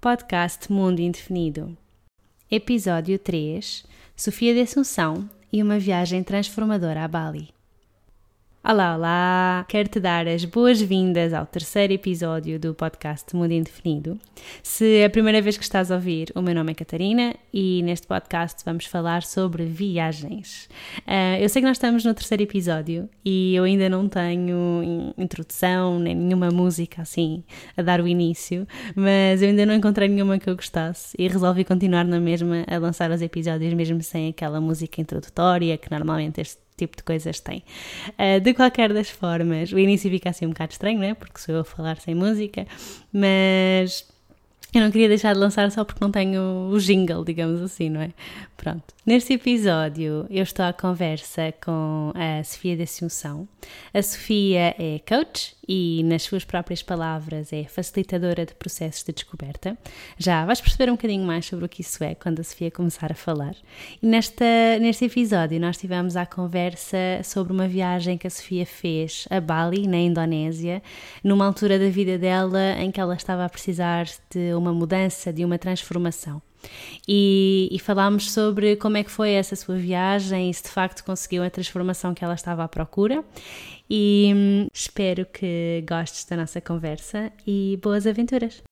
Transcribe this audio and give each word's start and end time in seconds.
Podcast 0.00 0.72
Mundo 0.72 1.00
Indefinido. 1.00 1.76
Episódio 2.48 3.18
3 3.18 3.84
Sofia 4.14 4.54
de 4.54 4.60
Assunção 4.60 5.28
e 5.52 5.60
uma 5.60 5.76
viagem 5.76 6.22
transformadora 6.22 7.02
a 7.02 7.08
Bali. 7.08 7.48
Olá, 8.70 8.96
olá! 8.96 9.64
Quero 9.66 9.88
te 9.88 9.98
dar 9.98 10.28
as 10.28 10.44
boas-vindas 10.44 11.32
ao 11.32 11.46
terceiro 11.46 11.90
episódio 11.90 12.60
do 12.60 12.74
podcast 12.74 13.34
Mundo 13.34 13.52
Indefinido. 13.52 14.20
Se 14.62 14.98
é 14.98 15.06
a 15.06 15.10
primeira 15.10 15.40
vez 15.40 15.56
que 15.56 15.62
estás 15.62 15.90
a 15.90 15.94
ouvir, 15.94 16.30
o 16.34 16.42
meu 16.42 16.54
nome 16.54 16.72
é 16.72 16.74
Catarina 16.74 17.34
e 17.50 17.82
neste 17.82 18.06
podcast 18.06 18.62
vamos 18.66 18.84
falar 18.84 19.22
sobre 19.22 19.64
viagens. 19.64 20.68
Uh, 20.98 21.40
eu 21.40 21.48
sei 21.48 21.62
que 21.62 21.66
nós 21.66 21.78
estamos 21.78 22.04
no 22.04 22.12
terceiro 22.12 22.42
episódio 22.42 23.08
e 23.24 23.54
eu 23.54 23.64
ainda 23.64 23.88
não 23.88 24.06
tenho 24.06 25.14
introdução 25.16 25.98
nem 25.98 26.14
nenhuma 26.14 26.50
música 26.50 27.00
assim 27.00 27.42
a 27.74 27.80
dar 27.80 28.02
o 28.02 28.06
início, 28.06 28.68
mas 28.94 29.40
eu 29.40 29.48
ainda 29.48 29.64
não 29.64 29.72
encontrei 29.72 30.08
nenhuma 30.08 30.38
que 30.38 30.50
eu 30.50 30.54
gostasse 30.54 31.16
e 31.18 31.26
resolvi 31.26 31.64
continuar 31.64 32.04
na 32.04 32.20
mesma 32.20 32.66
a 32.66 32.76
lançar 32.76 33.10
os 33.10 33.22
episódios 33.22 33.72
mesmo 33.72 34.02
sem 34.02 34.28
aquela 34.28 34.60
música 34.60 35.00
introdutória 35.00 35.78
que 35.78 35.90
normalmente 35.90 36.42
este 36.42 36.67
tipo 36.78 36.96
de 36.96 37.02
coisas 37.02 37.40
tem. 37.40 37.62
Uh, 38.10 38.40
de 38.40 38.54
qualquer 38.54 38.92
das 38.92 39.10
formas, 39.10 39.72
o 39.72 39.78
início 39.78 40.10
fica 40.10 40.30
assim 40.30 40.46
um 40.46 40.50
bocado 40.50 40.72
estranho, 40.72 40.98
né? 40.98 41.14
Porque 41.14 41.38
sou 41.38 41.54
eu 41.54 41.60
a 41.60 41.64
falar 41.64 41.98
sem 41.98 42.14
música, 42.14 42.66
mas 43.12 44.06
eu 44.74 44.82
não 44.82 44.90
queria 44.90 45.08
deixar 45.08 45.32
de 45.32 45.38
lançar 45.38 45.70
só 45.70 45.84
porque 45.84 46.02
não 46.02 46.10
tenho 46.10 46.70
o 46.70 46.78
jingle, 46.78 47.24
digamos 47.24 47.60
assim, 47.62 47.88
não 47.88 48.00
é? 48.00 48.10
Pronto. 48.56 48.94
Neste 49.08 49.32
episódio 49.32 50.26
eu 50.28 50.42
estou 50.42 50.66
à 50.66 50.70
conversa 50.70 51.50
com 51.64 52.12
a 52.14 52.44
Sofia 52.44 52.76
da 52.76 52.82
Assunção. 52.82 53.48
A 53.94 54.02
Sofia 54.02 54.74
é 54.78 54.98
coach 54.98 55.56
e, 55.66 56.02
nas 56.04 56.24
suas 56.24 56.44
próprias 56.44 56.82
palavras, 56.82 57.50
é 57.50 57.64
facilitadora 57.64 58.44
de 58.44 58.54
processos 58.54 59.02
de 59.02 59.12
descoberta. 59.12 59.78
Já 60.18 60.44
vais 60.44 60.60
perceber 60.60 60.90
um 60.90 60.94
bocadinho 60.96 61.24
mais 61.24 61.46
sobre 61.46 61.64
o 61.64 61.68
que 61.70 61.80
isso 61.80 62.04
é 62.04 62.14
quando 62.14 62.40
a 62.40 62.44
Sofia 62.44 62.70
começar 62.70 63.10
a 63.10 63.14
falar. 63.14 63.56
E 64.02 64.06
nesta, 64.06 64.44
neste 64.78 65.06
episódio 65.06 65.58
nós 65.58 65.78
tivemos 65.78 66.14
a 66.14 66.26
conversa 66.26 66.98
sobre 67.24 67.50
uma 67.50 67.66
viagem 67.66 68.18
que 68.18 68.26
a 68.26 68.30
Sofia 68.30 68.66
fez 68.66 69.26
a 69.30 69.40
Bali, 69.40 69.88
na 69.88 69.96
Indonésia, 69.96 70.82
numa 71.24 71.46
altura 71.46 71.78
da 71.78 71.88
vida 71.88 72.18
dela 72.18 72.72
em 72.78 72.90
que 72.90 73.00
ela 73.00 73.14
estava 73.14 73.46
a 73.46 73.48
precisar 73.48 74.04
de 74.28 74.52
uma 74.52 74.74
mudança, 74.74 75.32
de 75.32 75.46
uma 75.46 75.56
transformação. 75.56 76.42
E, 77.06 77.68
e, 77.70 77.78
falámos 77.78 78.30
sobre 78.30 78.76
como 78.76 78.96
é 78.96 79.04
que 79.04 79.10
foi 79.10 79.32
essa 79.32 79.56
sua 79.56 79.76
viagem 79.76 80.50
e 80.50 80.54
se 80.54 80.64
de 80.64 80.70
facto 80.70 81.04
conseguiu 81.04 81.42
a 81.42 81.50
transformação 81.50 82.14
que 82.14 82.24
ela 82.24 82.34
estava 82.34 82.64
à 82.64 82.68
procura. 82.68 83.24
E 83.88 84.32
hum, 84.34 84.68
espero 84.72 85.24
que 85.26 85.84
gostes 85.88 86.24
da 86.24 86.36
nossa 86.36 86.60
conversa 86.60 87.32
e 87.46 87.78
boas 87.82 88.06
aventuras! 88.06 88.62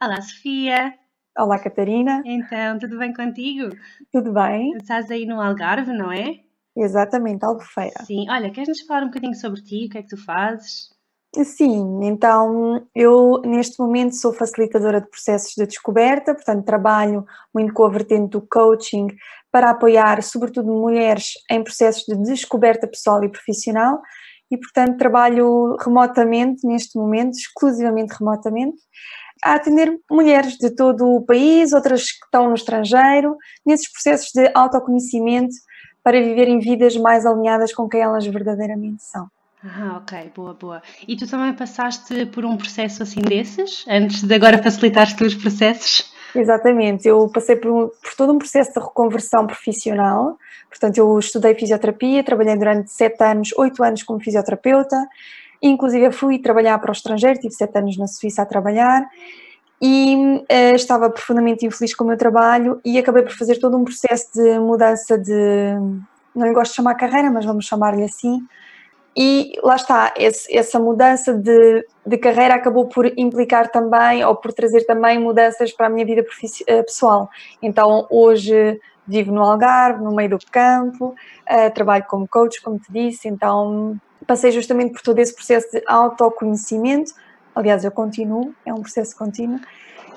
Olá, 0.00 0.20
Sofia! 0.20 0.94
Olá, 1.36 1.58
Catarina! 1.62 2.22
Então, 2.24 2.78
tudo 2.78 2.98
bem 2.98 3.12
contigo? 3.12 3.68
Tudo 4.12 4.32
bem. 4.32 4.72
Estás 4.76 5.10
aí 5.10 5.26
no 5.26 5.40
Algarve, 5.40 5.92
não 5.92 6.12
é? 6.12 6.40
Exatamente, 6.76 7.44
Albufeira. 7.44 8.04
Sim, 8.04 8.30
olha, 8.30 8.50
queres-nos 8.52 8.82
falar 8.82 9.02
um 9.02 9.06
bocadinho 9.06 9.34
sobre 9.34 9.60
ti? 9.62 9.86
O 9.86 9.88
que 9.90 9.98
é 9.98 10.02
que 10.02 10.08
tu 10.08 10.16
fazes? 10.16 10.90
Sim, 11.36 12.00
então 12.04 12.86
eu 12.94 13.42
neste 13.44 13.78
momento 13.78 14.16
sou 14.16 14.32
facilitadora 14.32 15.00
de 15.00 15.08
processos 15.10 15.52
de 15.54 15.66
descoberta, 15.66 16.34
portanto 16.34 16.64
trabalho 16.64 17.26
muito 17.54 17.72
com 17.74 17.84
a 17.84 17.90
vertente 17.90 18.30
do 18.30 18.40
coaching 18.40 19.08
para 19.52 19.70
apoiar 19.70 20.22
sobretudo 20.22 20.72
mulheres 20.72 21.32
em 21.50 21.62
processos 21.62 22.04
de 22.06 22.16
descoberta 22.22 22.88
pessoal 22.88 23.22
e 23.22 23.28
profissional 23.28 24.00
e 24.50 24.56
portanto 24.56 24.96
trabalho 24.96 25.76
remotamente 25.76 26.66
neste 26.66 26.96
momento, 26.96 27.34
exclusivamente 27.34 28.14
remotamente, 28.18 28.78
a 29.44 29.54
atender 29.54 30.00
mulheres 30.10 30.56
de 30.56 30.70
todo 30.70 31.06
o 31.14 31.24
país, 31.24 31.74
outras 31.74 32.10
que 32.10 32.24
estão 32.24 32.48
no 32.48 32.54
estrangeiro, 32.54 33.36
nesses 33.66 33.90
processos 33.92 34.30
de 34.34 34.50
autoconhecimento 34.54 35.54
para 36.02 36.20
viverem 36.22 36.58
vidas 36.58 36.96
mais 36.96 37.26
alinhadas 37.26 37.72
com 37.74 37.86
quem 37.86 38.00
elas 38.00 38.26
verdadeiramente 38.26 39.02
são. 39.04 39.28
Ah, 39.64 39.96
ok, 39.96 40.32
boa, 40.36 40.54
boa. 40.54 40.82
E 41.06 41.16
tu 41.16 41.28
também 41.28 41.52
passaste 41.52 42.26
por 42.26 42.44
um 42.44 42.56
processo 42.56 43.02
assim 43.02 43.20
desses, 43.20 43.84
antes 43.88 44.22
de 44.22 44.34
agora 44.34 44.62
facilitar 44.62 45.06
os 45.06 45.14
teus 45.14 45.34
processos? 45.34 46.12
Exatamente, 46.34 47.08
eu 47.08 47.28
passei 47.28 47.56
por, 47.56 47.90
por, 48.02 48.14
todo 48.16 48.32
um 48.32 48.38
processo 48.38 48.72
de 48.72 48.78
reconversão 48.78 49.46
profissional, 49.46 50.38
portanto 50.68 50.98
eu 50.98 51.18
estudei 51.18 51.54
fisioterapia, 51.54 52.22
trabalhei 52.22 52.56
durante 52.56 52.92
sete 52.92 53.22
anos, 53.24 53.50
oito 53.56 53.82
anos 53.82 54.02
como 54.02 54.20
fisioterapeuta, 54.20 54.96
inclusive 55.60 56.12
fui 56.12 56.38
trabalhar 56.38 56.78
para 56.78 56.90
o 56.90 56.92
estrangeiro, 56.92 57.40
tive 57.40 57.54
sete 57.54 57.78
anos 57.78 57.96
na 57.96 58.06
Suíça 58.06 58.42
a 58.42 58.46
trabalhar 58.46 59.08
e 59.80 60.14
uh, 60.16 60.74
estava 60.74 61.08
profundamente 61.10 61.64
infeliz 61.64 61.94
com 61.94 62.04
o 62.04 62.06
meu 62.08 62.16
trabalho 62.16 62.80
e 62.84 62.98
acabei 62.98 63.22
por 63.22 63.32
fazer 63.32 63.56
todo 63.56 63.76
um 63.76 63.84
processo 63.84 64.32
de 64.34 64.58
mudança 64.58 65.18
de, 65.18 65.74
não 66.34 66.52
gosto 66.52 66.72
de 66.72 66.76
chamar 66.76 66.94
carreira, 66.94 67.30
mas 67.30 67.44
vamos 67.44 67.64
chamar-lhe 67.64 68.04
assim, 68.04 68.40
e 69.16 69.52
lá 69.62 69.76
está, 69.76 70.14
esse, 70.16 70.56
essa 70.56 70.78
mudança 70.78 71.34
de, 71.34 71.84
de 72.06 72.18
carreira 72.18 72.54
acabou 72.54 72.86
por 72.86 73.06
implicar 73.18 73.70
também, 73.70 74.24
ou 74.24 74.36
por 74.36 74.52
trazer 74.52 74.84
também 74.84 75.18
mudanças 75.18 75.72
para 75.72 75.86
a 75.86 75.90
minha 75.90 76.06
vida 76.06 76.24
eh, 76.66 76.82
pessoal. 76.82 77.28
Então, 77.60 78.06
hoje 78.10 78.78
vivo 79.08 79.32
no 79.32 79.42
Algarve, 79.42 80.04
no 80.04 80.14
meio 80.14 80.30
do 80.30 80.38
campo, 80.52 81.14
uh, 81.50 81.74
trabalho 81.74 82.04
como 82.06 82.28
coach, 82.28 82.60
como 82.60 82.78
te 82.78 82.92
disse, 82.92 83.26
então 83.26 83.98
passei 84.26 84.52
justamente 84.52 84.92
por 84.92 85.00
todo 85.00 85.18
esse 85.18 85.34
processo 85.34 85.70
de 85.72 85.82
autoconhecimento. 85.86 87.12
Aliás, 87.54 87.84
eu 87.84 87.90
continuo, 87.90 88.54
é 88.66 88.72
um 88.72 88.82
processo 88.82 89.16
contínuo, 89.16 89.58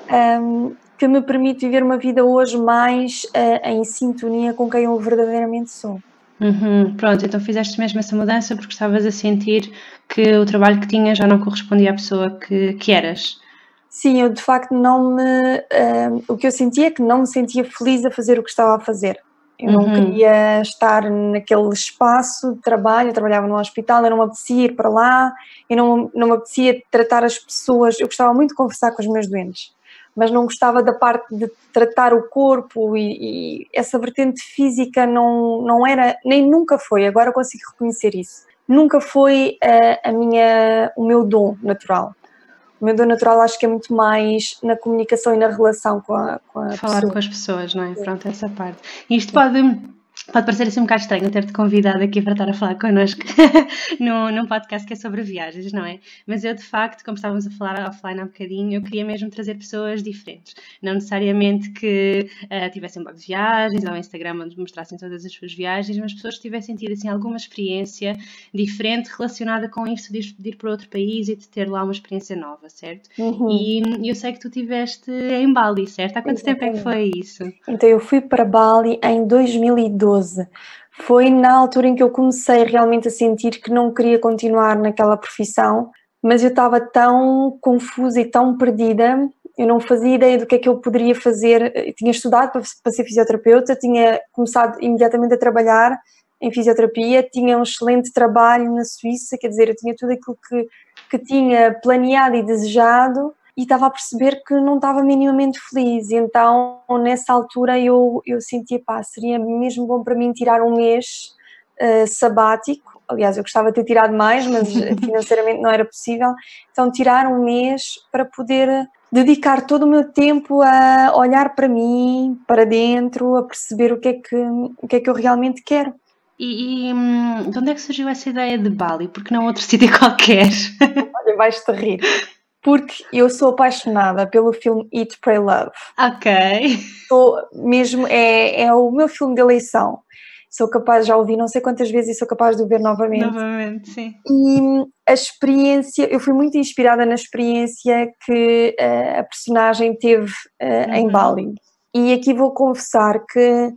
um, 0.09 0.13
ehm, 0.13 0.75
que 0.97 1.07
me 1.07 1.21
permite 1.21 1.65
viver 1.65 1.81
uma 1.81 1.97
vida 1.97 2.23
hoje 2.23 2.57
mais 2.57 3.23
uh, 3.35 3.65
em 3.65 3.83
sintonia 3.85 4.53
com 4.53 4.69
quem 4.69 4.83
eu 4.83 4.99
verdadeiramente 4.99 5.71
sou. 5.71 5.99
Uhum, 6.41 6.95
pronto, 6.95 7.23
então 7.23 7.39
fizeste 7.39 7.79
mesmo 7.79 7.99
essa 7.99 8.15
mudança 8.15 8.55
porque 8.55 8.73
estavas 8.73 9.05
a 9.05 9.11
sentir 9.11 9.71
que 10.09 10.35
o 10.37 10.45
trabalho 10.45 10.79
que 10.79 10.87
tinhas 10.87 11.17
já 11.17 11.27
não 11.27 11.39
correspondia 11.39 11.91
à 11.91 11.93
pessoa 11.93 12.31
que, 12.31 12.73
que 12.73 12.91
eras. 12.91 13.39
Sim, 13.87 14.21
eu 14.21 14.29
de 14.29 14.41
facto 14.41 14.73
não 14.73 15.15
me. 15.15 15.21
Uh, 15.21 16.23
o 16.27 16.35
que 16.35 16.47
eu 16.47 16.51
sentia 16.51 16.87
é 16.87 16.91
que 16.91 17.01
não 17.01 17.19
me 17.19 17.27
sentia 17.27 17.63
feliz 17.63 18.03
a 18.05 18.09
fazer 18.09 18.39
o 18.39 18.43
que 18.43 18.49
estava 18.49 18.75
a 18.75 18.79
fazer. 18.79 19.19
Eu 19.59 19.71
não 19.71 19.83
uhum. 19.83 19.93
queria 19.93 20.61
estar 20.61 21.07
naquele 21.07 21.69
espaço 21.69 22.55
de 22.55 22.61
trabalho, 22.61 23.09
eu 23.09 23.13
trabalhava 23.13 23.47
num 23.47 23.59
hospital, 23.59 24.03
eu 24.03 24.09
não 24.09 24.17
me 24.17 24.23
apetecia 24.23 24.65
ir 24.65 24.75
para 24.75 24.89
lá, 24.89 25.31
eu 25.69 25.77
não, 25.77 26.11
não 26.15 26.27
me 26.27 26.33
apetecia 26.33 26.81
tratar 26.89 27.23
as 27.23 27.37
pessoas, 27.37 27.99
eu 27.99 28.07
gostava 28.07 28.33
muito 28.33 28.49
de 28.49 28.55
conversar 28.55 28.91
com 28.91 29.03
os 29.03 29.07
meus 29.07 29.27
doentes 29.27 29.71
mas 30.15 30.31
não 30.31 30.43
gostava 30.43 30.83
da 30.83 30.93
parte 30.93 31.33
de 31.35 31.49
tratar 31.73 32.13
o 32.13 32.23
corpo 32.23 32.95
e, 32.97 33.61
e, 33.63 33.67
essa 33.73 33.97
vertente 33.97 34.41
física 34.41 35.05
não, 35.05 35.61
não 35.61 35.87
era, 35.87 36.17
nem 36.25 36.47
nunca 36.49 36.77
foi, 36.77 37.05
agora 37.05 37.31
consigo 37.31 37.63
reconhecer 37.71 38.15
isso. 38.15 38.45
Nunca 38.67 39.01
foi 39.01 39.57
a, 39.61 40.09
a 40.09 40.11
minha, 40.11 40.91
o 40.95 41.05
meu 41.05 41.25
dom 41.25 41.57
natural. 41.61 42.15
O 42.79 42.85
meu 42.85 42.95
dom 42.95 43.05
natural 43.05 43.39
acho 43.41 43.59
que 43.59 43.65
é 43.65 43.69
muito 43.69 43.93
mais 43.93 44.57
na 44.63 44.75
comunicação 44.75 45.35
e 45.35 45.37
na 45.37 45.47
relação 45.47 46.01
com 46.01 46.15
a, 46.15 46.39
com 46.47 46.59
a 46.59 46.71
Falar 46.71 46.95
pessoa. 46.95 47.11
com 47.11 47.19
as 47.19 47.27
pessoas, 47.27 47.75
não 47.75 47.83
é? 47.83 47.93
Pronto, 47.93 48.27
essa 48.27 48.49
parte. 48.49 48.79
E 49.09 49.15
isto 49.15 49.31
pode 49.31 49.59
Pode 50.31 50.45
parecer 50.45 50.67
assim 50.67 50.79
um 50.79 50.83
bocado 50.83 51.01
estranho 51.01 51.31
ter-te 51.31 51.51
convidado 51.51 52.03
aqui 52.03 52.21
para 52.21 52.33
estar 52.33 52.47
a 52.47 52.53
falar 52.53 52.75
connosco 52.75 53.21
num, 53.99 54.31
num 54.31 54.45
podcast 54.45 54.87
que 54.87 54.93
é 54.93 54.95
sobre 54.95 55.23
viagens, 55.23 55.71
não 55.73 55.83
é? 55.83 55.99
Mas 56.27 56.43
eu, 56.43 56.53
de 56.53 56.63
facto, 56.63 57.03
como 57.03 57.15
estávamos 57.15 57.47
a 57.47 57.51
falar 57.51 57.89
offline 57.89 58.19
há 58.19 58.23
um 58.23 58.27
bocadinho, 58.27 58.73
eu 58.75 58.81
queria 58.83 59.03
mesmo 59.03 59.29
trazer 59.29 59.55
pessoas 59.55 60.03
diferentes. 60.03 60.53
Não 60.81 60.93
necessariamente 60.93 61.71
que 61.71 62.29
uh, 62.43 62.71
tivessem 62.71 63.01
um 63.01 63.05
blog 63.05 63.17
de 63.17 63.25
viagens 63.25 63.83
ou 63.83 63.91
um 63.91 63.97
Instagram 63.97 64.43
onde 64.43 64.57
mostrassem 64.59 64.97
todas 64.97 65.25
as 65.25 65.33
suas 65.33 65.53
viagens, 65.53 65.97
mas 65.97 66.13
pessoas 66.13 66.35
que 66.35 66.41
tivessem 66.43 66.75
tido 66.75 66.91
assim, 66.91 67.09
alguma 67.09 67.35
experiência 67.35 68.15
diferente 68.53 69.09
relacionada 69.17 69.67
com 69.69 69.87
isso 69.87 70.13
de 70.13 70.19
ir, 70.49 70.55
para 70.55 70.69
outro 70.69 70.87
país 70.87 71.29
e 71.29 71.35
de 71.35 71.47
ter 71.47 71.67
lá 71.69 71.83
uma 71.83 71.91
experiência 71.91 72.35
nova, 72.35 72.69
certo? 72.69 73.09
Uhum. 73.17 73.49
E 73.49 74.07
eu 74.07 74.15
sei 74.15 74.33
que 74.33 74.39
tu 74.39 74.47
estiveste 74.49 75.11
em 75.11 75.51
Bali, 75.51 75.87
certo? 75.87 76.17
Há 76.17 76.21
quanto 76.21 76.37
Exatamente. 76.37 76.59
tempo 76.59 76.77
é 76.77 76.77
que 76.77 76.83
foi 76.83 77.11
isso? 77.19 77.43
Então, 77.67 77.89
eu 77.89 77.99
fui 77.99 78.21
para 78.21 78.45
Bali 78.45 78.99
em 79.03 79.25
2012 79.25 80.00
2012. 80.01 80.47
Foi 80.91 81.29
na 81.29 81.53
altura 81.53 81.87
em 81.87 81.95
que 81.95 82.03
eu 82.03 82.09
comecei 82.09 82.63
realmente 82.63 83.07
a 83.07 83.11
sentir 83.11 83.61
que 83.61 83.71
não 83.71 83.93
queria 83.93 84.19
continuar 84.19 84.75
naquela 84.75 85.15
profissão, 85.15 85.91
mas 86.21 86.43
eu 86.43 86.49
estava 86.49 86.79
tão 86.79 87.57
confusa 87.61 88.19
e 88.21 88.25
tão 88.25 88.57
perdida, 88.57 89.29
eu 89.57 89.67
não 89.67 89.79
fazia 89.79 90.15
ideia 90.15 90.37
do 90.37 90.45
que 90.45 90.55
é 90.55 90.59
que 90.59 90.69
eu 90.69 90.77
poderia 90.79 91.15
fazer. 91.15 91.71
Eu 91.75 91.93
tinha 91.93 92.11
estudado 92.11 92.51
para, 92.51 92.91
ser 92.91 93.03
fisioterapeuta, 93.03 93.75
tinha 93.75 94.19
começado 94.31 94.77
imediatamente 94.81 95.33
a 95.33 95.37
trabalhar 95.37 95.99
em 96.41 96.51
fisioterapia, 96.51 97.21
tinha 97.23 97.57
um 97.57 97.63
excelente 97.63 98.11
trabalho 98.11 98.73
na 98.73 98.83
Suíça, 98.83 99.37
quer 99.39 99.49
dizer, 99.49 99.69
eu 99.69 99.75
tinha 99.75 99.95
tudo 99.95 100.11
aquilo 100.11 100.37
que, 100.47 100.67
que 101.11 101.19
tinha 101.19 101.73
planeado 101.81 102.35
e 102.35 102.43
desejado, 102.43 103.33
e 103.61 103.63
estava 103.63 103.85
a 103.85 103.89
perceber 103.91 104.41
que 104.43 104.55
não 104.55 104.77
estava 104.77 105.03
minimamente 105.03 105.59
feliz. 105.69 106.09
Então, 106.09 106.81
nessa 107.03 107.31
altura, 107.31 107.79
eu, 107.79 108.19
eu 108.25 108.41
sentia, 108.41 108.81
pá, 108.83 109.03
seria 109.03 109.37
mesmo 109.37 109.85
bom 109.85 110.03
para 110.03 110.15
mim 110.15 110.33
tirar 110.33 110.63
um 110.63 110.75
mês 110.75 111.35
uh, 111.79 112.07
sabático, 112.07 112.99
aliás, 113.07 113.37
eu 113.37 113.43
gostava 113.43 113.69
de 113.69 113.75
ter 113.75 113.83
tirado 113.83 114.15
mais, 114.15 114.47
mas 114.47 114.73
financeiramente 114.99 115.61
não 115.61 115.69
era 115.69 115.85
possível. 115.85 116.33
Então, 116.71 116.91
tirar 116.91 117.27
um 117.27 117.43
mês 117.43 117.99
para 118.11 118.25
poder 118.25 118.89
dedicar 119.11 119.67
todo 119.67 119.83
o 119.83 119.87
meu 119.87 120.11
tempo 120.11 120.63
a 120.63 121.13
olhar 121.15 121.53
para 121.53 121.67
mim, 121.67 122.39
para 122.47 122.65
dentro, 122.65 123.35
a 123.35 123.43
perceber 123.43 123.93
o 123.93 123.99
que 123.99 124.07
é 124.07 124.13
que, 124.13 124.35
o 124.81 124.87
que, 124.87 124.95
é 124.95 124.99
que 124.99 125.09
eu 125.09 125.13
realmente 125.13 125.61
quero. 125.63 125.93
E, 126.39 126.89
e 126.89 126.93
hum, 126.95 127.51
de 127.51 127.59
onde 127.59 127.69
é 127.69 127.75
que 127.75 127.81
surgiu 127.81 128.09
essa 128.09 128.27
ideia 128.27 128.57
de 128.57 128.71
Bali? 128.71 129.07
Porque 129.07 129.31
não 129.31 129.45
outro 129.45 129.61
sítio 129.61 129.95
qualquer? 129.99 130.49
Olha, 130.81 131.37
vais-te 131.37 131.71
rir. 131.73 131.99
Porque 132.61 133.03
eu 133.11 133.29
sou 133.29 133.49
apaixonada 133.49 134.27
pelo 134.27 134.53
filme 134.53 134.87
Eat, 134.93 135.17
Pray, 135.19 135.39
Love. 135.39 135.71
Ok. 135.97 136.31
Estou 137.01 137.37
mesmo, 137.53 138.05
é, 138.07 138.61
é 138.63 138.73
o 138.73 138.91
meu 138.91 139.07
filme 139.07 139.33
de 139.35 139.41
eleição. 139.41 139.99
Sou 140.49 140.67
capaz, 140.67 141.07
já 141.07 141.15
ouvi 141.15 141.37
não 141.37 141.47
sei 141.47 141.61
quantas 141.61 141.89
vezes 141.89 142.15
e 142.15 142.19
sou 142.19 142.27
capaz 142.27 142.57
de 142.57 142.63
o 142.63 142.67
ver 142.67 142.79
novamente. 142.79 143.23
Novamente, 143.23 143.89
sim. 143.89 144.13
E 144.29 144.85
a 145.07 145.13
experiência, 145.13 146.03
eu 146.11 146.19
fui 146.19 146.33
muito 146.33 146.57
inspirada 146.57 147.05
na 147.05 147.15
experiência 147.15 148.11
que 148.25 148.75
uh, 148.77 149.19
a 149.19 149.23
personagem 149.23 149.97
teve 149.97 150.29
uh, 150.61 150.89
uhum. 150.89 150.93
em 150.93 151.09
Bali. 151.09 151.53
E 151.95 152.13
aqui 152.13 152.33
vou 152.33 152.53
confessar 152.53 153.25
que 153.25 153.71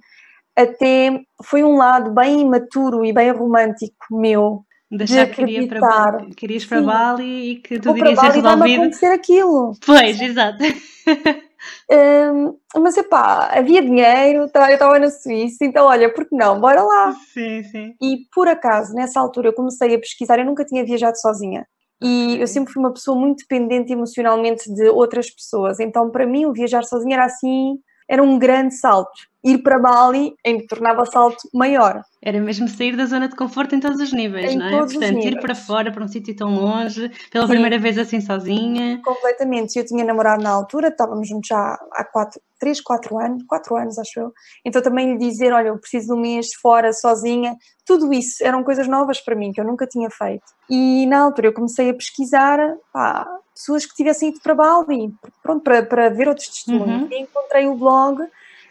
até 0.56 1.20
foi 1.44 1.62
um 1.62 1.76
lado 1.76 2.12
bem 2.12 2.40
imaturo 2.40 3.04
e 3.04 3.12
bem 3.12 3.30
romântico 3.30 3.94
meu. 4.10 4.64
Deixar 4.96 5.25
de 5.25 5.31
que 5.31 5.37
queria 5.44 5.67
para, 5.67 6.26
querias 6.37 6.64
para 6.64 6.82
Bali 6.82 7.50
e 7.50 7.56
que 7.56 7.81
tudo 7.81 7.99
iria 7.99 8.17
ser 8.17 8.32
resolvido. 8.32 8.82
Acontecer 8.82 9.06
aquilo. 9.06 9.73
Pois, 9.85 10.20
exato. 10.20 10.58
Um, 11.91 12.56
mas 12.81 12.96
epá, 12.96 13.50
havia 13.52 13.82
dinheiro, 13.82 14.41
eu 14.41 14.44
estava 14.46 14.99
na 14.99 15.11
Suíça, 15.11 15.64
então 15.64 15.87
olha, 15.87 16.12
por 16.12 16.26
que 16.26 16.37
não? 16.37 16.61
Bora 16.61 16.82
lá. 16.82 17.12
Sim, 17.32 17.62
sim. 17.62 17.94
E 18.02 18.19
por 18.35 18.49
acaso, 18.49 18.94
nessa 18.94 19.20
altura, 19.20 19.49
eu 19.49 19.52
comecei 19.52 19.94
a 19.94 19.99
pesquisar, 19.99 20.38
eu 20.38 20.44
nunca 20.44 20.64
tinha 20.64 20.85
viajado 20.85 21.19
sozinha. 21.19 21.67
E 22.02 22.38
eu 22.40 22.47
sempre 22.47 22.73
fui 22.73 22.82
uma 22.82 22.93
pessoa 22.93 23.19
muito 23.19 23.40
dependente 23.49 23.93
emocionalmente 23.93 24.73
de 24.73 24.88
outras 24.88 25.31
pessoas, 25.31 25.81
então 25.81 26.11
para 26.11 26.26
mim 26.26 26.44
o 26.44 26.52
viajar 26.52 26.85
sozinha 26.85 27.17
era 27.17 27.25
assim, 27.25 27.79
era 28.08 28.22
um 28.22 28.38
grande 28.38 28.74
salto 28.74 29.34
ir 29.44 29.58
para 29.58 29.78
Bali 29.78 30.34
em 30.44 30.66
tornava 30.66 31.02
o 31.02 31.06
salto 31.06 31.48
maior. 31.52 32.02
Era 32.22 32.40
mesmo 32.40 32.66
sair 32.66 32.96
da 32.96 33.04
zona 33.04 33.28
de 33.28 33.36
conforto 33.36 33.74
em 33.74 33.80
todos 33.80 34.00
os 34.00 34.10
níveis, 34.10 34.52
em 34.52 34.56
não 34.56 34.66
é? 34.66 34.70
Portanto, 34.70 35.26
ir 35.26 35.38
para 35.38 35.54
fora, 35.54 35.92
para 35.92 36.02
um 36.02 36.08
sítio 36.08 36.34
tão 36.34 36.54
longe, 36.54 37.10
pela 37.30 37.44
Sim. 37.44 37.52
primeira 37.52 37.78
vez 37.78 37.98
assim 37.98 38.22
sozinha. 38.22 39.02
Completamente. 39.04 39.78
Eu 39.78 39.84
tinha 39.84 40.02
namorado 40.02 40.42
na 40.42 40.48
altura, 40.48 40.88
estávamos 40.88 41.28
juntos 41.28 41.48
já 41.48 41.78
há 41.92 42.04
quatro, 42.10 42.40
três, 42.58 42.80
quatro 42.80 43.18
anos, 43.18 43.44
quatro 43.46 43.76
anos 43.76 43.98
acho 43.98 44.18
eu. 44.18 44.32
Então 44.64 44.80
também 44.80 45.12
lhe 45.12 45.18
dizer, 45.18 45.52
olha, 45.52 45.68
eu 45.68 45.78
preciso 45.78 46.06
de 46.06 46.12
um 46.14 46.20
mês 46.22 46.48
fora, 46.62 46.90
sozinha, 46.94 47.54
tudo 47.84 48.14
isso 48.14 48.42
eram 48.42 48.64
coisas 48.64 48.88
novas 48.88 49.20
para 49.20 49.36
mim, 49.36 49.52
que 49.52 49.60
eu 49.60 49.64
nunca 49.66 49.86
tinha 49.86 50.08
feito. 50.10 50.44
E 50.70 51.06
na 51.06 51.20
altura 51.20 51.48
eu 51.48 51.52
comecei 51.52 51.90
a 51.90 51.94
pesquisar, 51.94 52.58
pá, 52.90 53.26
pessoas 53.54 53.86
que 53.86 53.94
tivessem 53.94 54.30
ido 54.30 54.40
para 54.40 54.54
Bali, 54.54 55.14
pronto, 55.42 55.62
para, 55.62 55.82
para 55.82 56.08
ver 56.08 56.28
outros 56.28 56.48
testemunhos. 56.48 57.02
Uhum. 57.02 57.08
E 57.10 57.22
encontrei 57.22 57.66
o 57.66 57.74
blog 57.74 58.22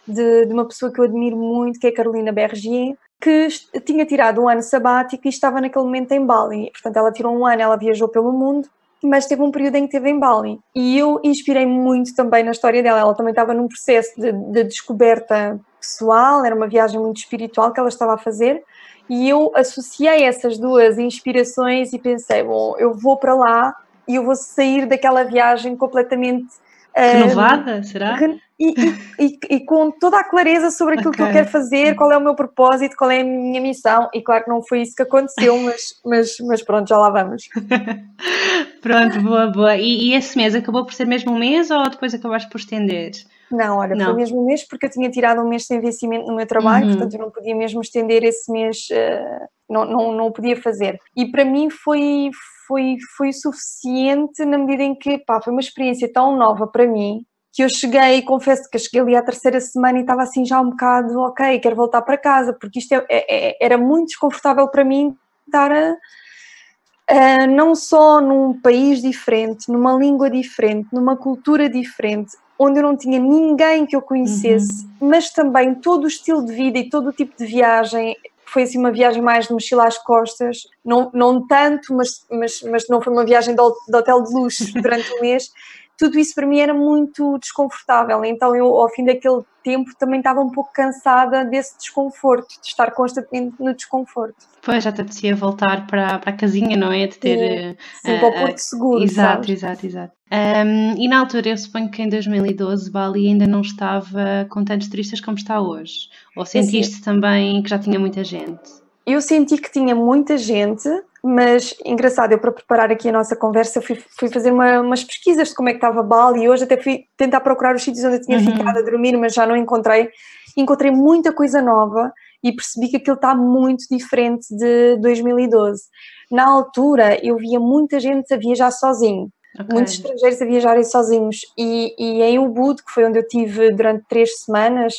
de, 0.07 0.45
de 0.45 0.53
uma 0.53 0.65
pessoa 0.65 0.91
que 0.91 0.99
eu 0.99 1.05
admiro 1.05 1.37
muito, 1.37 1.79
que 1.79 1.87
é 1.87 1.91
Carolina 1.91 2.31
Bergier, 2.31 2.95
que 3.19 3.47
tinha 3.85 4.05
tirado 4.05 4.41
um 4.41 4.49
ano 4.49 4.61
sabático 4.61 5.25
e 5.25 5.29
estava 5.29 5.61
naquele 5.61 5.85
momento 5.85 6.11
em 6.11 6.25
Bali. 6.25 6.69
Portanto, 6.71 6.97
ela 6.97 7.11
tirou 7.11 7.33
um 7.33 7.45
ano, 7.45 7.61
ela 7.61 7.77
viajou 7.77 8.09
pelo 8.09 8.33
mundo, 8.33 8.67
mas 9.01 9.25
teve 9.25 9.41
um 9.41 9.51
período 9.51 9.75
em 9.75 9.87
que 9.87 9.95
esteve 9.95 10.09
em 10.09 10.19
Bali. 10.19 10.59
E 10.75 10.99
eu 10.99 11.21
inspirei 11.23 11.65
muito 11.65 12.13
também 12.15 12.43
na 12.43 12.51
história 12.51 12.83
dela. 12.83 12.99
Ela 12.99 13.15
também 13.15 13.31
estava 13.31 13.53
num 13.53 13.67
processo 13.67 14.19
de, 14.19 14.31
de 14.31 14.65
descoberta 14.65 15.57
pessoal, 15.79 16.43
era 16.43 16.55
uma 16.55 16.67
viagem 16.67 16.99
muito 16.99 17.17
espiritual 17.17 17.71
que 17.71 17.79
ela 17.79 17.89
estava 17.89 18.13
a 18.15 18.17
fazer. 18.17 18.61
E 19.09 19.29
eu 19.29 19.51
associei 19.55 20.23
essas 20.23 20.57
duas 20.57 20.97
inspirações 20.97 21.93
e 21.93 21.99
pensei, 21.99 22.43
bom, 22.43 22.75
eu 22.77 22.93
vou 22.93 23.17
para 23.17 23.33
lá 23.33 23.75
e 24.07 24.15
eu 24.15 24.23
vou 24.23 24.35
sair 24.35 24.85
daquela 24.85 25.23
viagem 25.23 25.75
completamente 25.75 26.47
Renovada, 26.95 27.77
um, 27.77 27.83
será? 27.83 28.15
E, 28.63 29.25
e, 29.25 29.39
e, 29.55 29.59
com 29.65 29.91
toda 29.91 30.17
a 30.17 30.23
clareza 30.23 30.71
sobre 30.71 30.95
aquilo 30.95 31.09
okay. 31.09 31.25
que 31.25 31.29
eu 31.29 31.33
quero 31.33 31.49
fazer, 31.49 31.95
qual 31.95 32.11
é 32.13 32.17
o 32.17 32.21
meu 32.21 32.33
propósito, 32.33 32.95
qual 32.95 33.11
é 33.11 33.19
a 33.19 33.23
minha 33.23 33.59
missão, 33.59 34.09
e 34.13 34.21
claro 34.21 34.45
que 34.45 34.49
não 34.49 34.63
foi 34.63 34.83
isso 34.83 34.95
que 34.95 35.03
aconteceu, 35.03 35.57
mas, 35.59 35.81
mas, 36.05 36.37
mas 36.39 36.61
pronto, 36.63 36.87
já 36.87 36.97
lá 36.97 37.09
vamos. 37.09 37.49
pronto, 38.81 39.21
boa, 39.21 39.47
boa. 39.47 39.75
E, 39.75 40.11
e, 40.11 40.13
esse 40.13 40.37
mês 40.37 40.55
acabou 40.55 40.85
por 40.85 40.93
ser 40.93 41.05
mesmo 41.05 41.33
um 41.33 41.37
mês 41.37 41.69
ou 41.69 41.83
depois 41.89 42.13
acabaste 42.13 42.49
por 42.49 42.57
estender? 42.57 43.11
Não, 43.51 43.79
olha, 43.79 43.95
não. 43.95 44.05
foi 44.05 44.13
mesmo 44.15 44.41
um 44.41 44.45
mês 44.45 44.65
porque 44.65 44.85
eu 44.85 44.89
tinha 44.89 45.11
tirado 45.11 45.41
um 45.41 45.47
mês 45.47 45.65
sem 45.65 45.81
vencimento 45.81 46.25
no 46.25 46.35
meu 46.35 46.47
trabalho, 46.47 46.85
uhum. 46.85 46.91
portanto 46.93 47.13
eu 47.13 47.19
não 47.19 47.31
podia 47.31 47.55
mesmo 47.55 47.81
estender 47.81 48.23
esse 48.23 48.49
mês, 48.49 48.87
uh, 48.91 49.47
não, 49.69 49.85
não, 49.85 50.11
não 50.13 50.31
podia 50.31 50.55
fazer. 50.55 50.97
E 51.15 51.29
para 51.29 51.43
mim 51.43 51.69
foi, 51.69 52.31
foi, 52.65 52.95
foi 53.17 53.33
suficiente 53.33 54.45
na 54.45 54.57
medida 54.57 54.83
em 54.83 54.95
que 54.95 55.17
pá, 55.19 55.41
foi 55.41 55.51
uma 55.51 55.59
experiência 55.59 56.11
tão 56.11 56.37
nova 56.37 56.65
para 56.65 56.87
mim 56.87 57.25
que 57.53 57.63
eu 57.63 57.69
cheguei, 57.69 58.23
confesso 58.23 58.67
que 58.67 58.75
eu 58.75 58.81
cheguei 58.81 58.99
ali 58.99 59.15
à 59.15 59.21
terceira 59.21 59.61
semana 59.61 59.99
e 59.99 60.01
estava 60.01 60.23
assim 60.23 60.43
já 60.43 60.59
um 60.59 60.71
bocado, 60.71 61.19
ok, 61.19 61.59
quero 61.59 61.75
voltar 61.75 62.01
para 62.01 62.17
casa, 62.17 62.51
porque 62.51 62.79
isto 62.79 62.93
é, 62.93 63.05
é, 63.07 63.49
é 63.49 63.57
era 63.61 63.77
muito 63.77 64.07
desconfortável 64.07 64.67
para 64.67 64.83
mim 64.83 65.15
estar 65.45 65.71
a, 65.71 65.95
a, 67.07 67.45
não 67.45 67.75
só 67.75 68.19
num 68.19 68.59
país 68.59 69.03
diferente, 69.03 69.71
numa 69.71 69.93
língua 69.93 70.31
diferente, 70.31 70.89
numa 70.91 71.15
cultura 71.15 71.69
diferente, 71.69 72.35
onde 72.57 72.79
eu 72.79 72.83
não 72.83 72.97
tinha 72.97 73.19
ninguém 73.19 73.85
que 73.85 73.95
eu 73.95 74.01
conhecesse, 74.01 74.85
uhum. 74.99 75.09
mas 75.09 75.29
também 75.29 75.75
todo 75.75 76.05
o 76.05 76.07
estilo 76.07 76.43
de 76.43 76.53
vida 76.53 76.79
e 76.79 76.89
todo 76.89 77.09
o 77.09 77.13
tipo 77.13 77.37
de 77.37 77.45
viagem 77.45 78.15
foi 78.47 78.63
assim 78.63 78.79
uma 78.79 78.91
viagem 78.91 79.21
mais 79.21 79.47
de 79.47 79.53
mochila 79.53 79.87
às 79.87 79.97
costas, 79.97 80.67
não, 80.83 81.09
não 81.13 81.45
tanto, 81.45 81.93
mas, 81.93 82.25
mas, 82.31 82.61
mas 82.63 82.87
não 82.87 83.01
foi 83.01 83.13
uma 83.13 83.25
viagem 83.25 83.55
de, 83.55 83.61
de 83.61 83.95
hotel 83.95 84.23
de 84.23 84.33
luxo 84.33 84.73
durante 84.73 85.11
o 85.13 85.21
mês. 85.21 85.51
Tudo 85.97 86.19
isso 86.19 86.33
para 86.35 86.47
mim 86.47 86.59
era 86.59 86.73
muito 86.73 87.37
desconfortável, 87.37 88.23
então 88.25 88.55
eu 88.55 88.65
ao 88.65 88.89
fim 88.89 89.05
daquele 89.05 89.43
tempo 89.63 89.91
também 89.97 90.19
estava 90.19 90.41
um 90.41 90.51
pouco 90.51 90.71
cansada 90.73 91.45
desse 91.45 91.77
desconforto, 91.77 92.61
de 92.61 92.67
estar 92.67 92.91
constantemente 92.91 93.55
no 93.59 93.73
desconforto. 93.73 94.35
Pois, 94.61 94.83
já 94.83 94.91
te 94.91 95.01
apetecia 95.01 95.35
voltar 95.35 95.87
para, 95.87 96.19
para 96.19 96.31
a 96.31 96.35
casinha, 96.35 96.75
não 96.75 96.91
é? 96.91 97.07
De 97.07 97.17
ter. 97.17 97.37
Sim, 97.37 97.77
sim 98.05 98.15
uh, 98.15 98.19
para 98.19 98.29
o 98.29 98.33
Porto 98.33 98.57
Seguro. 98.57 99.03
Exato, 99.03 99.47
sabes? 99.47 99.49
exato, 99.49 99.85
exato. 99.85 100.13
Um, 100.31 100.95
e 100.97 101.07
na 101.07 101.19
altura, 101.19 101.49
eu 101.49 101.57
suponho 101.57 101.91
que 101.91 102.01
em 102.01 102.09
2012 102.09 102.89
Bali 102.91 103.27
ainda 103.27 103.45
não 103.45 103.61
estava 103.61 104.47
com 104.49 104.63
tantos 104.63 104.87
turistas 104.87 105.21
como 105.21 105.37
está 105.37 105.61
hoje. 105.61 106.09
Ou 106.35 106.45
sentiste 106.45 107.01
é 107.01 107.03
também 107.03 107.61
que 107.61 107.69
já 107.69 107.77
tinha 107.77 107.99
muita 107.99 108.23
gente? 108.23 108.82
Eu 109.05 109.21
senti 109.21 109.57
que 109.57 109.71
tinha 109.71 109.93
muita 109.93 110.37
gente, 110.37 110.89
mas 111.23 111.75
engraçado, 111.85 112.31
eu 112.31 112.39
para 112.39 112.51
preparar 112.51 112.91
aqui 112.91 113.09
a 113.09 113.11
nossa 113.11 113.35
conversa 113.35 113.81
fui, 113.81 114.01
fui 114.17 114.29
fazer 114.29 114.51
uma, 114.51 114.79
umas 114.79 115.03
pesquisas 115.03 115.49
de 115.49 115.55
como 115.55 115.69
é 115.69 115.73
que 115.73 115.77
estava 115.77 116.01
Bali 116.01 116.43
e 116.43 116.49
hoje 116.49 116.63
até 116.63 116.81
fui 116.81 117.05
tentar 117.17 117.41
procurar 117.41 117.75
os 117.75 117.83
sítios 117.83 118.03
onde 118.05 118.17
eu 118.17 118.21
tinha 118.21 118.39
uhum. 118.39 118.45
ficado 118.45 118.77
a 118.77 118.81
dormir, 118.81 119.17
mas 119.17 119.33
já 119.33 119.45
não 119.45 119.55
encontrei. 119.55 120.09
Encontrei 120.55 120.91
muita 120.91 121.33
coisa 121.33 121.61
nova 121.61 122.13
e 122.43 122.51
percebi 122.51 122.89
que 122.89 122.97
aquilo 122.97 123.15
está 123.15 123.35
muito 123.35 123.85
diferente 123.89 124.47
de 124.55 124.97
2012. 124.97 125.83
Na 126.31 126.47
altura 126.47 127.19
eu 127.25 127.37
via 127.37 127.59
muita 127.59 127.99
gente 127.99 128.33
a 128.33 128.37
viajar 128.37 128.71
sozinho 128.71 129.31
Okay. 129.53 129.71
Muitos 129.71 129.93
estrangeiros 129.93 130.41
a 130.41 130.45
viajarem 130.45 130.83
sozinhos 130.83 131.41
e, 131.55 131.93
e 131.97 132.23
em 132.23 132.39
Ubud, 132.39 132.83
que 132.83 132.91
foi 132.91 133.05
onde 133.05 133.19
eu 133.19 133.27
tive 133.27 133.71
durante 133.71 134.03
três 134.09 134.39
semanas, 134.39 134.95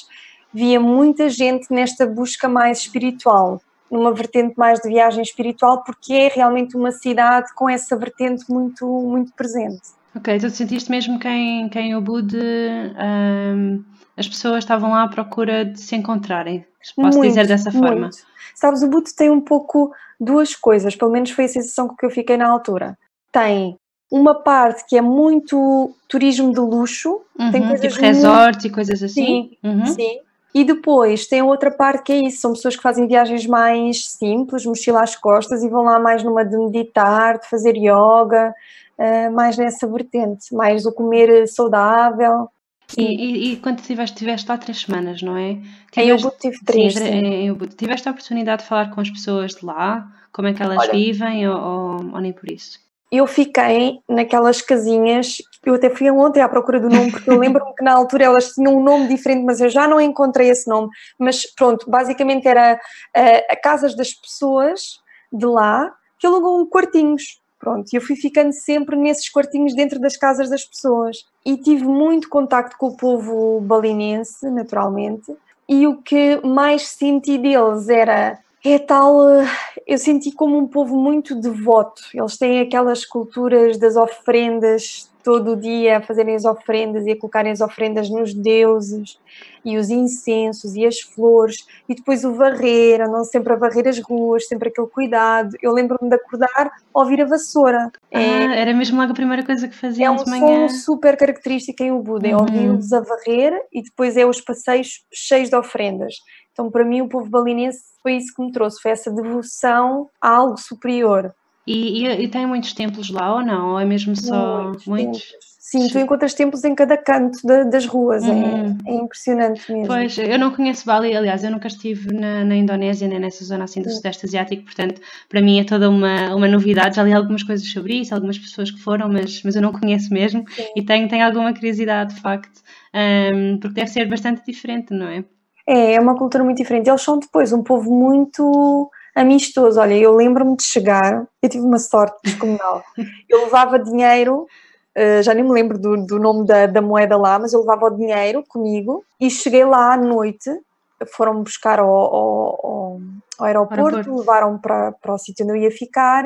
via 0.52 0.78
muita 0.78 1.28
gente 1.28 1.66
nesta 1.72 2.06
busca 2.06 2.48
mais 2.48 2.78
espiritual, 2.78 3.60
numa 3.94 4.12
vertente 4.12 4.54
mais 4.58 4.80
de 4.80 4.88
viagem 4.88 5.22
espiritual, 5.22 5.82
porque 5.82 6.12
é 6.12 6.28
realmente 6.28 6.76
uma 6.76 6.90
cidade 6.90 7.54
com 7.54 7.68
essa 7.68 7.96
vertente 7.96 8.44
muito, 8.50 8.86
muito 8.86 9.32
presente. 9.32 9.80
Ok, 10.16 10.34
então 10.34 10.50
sentiste 10.50 10.90
mesmo 10.90 11.18
que 11.18 11.28
em, 11.28 11.68
que 11.68 11.78
em 11.78 11.96
Ubud 11.96 12.36
um, 12.36 13.84
as 14.16 14.28
pessoas 14.28 14.58
estavam 14.58 14.90
lá 14.90 15.04
à 15.04 15.08
procura 15.08 15.64
de 15.64 15.80
se 15.80 15.96
encontrarem, 15.96 16.64
posso 16.94 17.18
muito, 17.18 17.30
dizer 17.30 17.46
dessa 17.46 17.72
forma? 17.72 18.02
Muito. 18.02 18.16
Sabes, 18.54 18.82
o 18.82 18.86
Ubud 18.86 19.12
tem 19.16 19.30
um 19.30 19.40
pouco 19.40 19.92
duas 20.20 20.54
coisas, 20.54 20.94
pelo 20.94 21.10
menos 21.10 21.30
foi 21.30 21.46
a 21.46 21.48
sensação 21.48 21.88
com 21.88 21.96
que 21.96 22.06
eu 22.06 22.10
fiquei 22.10 22.36
na 22.36 22.48
altura. 22.48 22.96
Tem 23.32 23.76
uma 24.10 24.34
parte 24.34 24.84
que 24.86 24.96
é 24.96 25.02
muito 25.02 25.92
turismo 26.08 26.52
de 26.52 26.60
luxo, 26.60 27.20
uhum, 27.36 27.50
tem 27.50 27.66
coisas 27.66 27.92
tipo 27.92 28.06
resort 28.06 28.66
e 28.66 28.70
coisas 28.70 29.02
assim. 29.02 29.24
Sim, 29.24 29.68
uhum. 29.68 29.86
sim. 29.86 30.20
E 30.54 30.62
depois 30.62 31.26
tem 31.26 31.42
outra 31.42 31.70
parte 31.70 32.04
que 32.04 32.12
é 32.12 32.28
isso, 32.28 32.40
são 32.40 32.52
pessoas 32.52 32.76
que 32.76 32.82
fazem 32.82 33.08
viagens 33.08 33.44
mais 33.44 34.06
simples, 34.06 34.64
mochila 34.64 35.02
às 35.02 35.16
costas 35.16 35.64
e 35.64 35.68
vão 35.68 35.82
lá 35.82 35.98
mais 35.98 36.22
numa 36.22 36.44
de 36.44 36.56
meditar, 36.56 37.40
de 37.40 37.48
fazer 37.48 37.76
yoga, 37.76 38.54
uh, 38.96 39.32
mais 39.32 39.58
nessa 39.58 39.84
vertente, 39.88 40.54
mais 40.54 40.86
o 40.86 40.92
comer 40.92 41.48
saudável. 41.48 42.48
E, 42.96 43.02
e, 43.02 43.52
e, 43.52 43.56
quando 43.56 43.80
tiveste, 43.80 44.16
tiveste 44.16 44.48
lá 44.48 44.56
três 44.56 44.82
semanas, 44.82 45.22
não 45.22 45.36
é? 45.36 45.54
Tiveste, 45.90 46.00
em 46.00 46.12
Ubud 46.12 46.36
tive 46.38 46.64
três. 46.64 46.96
Em. 46.96 47.54
Tiveste 47.76 48.08
a 48.08 48.12
oportunidade 48.12 48.62
de 48.62 48.68
falar 48.68 48.90
com 48.94 49.00
as 49.00 49.10
pessoas 49.10 49.54
de 49.56 49.64
lá? 49.64 50.06
Como 50.30 50.46
é 50.46 50.52
que 50.52 50.62
elas 50.62 50.78
Olha, 50.78 50.92
vivem 50.92 51.48
ou, 51.48 51.56
ou, 51.56 52.12
ou 52.12 52.20
nem 52.20 52.32
por 52.32 52.48
isso? 52.48 52.78
Eu 53.10 53.26
fiquei 53.26 54.00
naquelas 54.08 54.60
casinhas, 54.60 55.36
eu 55.64 55.74
até 55.74 55.88
fui 55.88 56.10
ontem 56.10 56.40
à 56.40 56.48
procura 56.48 56.80
do 56.80 56.88
nome, 56.88 57.10
porque 57.10 57.30
eu 57.30 57.38
lembro-me 57.38 57.74
que 57.74 57.84
na 57.84 57.92
altura 57.92 58.24
elas 58.24 58.48
tinham 58.48 58.76
um 58.76 58.82
nome 58.82 59.08
diferente, 59.08 59.44
mas 59.44 59.60
eu 59.60 59.68
já 59.68 59.86
não 59.86 60.00
encontrei 60.00 60.50
esse 60.50 60.68
nome. 60.68 60.88
Mas 61.18 61.46
pronto, 61.54 61.88
basicamente 61.88 62.46
era 62.46 62.74
uh, 62.74 63.62
casas 63.62 63.96
das 63.96 64.12
pessoas 64.12 65.00
de 65.32 65.46
lá 65.46 65.92
que 66.18 66.26
alugam 66.26 66.66
quartinhos. 66.66 67.40
Pronto, 67.58 67.88
eu 67.92 68.00
fui 68.00 68.16
ficando 68.16 68.52
sempre 68.52 68.94
nesses 68.94 69.30
quartinhos 69.30 69.74
dentro 69.74 69.98
das 69.98 70.16
casas 70.16 70.50
das 70.50 70.64
pessoas. 70.64 71.24
E 71.46 71.56
tive 71.56 71.84
muito 71.84 72.28
contacto 72.28 72.76
com 72.76 72.88
o 72.88 72.96
povo 72.96 73.60
balinense, 73.60 74.50
naturalmente. 74.50 75.34
E 75.68 75.86
o 75.86 76.02
que 76.02 76.44
mais 76.44 76.88
senti 76.88 77.38
deles 77.38 77.88
era 77.88 78.38
é 78.64 78.78
tal. 78.78 79.18
Eu 79.86 79.98
senti 79.98 80.32
como 80.32 80.56
um 80.58 80.66
povo 80.66 80.96
muito 80.96 81.34
devoto. 81.34 82.02
Eles 82.14 82.36
têm 82.38 82.60
aquelas 82.60 83.04
culturas 83.04 83.78
das 83.78 83.96
ofrendas 83.96 85.12
todo 85.24 85.52
o 85.52 85.56
dia 85.56 85.96
a 85.96 86.02
fazerem 86.02 86.34
as 86.34 86.44
ofrendas 86.44 87.06
e 87.06 87.12
a 87.12 87.18
colocarem 87.18 87.50
as 87.50 87.62
ofrendas 87.62 88.10
nos 88.10 88.34
deuses 88.34 89.18
e 89.64 89.78
os 89.78 89.88
incensos 89.88 90.76
e 90.76 90.84
as 90.84 91.00
flores 91.00 91.66
e 91.88 91.94
depois 91.94 92.24
o 92.24 92.34
varrer, 92.34 93.00
andam 93.00 93.24
sempre 93.24 93.54
a 93.54 93.56
varrer 93.56 93.88
as 93.88 93.98
ruas, 93.98 94.46
sempre 94.46 94.68
aquele 94.68 94.86
cuidado. 94.86 95.56
Eu 95.62 95.72
lembro-me 95.72 96.10
de 96.10 96.14
acordar 96.14 96.70
ouvir 96.92 97.22
a 97.22 97.24
vassoura. 97.24 97.90
Ah, 98.12 98.20
é, 98.20 98.60
era 98.60 98.74
mesmo 98.74 99.00
logo 99.00 99.12
a 99.12 99.14
primeira 99.14 99.42
coisa 99.42 99.66
que 99.66 99.74
fazia 99.74 100.06
é 100.06 100.10
um 100.10 100.16
de 100.16 100.28
manhã. 100.28 100.68
som 100.68 100.76
super 100.76 101.16
característico 101.16 101.82
em 101.82 101.90
Ubud, 101.90 102.28
é 102.28 102.36
uhum. 102.36 102.42
ouvi-los 102.42 102.92
a 102.92 103.00
varrer 103.00 103.58
e 103.72 103.82
depois 103.82 104.18
é 104.18 104.26
os 104.26 104.42
passeios 104.42 105.04
cheios 105.10 105.48
de 105.48 105.56
ofrendas. 105.56 106.14
Então, 106.54 106.70
para 106.70 106.84
mim, 106.84 107.00
o 107.00 107.08
povo 107.08 107.28
balinense 107.28 107.80
foi 108.00 108.14
isso 108.14 108.32
que 108.32 108.40
me 108.40 108.52
trouxe, 108.52 108.80
foi 108.80 108.92
essa 108.92 109.10
devoção 109.10 110.08
a 110.22 110.28
algo 110.30 110.56
superior. 110.56 111.34
E, 111.66 112.06
e, 112.06 112.24
e, 112.24 112.28
tem 112.28 112.46
muitos 112.46 112.72
templos 112.72 113.10
lá 113.10 113.34
ou 113.34 113.44
não? 113.44 113.72
Ou 113.72 113.80
é 113.80 113.84
mesmo 113.84 114.14
só 114.14 114.64
muitos? 114.64 114.86
muitos? 114.86 115.22
Sim, 115.58 115.88
tu 115.88 115.98
encontras 115.98 116.34
templos 116.34 116.62
em 116.62 116.74
cada 116.74 116.96
canto 116.96 117.38
de, 117.42 117.64
das 117.64 117.86
ruas, 117.86 118.22
é, 118.22 118.28
uhum. 118.28 118.78
é, 118.86 118.92
é, 118.92 118.94
impressionante 118.96 119.72
mesmo. 119.72 119.88
Pois, 119.88 120.16
eu 120.18 120.38
não 120.38 120.52
conheço 120.52 120.84
Bali, 120.84 121.16
aliás, 121.16 121.42
eu 121.42 121.50
nunca 121.50 121.66
estive 121.66 122.12
na, 122.12 122.44
na 122.44 122.54
Indonésia 122.54 123.08
nem 123.08 123.18
nessa 123.18 123.42
zona 123.44 123.64
assim 123.64 123.80
do 123.80 123.88
Sim. 123.88 123.96
Sudeste 123.96 124.26
Asiático, 124.26 124.62
portanto, 124.62 125.00
para 125.26 125.40
mim 125.40 125.58
é 125.58 125.64
toda 125.64 125.88
uma, 125.88 126.34
uma 126.34 126.46
novidade. 126.46 126.96
Já 126.96 127.02
li 127.02 127.12
algumas 127.12 127.42
coisas 127.42 127.66
sobre 127.66 127.94
isso, 127.94 128.14
algumas 128.14 128.38
pessoas 128.38 128.70
que 128.70 128.78
foram, 128.78 129.08
mas, 129.08 129.42
mas 129.42 129.56
eu 129.56 129.62
não 129.62 129.72
conheço 129.72 130.12
mesmo 130.12 130.44
Sim. 130.50 130.66
e 130.76 130.82
tenho, 130.82 131.08
tenho 131.08 131.24
alguma 131.24 131.52
curiosidade, 131.54 132.14
de 132.14 132.20
facto, 132.20 132.62
um, 133.34 133.58
porque 133.58 133.74
deve 133.74 133.90
ser 133.90 134.06
bastante 134.06 134.42
diferente, 134.46 134.92
não 134.92 135.08
é? 135.08 135.24
É, 135.66 135.94
é 135.94 136.00
uma 136.00 136.16
cultura 136.16 136.44
muito 136.44 136.58
diferente. 136.58 136.88
Eles 136.88 137.02
são 137.02 137.18
depois 137.18 137.52
um 137.52 137.62
povo 137.62 137.90
muito 137.90 138.90
amistoso. 139.14 139.80
Olha, 139.80 139.94
eu 139.94 140.14
lembro-me 140.14 140.56
de 140.56 140.64
chegar, 140.64 141.26
eu 141.42 141.48
tive 141.48 141.64
uma 141.64 141.78
sorte 141.78 142.16
descomunal. 142.24 142.82
Eu 143.28 143.44
levava 143.44 143.78
dinheiro, 143.78 144.46
uh, 144.96 145.22
já 145.22 145.34
nem 145.34 145.44
me 145.44 145.50
lembro 145.50 145.78
do, 145.78 146.06
do 146.06 146.18
nome 146.18 146.46
da, 146.46 146.66
da, 146.66 146.82
moeda 146.82 147.16
lá, 147.16 147.38
mas 147.38 147.52
eu 147.52 147.60
levava 147.60 147.86
o 147.86 147.96
dinheiro 147.96 148.44
comigo 148.46 149.04
e 149.20 149.30
cheguei 149.30 149.64
lá 149.64 149.94
à 149.94 149.96
noite. 149.96 150.50
Foram-me 151.12 151.42
buscar 151.42 151.80
ao, 151.80 151.88
ao, 151.88 152.14
ao, 152.14 153.00
ao 153.38 153.46
aeroporto, 153.46 153.96
aeroporto, 153.96 154.16
levaram-me 154.16 154.58
para, 154.58 154.92
para 154.92 155.14
o 155.14 155.18
sítio 155.18 155.44
onde 155.44 155.58
eu 155.58 155.62
ia 155.62 155.70
ficar 155.70 156.24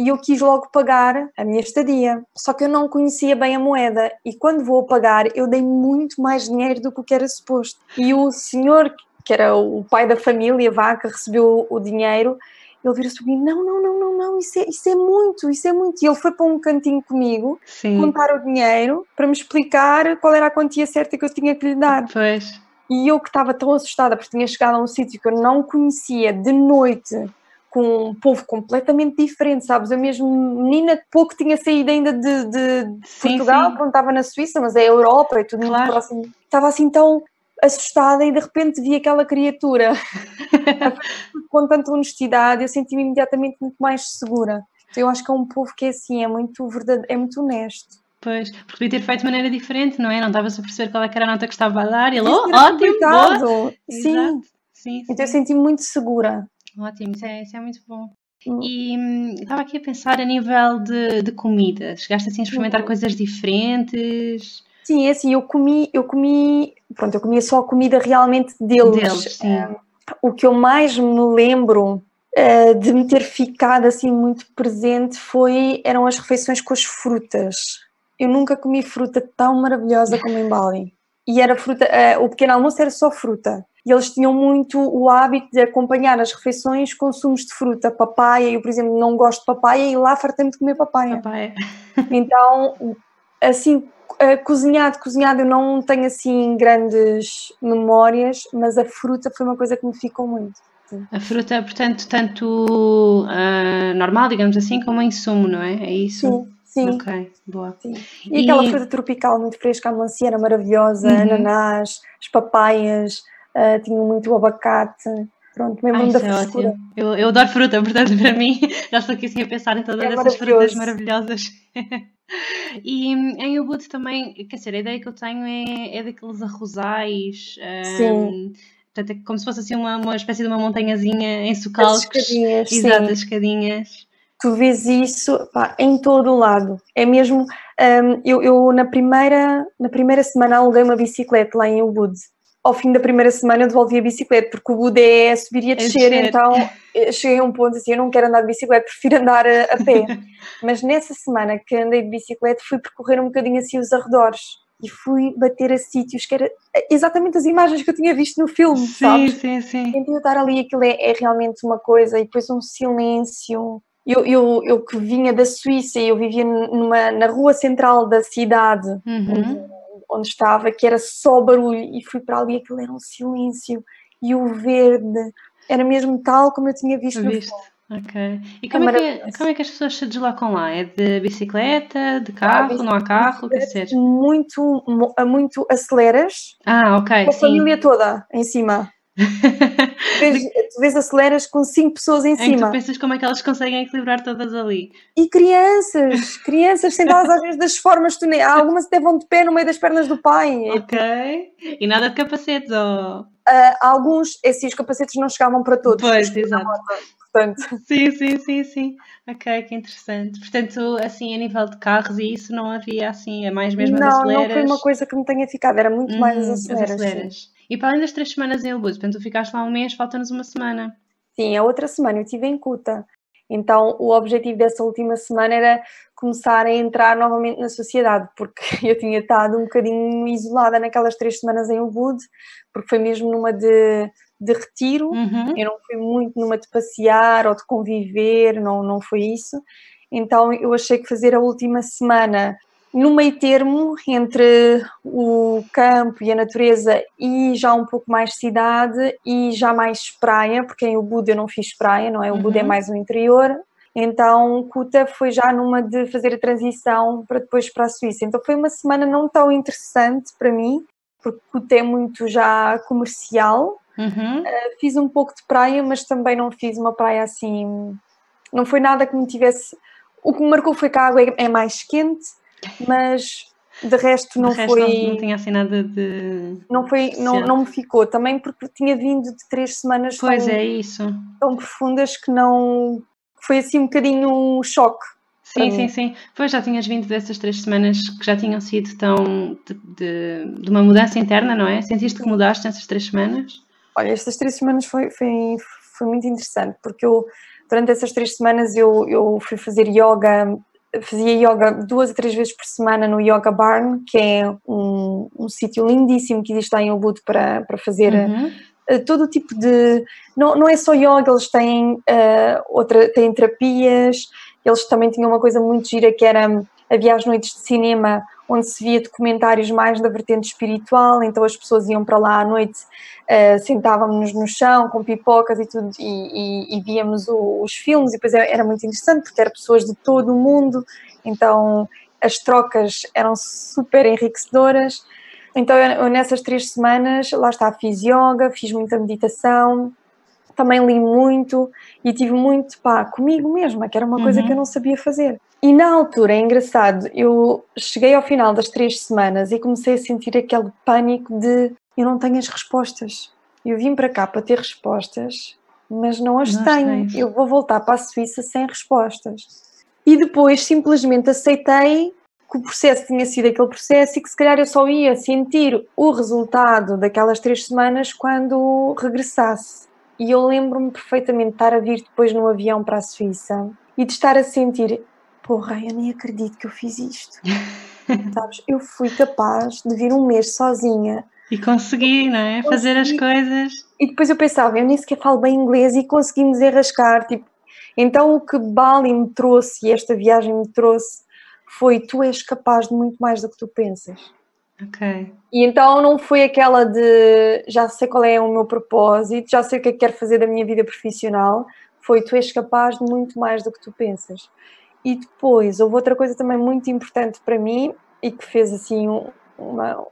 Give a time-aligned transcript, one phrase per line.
[0.00, 2.22] e eu quis logo pagar a minha estadia.
[2.34, 6.22] Só que eu não conhecia bem a moeda e quando vou pagar eu dei muito
[6.22, 7.78] mais dinheiro do que o que era suposto.
[7.98, 8.90] E o senhor
[9.22, 12.38] que era o pai da família, vá, que recebeu o dinheiro,
[12.82, 15.68] ele vira-se para mim, não, não, não, não, não, isso é, isso é muito, isso
[15.68, 16.02] é muito.
[16.02, 18.00] E ele foi para um cantinho comigo, Sim.
[18.00, 21.66] contar o dinheiro, para me explicar qual era a quantia certa que eu tinha que
[21.66, 22.06] lhe dar.
[22.10, 22.58] Pois.
[22.88, 25.62] E eu que estava tão assustada, porque tinha chegado a um sítio que eu não
[25.62, 27.30] conhecia, de noite,
[27.70, 29.92] com um povo completamente diferente, sabes?
[29.92, 30.28] Eu mesmo,
[30.62, 33.76] menina, pouco tinha saído ainda de, de sim, Portugal, sim.
[33.76, 35.76] quando estava na Suíça, mas é a Europa, é tudo claro.
[35.76, 36.34] muito próximo.
[36.44, 37.22] Estava assim tão
[37.62, 39.92] assustada e de repente vi aquela criatura
[41.48, 44.62] com tanta honestidade, eu senti-me imediatamente muito mais segura.
[44.90, 47.40] Então, eu acho que é um povo que é assim, é muito verdade, é muito
[47.40, 48.00] honesto.
[48.20, 50.20] Pois, porque podia ter feito de maneira diferente, não é?
[50.20, 52.12] Não estava-se a perceber qual é era a nota que estava a dar.
[52.12, 54.42] E ele, oh, ótimo, sim,
[54.74, 55.02] sim.
[55.08, 56.46] Então eu senti-me muito segura.
[56.78, 58.08] Ótimo, isso é, isso é muito bom.
[58.46, 58.60] Hum.
[58.62, 61.96] E hum, estava aqui a pensar a nível de, de comida.
[61.96, 62.86] Chegaste assim a experimentar hum.
[62.86, 64.64] coisas diferentes?
[64.84, 68.90] Sim, é assim, eu comi, eu comi, pronto, eu comia só a comida realmente deles.
[68.90, 69.76] deles uh,
[70.22, 72.02] o que eu mais me lembro
[72.36, 77.80] uh, de me ter ficado assim muito presente foi, eram as refeições com as frutas.
[78.18, 80.92] Eu nunca comi fruta tão maravilhosa como em Bali.
[81.26, 83.64] E era fruta, uh, o pequeno almoço era só fruta.
[83.84, 88.50] E eles tinham muito o hábito de acompanhar as refeições com sumos de fruta, papaya.
[88.50, 91.16] Eu, por exemplo, não gosto de papaya e lá fartei-me de comer papaya.
[91.16, 91.54] papaya.
[92.10, 92.96] Então,
[93.40, 99.56] assim, uh, cozinhado, cozinhado eu não tenho assim grandes memórias, mas a fruta foi uma
[99.56, 100.58] coisa que me ficou muito.
[100.86, 101.06] Sim.
[101.12, 105.74] A fruta, portanto, tanto uh, normal, digamos assim, como em sumo, não é?
[105.74, 106.26] É isso?
[106.26, 106.48] Sim.
[106.70, 106.90] Sim.
[106.90, 107.76] Ok, boa.
[107.80, 107.94] Sim.
[108.30, 111.22] E, e, aquela fruta tropical muito fresca, a melancia maravilhosa, uhum.
[111.22, 113.18] ananás, as papaias,
[113.56, 115.10] uh, tinham muito abacate.
[115.52, 116.74] Pronto, mesmo Ai, da é frescura.
[116.96, 118.60] Eu, eu adoro fruta, portanto, para mim,
[118.92, 121.50] já estou aqui assim a pensar em todas é essas frutas maravilhosas.
[122.84, 127.56] e em Ubud também, quer dizer, a ideia que eu tenho é, é daqueles arrozais.
[127.96, 128.12] Sim.
[128.12, 128.52] Um,
[128.94, 131.96] portanto, é como se fosse assim uma, uma espécie de uma montanhazinha em socalcos.
[131.96, 133.12] As escadinhas, Exato, sim.
[133.12, 134.09] as escadinhas.
[134.40, 136.76] Tu vês isso pá, em todo o lado.
[136.94, 137.44] É mesmo.
[137.80, 142.14] Um, eu, eu na, primeira, na primeira semana aluguei uma bicicleta lá em Ubud
[142.62, 145.72] ao fim da primeira semana eu devolvi a bicicleta, porque o Buda é subir e
[145.72, 146.52] a descer, é então
[147.12, 149.84] cheguei a um ponto assim, eu não quero andar de bicicleta, prefiro andar a, a
[149.84, 150.04] pé.
[150.62, 154.40] Mas nessa semana que andei de bicicleta fui percorrer um bocadinho assim os arredores
[154.82, 156.50] e fui bater a sítios que era
[156.90, 159.34] exatamente as imagens que eu tinha visto no filme, sim, sabes?
[159.34, 163.82] Sim, sim, Então estar ali, aquilo é, é, realmente uma coisa e depois um silêncio.
[164.10, 168.22] Eu, eu, eu que vinha da Suíça e eu vivia numa, na rua central da
[168.22, 169.70] cidade, uhum
[170.10, 173.84] onde estava, que era só barulho, e fui para ali, aquilo era um silêncio,
[174.20, 175.32] e o verde
[175.68, 177.52] era mesmo tal como eu tinha visto, visto.
[177.52, 178.40] no Ok.
[178.62, 180.70] E como é, que, como é que as pessoas se deslocam lá?
[180.70, 183.48] É de bicicleta, de carro, ah, não há carro?
[183.48, 184.84] Quer Muito,
[185.26, 186.56] muito aceleras.
[186.64, 187.24] Ah, ok.
[187.24, 188.92] Com a família toda em cima.
[189.16, 192.68] Tu, vês, aceleras com cinco pessoas em, cima.
[192.68, 194.90] tu pensas como é que elas conseguem equilibrar todas ali.
[195.16, 199.44] E crianças, crianças sentadas às vezes das formas, tu nem, algumas até vão de pé
[199.44, 200.70] no meio das pernas do pai.
[200.70, 200.98] Ok.
[201.80, 203.20] E nada de capacetes, ou...
[203.20, 206.08] Uh, alguns, é assim, os capacetes não chegavam para todos.
[206.08, 206.66] Pois, exato.
[207.32, 207.62] Portanto.
[207.86, 208.96] Sim, sim, sim, sim.
[209.28, 210.40] Ok, que interessante.
[210.40, 214.08] Portanto, assim, a nível de carros e isso não havia assim, é mais mesmo não,
[214.08, 214.48] as aceleras?
[214.48, 216.90] Não, foi uma coisa que me tenha ficado, era muito mais as aceleras.
[216.90, 217.59] Hum, As aceleras.
[217.70, 220.30] E para além das três semanas em Elbus, portanto, tu ficaste lá um mês, falta-nos
[220.32, 220.94] uma semana.
[221.34, 223.06] Sim, a outra semana eu estive em Cuta.
[223.48, 225.82] Então, o objetivo dessa última semana era
[226.14, 231.40] começar a entrar novamente na sociedade, porque eu tinha estado um bocadinho isolada naquelas três
[231.40, 232.18] semanas em Ubud,
[232.72, 234.10] porque foi mesmo numa de,
[234.40, 235.54] de retiro, Uhum.
[235.56, 239.60] eu não fui muito numa de passear ou de conviver, não, não foi isso.
[240.12, 242.56] Então, eu achei que fazer a última semana
[242.92, 249.16] no meio termo entre o campo e a natureza e já um pouco mais cidade
[249.24, 252.32] e já mais praia, porque em Ubud eu não fiz praia, não é?
[252.32, 252.68] O Ubud é Uhum.
[252.68, 253.56] mais o interior.
[253.94, 258.24] Então, Kuta foi já numa de fazer a transição para depois para a Suíça.
[258.24, 260.84] Então, foi uma semana não tão interessante para mim,
[261.22, 263.78] porque Kuta é muito já comercial.
[263.98, 264.42] Uhum.
[264.80, 267.96] Fiz um pouco de praia, mas também não fiz uma praia assim.
[268.52, 269.76] Não foi nada que me tivesse.
[270.22, 272.24] O que me marcou foi que a água é- é mais quente,
[272.86, 273.50] mas
[273.82, 274.80] de resto não de resto, foi.
[274.80, 276.58] não, não tinha assim nada de.
[276.70, 280.54] Não, foi, não, não me ficou, também porque tinha vindo de três semanas Pois tão,
[280.54, 281.14] é, isso.
[281.38, 283.02] tão profundas que não.
[283.42, 285.04] Foi assim um bocadinho um choque.
[285.42, 286.14] Sim, sim, sim.
[286.36, 289.58] Pois já tinhas vindo dessas três semanas que já tinham sido tão.
[289.66, 291.82] de, de, de uma mudança interna, não é?
[291.82, 293.52] Sentiste que mudaste nessas três semanas?
[293.96, 295.56] Olha, estas três semanas foi, foi,
[295.98, 297.24] foi muito interessante, porque eu,
[297.68, 300.56] durante essas três semanas, eu, eu fui fazer yoga,
[301.02, 305.48] fazia yoga duas a três vezes por semana no Yoga Barn, que é um, um
[305.48, 308.50] sítio lindíssimo que existe lá em Ubud para, para fazer Uhum.
[308.88, 310.04] eh, todo o tipo de.
[310.36, 314.28] Não, não é só yoga, eles têm, eh, outra, têm terapias,
[314.64, 316.62] eles também tinham uma coisa muito gira que era.
[316.90, 321.56] Havia as noites de cinema onde se via documentários mais da vertente espiritual, então as
[321.56, 322.80] pessoas iam para lá à noite,
[323.28, 326.04] eh, sentávamos no chão com pipocas e tudo, e,
[326.74, 329.94] e- e víamos o- os filmes, e depois era, muito interessante porque eram pessoas de
[329.94, 330.84] todo o mundo,
[331.24, 331.88] então
[332.20, 335.04] as trocas eram super enriquecedoras.
[335.54, 339.92] Então, eu, nessas três semanas, lá está, fiz yoga, fiz muita meditação,
[340.56, 341.70] também li muito
[342.04, 344.46] e tive muito, pá, comigo mesma, que era uma coisa Uhum.
[344.46, 345.40] que eu não sabia fazer.
[345.62, 349.98] E na altura, é engraçado, eu cheguei ao final das três semanas e comecei a
[349.98, 353.30] sentir aquele pânico de eu não tenho as respostas.
[353.64, 355.58] Eu vim para cá para ter respostas,
[355.90, 356.86] mas não as Não tenho.
[356.86, 357.14] tens.
[357.14, 359.42] Eu vou voltar para a Suíça sem respostas.
[360.06, 362.14] E depois simplesmente aceitei
[362.50, 365.86] que o processo tinha sido aquele processo e que se calhar eu só ia sentir
[365.94, 369.86] o resultado daquelas três semanas quando regressasse.
[370.18, 374.04] E eu lembro-me perfeitamente de estar a vir depois no avião para a Suíça e
[374.04, 375.02] de estar a sentir:
[375.42, 377.40] porra, eu nem acredito que eu fiz isto.
[378.34, 378.62] Sabes?
[378.66, 382.62] Eu fui capaz de vir um mês sozinha E consegui, não é?
[382.62, 383.18] Fazer as Consegui.
[383.18, 383.72] coisas.
[384.00, 387.26] e depois eu pensava, eu nem sequer falo bem inglês e consegui me desenrascar.
[387.26, 387.44] Tipo,
[387.96, 391.22] então o que Bali me trouxe e esta viagem me trouxe
[391.78, 394.20] foi tu és capaz de muito mais do que tu pensas.
[394.82, 395.32] Ok.
[395.52, 399.78] E então não foi aquela de já sei qual é o meu propósito, já sei
[399.78, 401.66] o que é que quero fazer da minha vida profissional.
[402.00, 404.48] Foi tu és capaz de muito mais do que tu pensas.
[405.04, 409.28] E depois houve outra coisa também muito importante para mim e que fez assim um-
[409.58, 410.04] uma,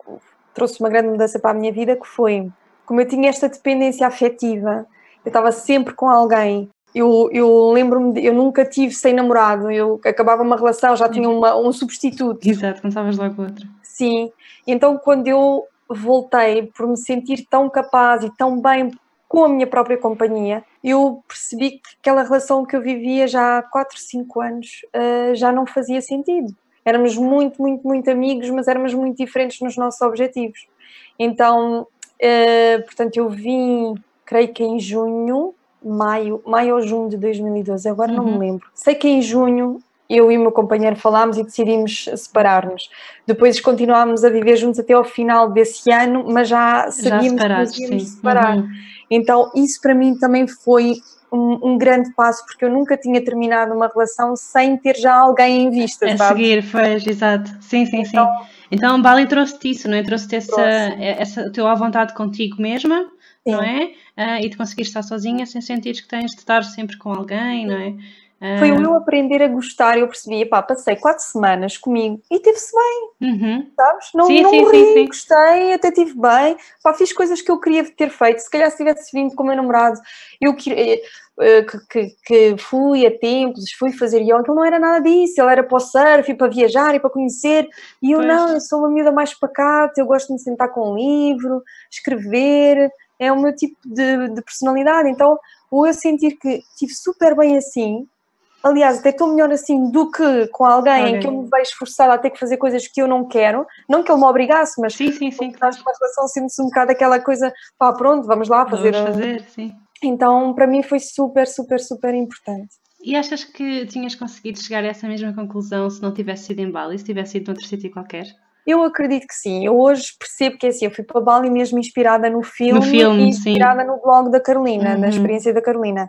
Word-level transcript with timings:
trouxe 0.55 0.81
uma 0.81 0.88
grande 0.88 1.09
mudança 1.09 1.38
para 1.38 1.51
a 1.51 1.55
minha 1.55 1.72
vida, 1.72 1.96
que 1.96 2.07
foi 2.07 2.51
como 2.87 3.01
eu 3.03 3.07
tinha 3.09 3.29
esta 3.29 3.48
dependência 3.51 4.07
afetiva, 4.07 4.87
eu 5.24 5.29
estava 5.29 5.53
sempre 5.53 5.92
com 5.92 6.09
alguém. 6.09 6.70
Eu, 6.94 7.29
eu 7.31 7.70
lembro-me, 7.70 8.24
eu 8.24 8.33
nunca 8.33 8.64
tive 8.64 8.94
sem 8.94 9.12
namorado, 9.12 9.70
eu 9.70 10.01
acabava 10.07 10.42
uma 10.42 10.57
relação, 10.57 10.96
já 10.96 11.07
tinha 11.07 11.29
uma- 11.29 11.55
um 11.55 11.70
substituto. 11.70 12.48
Exato, 12.48 12.88
estavas 12.88 13.18
logo 13.18 13.42
outra. 13.42 13.66
Sim, 13.83 14.33
então 14.66 14.96
quando 14.96 15.29
eu 15.29 15.66
voltei 15.88 16.70
por 16.74 16.87
me 16.87 16.96
sentir 16.96 17.46
tão 17.51 17.68
capaz 17.68 18.24
e 18.24 18.35
tão 18.37 18.59
bem 18.61 18.90
com 19.28 19.44
a 19.44 19.48
minha 19.48 19.66
própria 19.66 19.98
companhia, 19.98 20.64
eu 20.82 21.22
percebi 21.28 21.72
que 21.72 21.80
aquela 22.00 22.22
relação 22.22 22.64
que 22.64 22.74
eu 22.74 22.80
vivia 22.80 23.28
já 23.28 23.58
há 23.58 23.62
4, 23.62 23.98
5 23.98 24.40
anos 24.40 24.86
eh, 24.92 25.34
já 25.34 25.52
não 25.52 25.66
fazia 25.66 26.00
sentido. 26.00 26.54
Éramos 26.84 27.16
muito, 27.16 27.60
muito, 27.60 27.86
muito 27.86 28.10
amigos, 28.10 28.48
mas 28.48 28.66
éramos 28.68 28.94
muito 28.94 29.18
diferentes 29.18 29.60
nos 29.60 29.76
nossos 29.76 30.00
objetivos. 30.00 30.66
Então, 31.18 31.86
eh, 32.18 32.78
portanto, 32.78 33.16
eu 33.18 33.28
vim, 33.28 33.94
creio 34.24 34.48
que 34.54 34.64
em 34.64 34.80
junho, 34.80 35.54
maio, 35.84 36.42
maio 36.46 36.76
ou 36.76 36.80
junho 36.80 37.08
de 37.10 37.18
2012, 37.18 37.86
agora 37.88 38.10
não 38.10 38.24
me 38.24 38.30
Uhum. 38.32 38.38
lembro. 38.38 38.66
Sei 38.74 38.94
que 38.94 39.08
em 39.08 39.20
junho 39.20 39.78
eu 40.08 40.32
e 40.32 40.38
o 40.38 40.40
meu 40.40 40.52
companheiro 40.52 40.96
falámos 40.96 41.36
e 41.36 41.42
decidimos 41.42 42.08
separar-nos. 42.16 42.88
Depois 43.26 43.60
continuámos 43.60 44.24
a 44.24 44.30
viver 44.30 44.56
juntos 44.56 44.80
até 44.80 44.94
ao 44.94 45.04
final 45.04 45.50
desse 45.50 45.92
ano, 45.92 46.24
mas 46.26 46.48
já 46.48 46.84
Já 46.86 46.90
sabíamos 46.90 47.24
que 47.24 47.30
separados, 47.30 47.70
nos 47.72 47.78
íamos 47.78 48.02
separar. 48.08 48.56
Uhum. 48.56 48.68
Então, 49.10 49.50
isso 49.54 49.80
para 49.80 49.94
mim 49.94 50.16
também 50.18 50.46
foi 50.46 50.94
um, 51.30 51.72
um 51.72 51.78
grande 51.78 52.10
passo, 52.14 52.44
porque 52.46 52.64
eu 52.64 52.70
nunca 52.70 52.96
tinha 52.96 53.22
terminado 53.22 53.74
uma 53.74 53.86
relação 53.88 54.34
sem 54.34 54.76
ter 54.78 54.96
já 54.96 55.14
alguém 55.14 55.64
em 55.64 55.70
vista, 55.70 56.06
A 56.06 56.16
sabe? 56.16 56.40
seguir, 56.40 56.64
pois, 56.70 57.06
exato. 57.06 57.50
Sim, 57.60 57.84
sim, 57.84 58.04
sim. 58.04 58.10
Então- 58.16 58.30
Então, 58.70 59.02
Bali 59.02 59.26
trouxe-te 59.26 59.70
isso, 59.70 59.88
não 59.88 59.96
é? 59.96 60.02
Trouxe-te 60.02 60.36
essa, 60.36 60.52
Trouxe. 60.52 61.02
essa, 61.02 61.50
teu 61.52 61.66
à 61.66 61.74
vontade 61.74 62.14
contigo 62.14 62.60
mesma, 62.60 63.04
Sim. 63.46 63.52
não 63.52 63.62
é? 63.62 63.90
Ah, 64.16 64.40
e 64.42 64.48
de 64.48 64.56
conseguir 64.56 64.82
estar 64.82 65.02
sozinha 65.02 65.44
sem 65.46 65.60
sentir 65.60 65.94
que 66.02 66.08
tens 66.08 66.30
de 66.32 66.38
estar 66.38 66.62
sempre 66.64 66.96
com 66.98 67.10
alguém, 67.12 67.66
não 67.66 67.76
é? 67.76 67.94
Foi 68.59 68.70
o 68.70 68.81
eu 68.81 68.94
aprender 68.96 69.42
a 69.42 69.48
gostar, 69.48 69.98
eu 69.98 70.07
percebi, 70.07 70.44
pá, 70.46 70.62
passei 70.62 70.94
quatro 70.96 71.24
semanas 71.24 71.77
comigo 71.77 72.20
e 72.31 72.38
teve-se 72.40 72.72
bem, 72.72 73.31
Uhum. 73.31 73.70
sabes? 73.74 74.07
Não, 74.14 74.27
Sim, 74.27 74.42
não 74.42 74.51
sim, 74.51 74.61
morri, 74.62 74.85
sim, 74.92 75.07
gostei, 75.07 75.72
até 75.72 75.90
tive 75.90 76.14
bem, 76.14 76.57
pá, 76.83 76.94
fiz 76.94 77.12
coisas 77.12 77.42
que 77.42 77.51
eu 77.51 77.59
queria 77.61 77.85
ter 77.96 78.11
feito, 78.11 78.38
se 78.40 78.48
calhar 78.51 78.70
se 78.70 78.77
tivesse 78.77 79.11
vindo 79.12 79.35
com 79.35 79.42
o 79.42 79.46
meu 79.46 79.57
namorado, 79.57 80.01
eu 80.40 80.55
que, 80.55 80.72
eh, 80.72 81.03
eh, 81.40 81.62
que, 81.64 81.79
que- 81.88 82.16
que 82.55 82.57
fui 82.62 83.05
a 83.07 83.18
templos, 83.18 83.72
fui 83.72 83.92
fazer 83.92 84.20
yoga, 84.22 84.44
ele 84.46 84.55
não 84.55 84.64
era 84.64 84.79
nada 84.79 85.01
disso, 85.01 85.40
ele 85.40 85.51
era 85.51 85.62
para 85.64 85.77
o 85.77 85.81
surf, 85.81 86.31
e 86.31 86.35
para 86.37 86.48
viajar 86.48 86.94
e 86.94 87.01
para 87.01 87.11
conhecer, 87.11 87.68
e 88.01 88.12
eu 88.12 88.18
Pois. 88.18 88.29
não, 88.29 88.55
eu 88.55 88.61
sou 88.61 88.79
uma 88.81 88.90
miúda 88.90 89.11
mais 89.12 89.35
pacata, 89.35 90.01
eu 90.01 90.07
gosto 90.07 90.29
de 90.29 90.35
me 90.35 90.38
sentar 90.40 90.70
com 90.72 90.92
um 90.92 90.96
livro, 90.96 91.62
escrever, 91.90 92.88
é 93.18 93.33
o 93.33 93.40
meu 93.40 93.55
tipo 93.55 93.77
de, 93.85 94.29
de 94.29 94.42
personalidade, 94.42 95.09
então, 95.11 95.37
ou 95.70 95.87
eu 95.87 95.92
sentir 95.94 96.37
que 96.38 96.62
estive 96.72 96.92
super 96.94 97.37
bem 97.37 97.57
assim, 97.57 98.07
aliás, 98.62 98.98
até 98.98 99.10
estou 99.10 99.28
melhor 99.28 99.50
assim 99.52 99.90
do 99.90 100.10
que 100.10 100.46
com 100.48 100.64
alguém 100.64 101.16
em 101.16 101.20
que 101.20 101.26
eu 101.26 101.32
me 101.32 101.48
vejo 101.50 101.70
forçada 101.78 102.12
a 102.14 102.18
ter 102.18 102.30
que 102.30 102.38
fazer 102.38 102.56
coisas 102.56 102.86
que 102.88 103.00
eu 103.00 103.06
não 103.08 103.26
quero, 103.26 103.66
não 103.88 104.02
que 104.02 104.10
ele 104.10 104.20
me 104.20 104.26
obrigasse, 104.26 104.80
mas 104.80 104.94
Sim, 104.94 105.12
sim, 105.12 105.30
sim, 105.30 105.50
claro. 105.52 105.74
estás 105.74 105.78
numa 105.78 105.92
relação 106.00 106.28
sentes 106.28 106.58
um 106.58 106.64
bocado 106.64 106.92
aquela 106.92 107.18
coisa, 107.20 107.52
pá, 107.78 107.92
pronto, 107.92 108.26
vamos 108.26 108.48
lá 108.48 108.66
fazer. 108.68 108.92
Vamos 108.92 109.08
fazer, 109.10 109.42
sim. 109.48 109.72
Então, 110.02 110.54
para 110.54 110.66
mim 110.66 110.82
foi 110.82 111.00
super, 111.00 111.46
super, 111.46 111.80
super 111.80 112.14
importante. 112.14 112.68
E 113.02 113.14
achas 113.16 113.44
que 113.44 113.86
tinhas 113.86 114.14
conseguido 114.14 114.60
chegar 114.60 114.82
a 114.84 114.88
essa 114.88 115.06
mesma 115.06 115.32
conclusão 115.32 115.88
se 115.88 116.02
não 116.02 116.12
tivesse 116.12 116.44
sido 116.46 116.60
em 116.60 116.70
Bali, 116.70 116.98
se 116.98 117.04
tivesse 117.04 117.32
sido 117.32 117.48
noutro 117.48 117.66
sítio 117.66 117.90
qualquer? 117.92 118.26
Eu 118.66 118.82
acredito 118.82 119.26
que 119.26 119.34
sim. 119.34 119.64
Eu 119.64 119.78
hoje 119.80 120.08
percebo 120.18 120.58
que 120.58 120.66
é 120.66 120.68
assim. 120.68 120.84
Eu 120.84 120.90
fui 120.90 121.02
para 121.02 121.20
Bali 121.20 121.48
mesmo 121.48 121.78
inspirada 121.78 122.28
no 122.28 122.42
filme, 122.42 122.82
filme, 122.82 123.22
e 123.22 123.28
inspirada 123.28 123.82
no 123.82 123.98
blog 124.02 124.30
da 124.30 124.40
Carolina, 124.40 124.92
Uhum. 124.94 125.00
na 125.00 125.08
experiência 125.08 125.54
da 125.54 125.62
Carolina. 125.62 126.08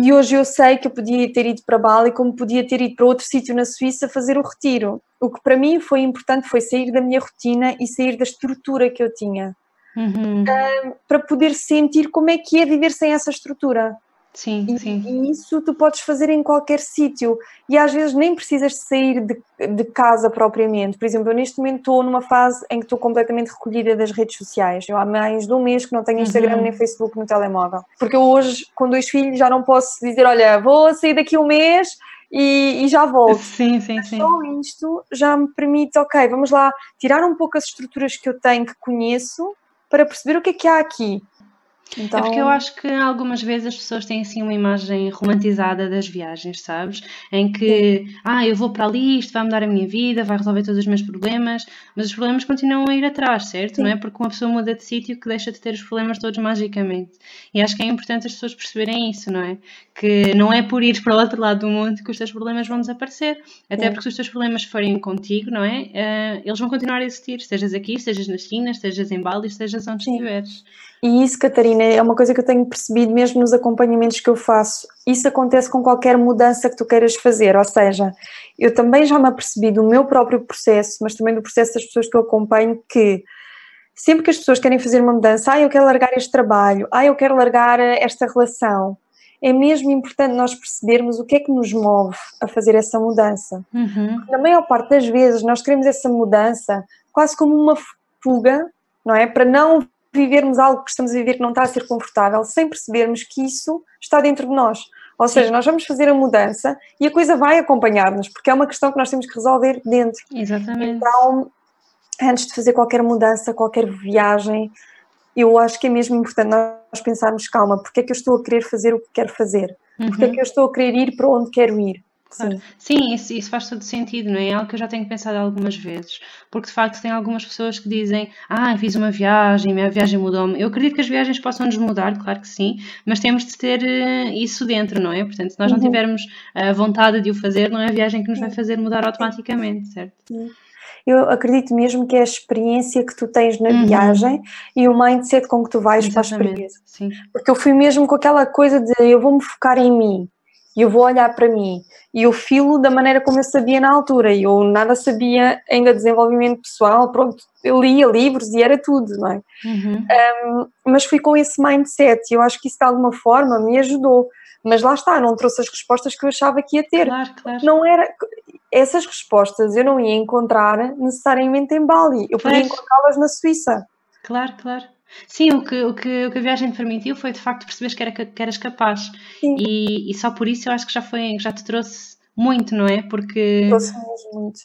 E 0.00 0.12
hoje 0.12 0.36
eu 0.36 0.44
sei 0.44 0.76
que 0.76 0.86
eu 0.86 0.92
podia 0.92 1.32
ter 1.32 1.44
ido 1.44 1.62
para 1.66 1.76
Bali, 1.76 2.12
como 2.12 2.32
podia 2.32 2.64
ter 2.64 2.80
ido 2.80 2.94
para 2.94 3.06
outro 3.06 3.24
sítio 3.26 3.52
na 3.52 3.64
Suíça 3.64 4.08
fazer 4.08 4.38
o 4.38 4.42
retiro. 4.42 5.02
O 5.20 5.28
que 5.28 5.42
para 5.42 5.56
mim 5.56 5.80
foi 5.80 6.00
importante 6.00 6.48
foi 6.48 6.60
sair 6.60 6.92
da 6.92 7.00
minha 7.00 7.18
rotina 7.18 7.74
e 7.80 7.86
sair 7.88 8.16
da 8.16 8.22
estrutura 8.22 8.88
que 8.90 9.02
eu 9.02 9.12
tinha, 9.12 9.56
Uhum. 9.96 10.44
para 11.08 11.18
poder 11.18 11.52
sentir 11.54 12.08
como 12.10 12.30
é 12.30 12.38
que 12.38 12.60
é 12.60 12.64
viver 12.64 12.92
sem 12.92 13.12
essa 13.12 13.30
estrutura. 13.30 13.96
Sim, 14.38 14.66
E, 14.68 14.78
sim. 14.78 15.02
e 15.04 15.30
isso 15.32 15.60
tu 15.62 15.74
podes 15.74 15.98
fazer 15.98 16.30
em 16.30 16.44
qualquer 16.44 16.78
sítio. 16.78 17.36
E 17.68 17.76
às 17.76 17.92
vezes 17.92 18.14
nem 18.14 18.36
precisas 18.36 18.70
de 18.70 18.78
sair 18.78 19.20
de, 19.20 19.36
de 19.66 19.84
casa 19.86 20.30
propriamente. 20.30 20.96
Por 20.96 21.06
exemplo, 21.06 21.28
eu 21.28 21.34
neste 21.34 21.58
momento 21.58 21.78
estou 21.78 22.04
numa 22.04 22.20
fase 22.22 22.64
em 22.70 22.78
que 22.78 22.84
estou 22.84 22.96
completamente 22.98 23.48
recolhida 23.50 23.96
das 23.96 24.12
redes 24.12 24.36
sociais. 24.36 24.86
Eu 24.88 24.96
há 24.96 25.04
mais 25.04 25.44
de 25.44 25.52
um 25.52 25.60
mês 25.60 25.84
que 25.86 25.92
não 25.92 26.04
tenho 26.04 26.20
Instagram 26.20 26.54
Uhum. 26.58 26.62
nem 26.62 26.72
Facebook 26.72 27.18
no 27.18 27.26
telemóvel. 27.26 27.80
Porque 27.98 28.14
eu 28.14 28.22
hoje, 28.22 28.66
com 28.76 28.88
dois 28.88 29.08
filhos, 29.08 29.36
já 29.36 29.50
não 29.50 29.64
posso 29.64 29.98
dizer: 30.00 30.24
olha, 30.24 30.60
vou 30.60 30.94
sair 30.94 31.14
daqui 31.14 31.36
um 31.36 31.44
mês 31.44 31.88
e, 32.30 32.84
e 32.84 32.88
já 32.88 33.06
volto. 33.06 33.40
Sim, 33.42 33.80
sim, 33.80 34.00
sim. 34.04 34.18
Só 34.18 34.40
isto 34.60 35.02
já 35.10 35.36
me 35.36 35.48
permite, 35.48 35.98
ok, 35.98 36.28
vamos 36.28 36.52
lá 36.52 36.70
tirar 36.96 37.24
um 37.24 37.34
pouco 37.34 37.58
as 37.58 37.64
estruturas 37.64 38.16
que 38.16 38.28
eu 38.28 38.38
tenho, 38.38 38.64
que 38.64 38.74
conheço, 38.78 39.52
para 39.90 40.06
perceber 40.06 40.38
o 40.38 40.42
que 40.42 40.50
é 40.50 40.52
que 40.52 40.68
há 40.68 40.78
aqui. 40.78 41.20
Então, 41.96 42.20
É 42.20 42.22
porque 42.22 42.38
eu 42.40 42.48
acho 42.48 42.74
que 42.74 42.86
algumas 42.86 43.42
vezes 43.42 43.68
as 43.68 43.76
pessoas 43.76 44.04
têm 44.04 44.20
assim 44.20 44.42
uma 44.42 44.52
imagem 44.52 45.08
romantizada 45.10 45.88
das 45.88 46.06
viagens, 46.06 46.60
sabes? 46.60 47.02
Em 47.32 47.50
que, 47.50 48.04
ah, 48.24 48.46
eu 48.46 48.54
vou 48.54 48.70
para 48.70 48.84
ali, 48.84 49.18
isto 49.18 49.32
vai 49.32 49.42
mudar 49.42 49.62
a 49.62 49.66
minha 49.66 49.88
vida, 49.88 50.22
vai 50.22 50.36
resolver 50.36 50.62
todos 50.62 50.78
os 50.78 50.86
meus 50.86 51.02
problemas, 51.02 51.64
mas 51.96 52.06
os 52.06 52.14
problemas 52.14 52.44
continuam 52.44 52.88
a 52.88 52.94
ir 52.94 53.04
atrás, 53.04 53.46
certo? 53.46 53.76
Sim. 53.76 53.82
Não 53.82 53.90
é 53.90 53.96
porque 53.96 54.16
uma 54.20 54.28
pessoa 54.28 54.50
muda 54.50 54.74
de 54.74 54.84
sítio 54.84 55.18
que 55.18 55.28
deixa 55.28 55.50
de 55.50 55.60
ter 55.60 55.72
os 55.72 55.82
problemas 55.82 56.18
todos 56.18 56.38
magicamente. 56.38 57.12
E 57.54 57.62
acho 57.62 57.74
que 57.76 57.82
é 57.82 57.86
importante 57.86 58.26
as 58.26 58.34
pessoas 58.34 58.54
perceberem 58.54 59.10
isso, 59.10 59.32
não 59.32 59.40
é? 59.40 59.58
Que 59.98 60.34
não 60.34 60.52
é 60.52 60.62
por 60.62 60.82
ir 60.82 61.02
para 61.02 61.16
o 61.16 61.18
outro 61.18 61.40
lado 61.40 61.60
do 61.60 61.68
mundo 61.68 62.02
que 62.04 62.10
os 62.10 62.18
teus 62.18 62.30
problemas 62.30 62.68
vão 62.68 62.80
desaparecer. 62.80 63.42
Até 63.68 63.86
Sim. 63.86 63.90
porque 63.92 64.02
se 64.02 64.08
os 64.08 64.16
teus 64.16 64.28
problemas 64.28 64.62
forem 64.64 64.98
contigo, 64.98 65.50
não 65.50 65.64
é? 65.64 65.88
Eh, 65.94 66.42
eles 66.44 66.58
vão 66.58 66.68
continuar 66.68 66.98
a 66.98 67.04
existir, 67.04 67.36
estejas 67.38 67.72
aqui, 67.74 67.94
estejas 67.94 68.28
na 68.28 68.36
China, 68.38 68.70
estejas 68.70 69.10
em 69.10 69.20
Bali, 69.20 69.48
estejas 69.48 69.86
onde 69.88 70.04
Sim. 70.04 70.12
estiveres. 70.12 70.64
E 71.02 71.22
isso, 71.22 71.38
Catarina, 71.38 71.82
é 71.82 72.02
uma 72.02 72.16
coisa 72.16 72.34
que 72.34 72.40
eu 72.40 72.44
tenho 72.44 72.66
percebido 72.66 73.12
mesmo 73.12 73.40
nos 73.40 73.52
acompanhamentos 73.52 74.20
que 74.20 74.28
eu 74.28 74.34
faço. 74.34 74.86
Isso 75.06 75.28
acontece 75.28 75.70
com 75.70 75.82
qualquer 75.82 76.18
mudança 76.18 76.68
que 76.68 76.76
tu 76.76 76.84
queiras 76.84 77.14
fazer, 77.14 77.56
ou 77.56 77.64
seja, 77.64 78.12
eu 78.58 78.74
também 78.74 79.04
já 79.04 79.18
me 79.18 79.28
apercebi 79.28 79.70
do 79.70 79.84
meu 79.84 80.04
próprio 80.04 80.40
processo, 80.40 80.98
mas 81.00 81.14
também 81.14 81.34
do 81.34 81.42
processo 81.42 81.74
das 81.74 81.84
pessoas 81.84 82.08
que 82.08 82.16
eu 82.16 82.22
acompanho, 82.22 82.82
que 82.88 83.22
sempre 83.94 84.24
que 84.24 84.30
as 84.30 84.38
pessoas 84.38 84.58
querem 84.58 84.78
fazer 84.78 85.00
uma 85.00 85.12
mudança, 85.12 85.52
ah, 85.52 85.60
eu 85.60 85.68
quero 85.68 85.84
largar 85.84 86.10
este 86.16 86.30
trabalho, 86.30 86.88
ah, 86.90 87.04
eu 87.04 87.14
quero 87.14 87.36
largar 87.36 87.78
esta 87.78 88.26
relação, 88.26 88.96
é 89.40 89.52
mesmo 89.52 89.90
importante 89.90 90.34
nós 90.34 90.54
percebermos 90.54 91.20
o 91.20 91.24
que 91.24 91.36
é 91.36 91.40
que 91.40 91.52
nos 91.52 91.72
move 91.72 92.16
a 92.40 92.48
fazer 92.48 92.74
essa 92.74 92.98
mudança. 92.98 93.64
Uhum. 93.72 94.20
Na 94.28 94.38
maior 94.38 94.62
parte 94.66 94.90
das 94.90 95.06
vezes, 95.06 95.42
nós 95.42 95.62
queremos 95.62 95.86
essa 95.86 96.08
mudança 96.08 96.84
quase 97.12 97.36
como 97.36 97.54
uma 97.54 97.76
fuga, 98.22 98.66
não 99.04 99.14
é? 99.14 99.26
Para 99.26 99.44
não 99.44 99.86
vivermos 100.18 100.58
algo 100.58 100.84
que 100.84 100.90
estamos 100.90 101.12
a 101.12 101.14
viver 101.14 101.34
que 101.34 101.40
não 101.40 101.50
está 101.50 101.62
a 101.62 101.66
ser 101.66 101.86
confortável, 101.86 102.44
sem 102.44 102.68
percebermos 102.68 103.22
que 103.22 103.42
isso 103.44 103.82
está 104.00 104.20
dentro 104.20 104.46
de 104.46 104.54
nós. 104.54 104.80
Ou 105.18 105.26
seja, 105.26 105.50
nós 105.50 105.64
vamos 105.64 105.84
fazer 105.84 106.08
a 106.08 106.14
mudança 106.14 106.78
e 107.00 107.06
a 107.06 107.10
coisa 107.10 107.36
vai 107.36 107.58
acompanhar-nos, 107.58 108.28
porque 108.28 108.50
é 108.50 108.54
uma 108.54 108.66
questão 108.66 108.92
que 108.92 108.98
nós 108.98 109.10
temos 109.10 109.26
que 109.26 109.34
resolver 109.34 109.80
dentro. 109.84 110.22
Exatamente. 110.32 110.90
Então, 110.96 111.50
antes 112.22 112.46
de 112.46 112.54
fazer 112.54 112.72
qualquer 112.72 113.02
mudança, 113.02 113.52
qualquer 113.54 113.86
viagem, 113.86 114.70
eu 115.34 115.58
acho 115.58 115.78
que 115.80 115.86
é 115.86 115.90
mesmo 115.90 116.16
importante 116.16 116.50
nós 116.50 117.00
pensarmos, 117.02 117.48
calma, 117.48 117.78
porque 117.82 118.00
é 118.00 118.02
que 118.02 118.12
eu 118.12 118.16
estou 118.16 118.36
a 118.36 118.42
querer 118.42 118.62
fazer 118.62 118.94
o 118.94 119.00
que 119.00 119.08
quero 119.12 119.28
fazer? 119.30 119.76
Porque 119.96 120.24
é 120.24 120.26
Uhum. 120.28 120.32
que 120.34 120.40
eu 120.40 120.44
estou 120.44 120.64
a 120.66 120.72
querer 120.72 120.94
ir 120.94 121.16
para 121.16 121.28
onde 121.28 121.50
quero 121.50 121.80
ir? 121.80 122.04
Claro. 122.30 122.56
Sim. 122.56 122.62
Sim, 122.78 123.14
isso, 123.14 123.32
isso 123.32 123.50
faz 123.50 123.68
todo 123.68 123.82
sentido, 123.82 124.30
não 124.30 124.38
é? 124.38 124.48
É 124.48 124.52
algo 124.54 124.68
que 124.68 124.74
eu 124.74 124.78
já 124.78 124.86
tenho 124.86 125.08
pensado 125.08 125.38
algumas 125.38 125.76
vezes, 125.76 126.20
porque 126.50 126.66
de 126.68 126.72
facto 126.72 127.00
tem 127.00 127.10
algumas 127.10 127.44
pessoas 127.44 127.78
que 127.78 127.88
dizem, 127.88 128.30
ah, 128.48 128.76
fiz 128.76 128.94
uma 128.94 129.10
viagem, 129.10 129.74
minha 129.74 129.90
viagem 129.90 130.18
mudou-me. 130.18 130.60
Eu 130.60 130.68
acredito 130.68 130.94
que 130.94 131.00
as 131.00 131.08
viagens 131.08 131.38
possam 131.40 131.66
nos 131.66 131.76
mudar, 131.76 132.18
claro 132.18 132.40
que 132.40 132.48
sim, 132.48 132.76
mas 133.06 133.18
temos 133.20 133.44
de 133.44 133.56
ter 133.56 133.82
eh, 133.82 134.34
isso 134.36 134.66
dentro, 134.66 135.00
não 135.00 135.12
é? 135.12 135.24
Portanto, 135.24 135.50
se 135.50 135.58
nós 135.58 135.70
não 135.70 135.78
Uhum. 135.78 135.84
tivermos 135.84 136.22
a 136.54 136.72
vontade 136.72 137.20
de 137.20 137.30
o 137.30 137.34
fazer, 137.34 137.70
não 137.70 137.80
é 137.80 137.86
a 137.88 137.92
viagem 137.92 138.22
que 138.22 138.30
nos 138.30 138.38
vai 138.40 138.50
fazer 138.50 138.76
mudar 138.78 139.06
automaticamente, 139.06 139.88
certo? 139.88 140.14
Eu 141.06 141.30
acredito 141.30 141.74
mesmo 141.74 142.06
que 142.06 142.16
é 142.16 142.20
a 142.20 142.24
experiência 142.24 143.04
que 143.04 143.16
tu 143.16 143.26
tens 143.28 143.58
na 143.58 143.70
Uhum. 143.70 143.86
viagem 143.86 144.42
e 144.76 144.86
o 144.88 144.98
mindset 144.98 145.48
com 145.48 145.64
que 145.64 145.70
tu 145.70 145.80
vais 145.80 146.06
para 146.08 146.20
a 146.20 146.22
Exatamente, 146.22 146.50
experiência. 146.50 146.80
sim. 146.84 147.08
Porque 147.32 147.50
eu 147.50 147.54
fui 147.54 147.72
mesmo 147.72 148.06
com 148.06 148.14
aquela 148.14 148.44
coisa 148.46 148.80
de 148.80 148.92
eu 149.00 149.20
vou 149.20 149.34
me 149.34 149.42
focar 149.42 149.78
em 149.78 149.90
mim 149.90 150.28
e 150.76 150.82
eu 150.82 150.90
vou 150.90 151.02
olhar 151.02 151.34
para 151.34 151.48
mim 151.48 151.82
e 152.12 152.22
eu 152.22 152.32
filo 152.32 152.78
da 152.78 152.90
maneira 152.90 153.20
como 153.20 153.38
eu 153.38 153.44
sabia 153.44 153.80
na 153.80 153.92
altura 153.92 154.32
e 154.32 154.42
eu 154.42 154.64
nada 154.64 154.94
sabia 154.94 155.60
ainda 155.70 155.92
de 155.92 155.98
desenvolvimento 155.98 156.62
pessoal, 156.62 157.12
pronto, 157.12 157.36
eu 157.62 157.80
lia 157.80 158.06
livros 158.06 158.48
e 158.54 158.62
era 158.62 158.80
tudo, 158.80 159.16
não 159.18 159.32
é? 159.32 159.42
Uhum. 159.64 160.68
Mas 160.86 161.04
fui 161.04 161.20
com 161.20 161.36
esse 161.36 161.62
mindset 161.62 162.22
e 162.30 162.34
eu 162.34 162.40
acho 162.40 162.60
que 162.60 162.68
isso 162.68 162.78
de 162.78 162.86
alguma 162.86 163.12
forma 163.12 163.58
me 163.60 163.78
ajudou. 163.78 164.28
Mas 164.64 164.82
lá 164.82 164.94
está, 164.94 165.20
não 165.20 165.36
trouxe 165.36 165.60
as 165.60 165.68
respostas 165.68 166.16
que 166.16 166.24
eu 166.24 166.28
achava 166.28 166.62
que 166.62 166.76
ia 166.76 166.84
ter. 166.88 167.06
Claro, 167.06 167.30
claro. 167.40 167.64
Não 167.64 167.84
era. 167.84 168.12
Essas 168.72 169.06
respostas 169.06 169.76
eu 169.76 169.84
não 169.84 170.00
ia 170.00 170.14
encontrar 170.14 170.76
necessariamente 170.96 171.74
em 171.74 171.86
Bali, 171.86 172.26
eu 172.30 172.38
podia 172.38 172.60
encontrá-las 172.60 173.16
na 173.16 173.28
Suíça. 173.28 173.86
Claro, 174.24 174.54
claro. 174.60 174.84
Sim, 175.26 175.50
o 175.52 175.64
que, 175.64 175.82
o, 175.82 175.94
que, 175.94 176.26
o 176.26 176.30
que 176.30 176.38
a 176.38 176.42
viagem 176.42 176.70
te 176.70 176.76
permitiu 176.76 177.16
foi 177.16 177.32
de 177.32 177.40
facto 177.40 177.64
perceberes 177.64 177.94
que, 177.94 178.02
era, 178.02 178.12
que 178.12 178.42
eras 178.42 178.58
capaz. 178.58 179.10
E, 179.42 180.10
e 180.10 180.14
só 180.14 180.30
por 180.30 180.48
isso 180.48 180.68
eu 180.68 180.72
acho 180.72 180.86
que 180.86 180.92
já, 180.92 181.02
foi, 181.02 181.36
já 181.38 181.52
te 181.52 181.64
trouxe 181.64 182.16
muito, 182.36 182.74
não 182.74 182.86
é? 182.86 183.02
Porque 183.02 183.66
Trouxe 183.68 183.92
mesmo 183.94 184.40
muito. 184.40 184.60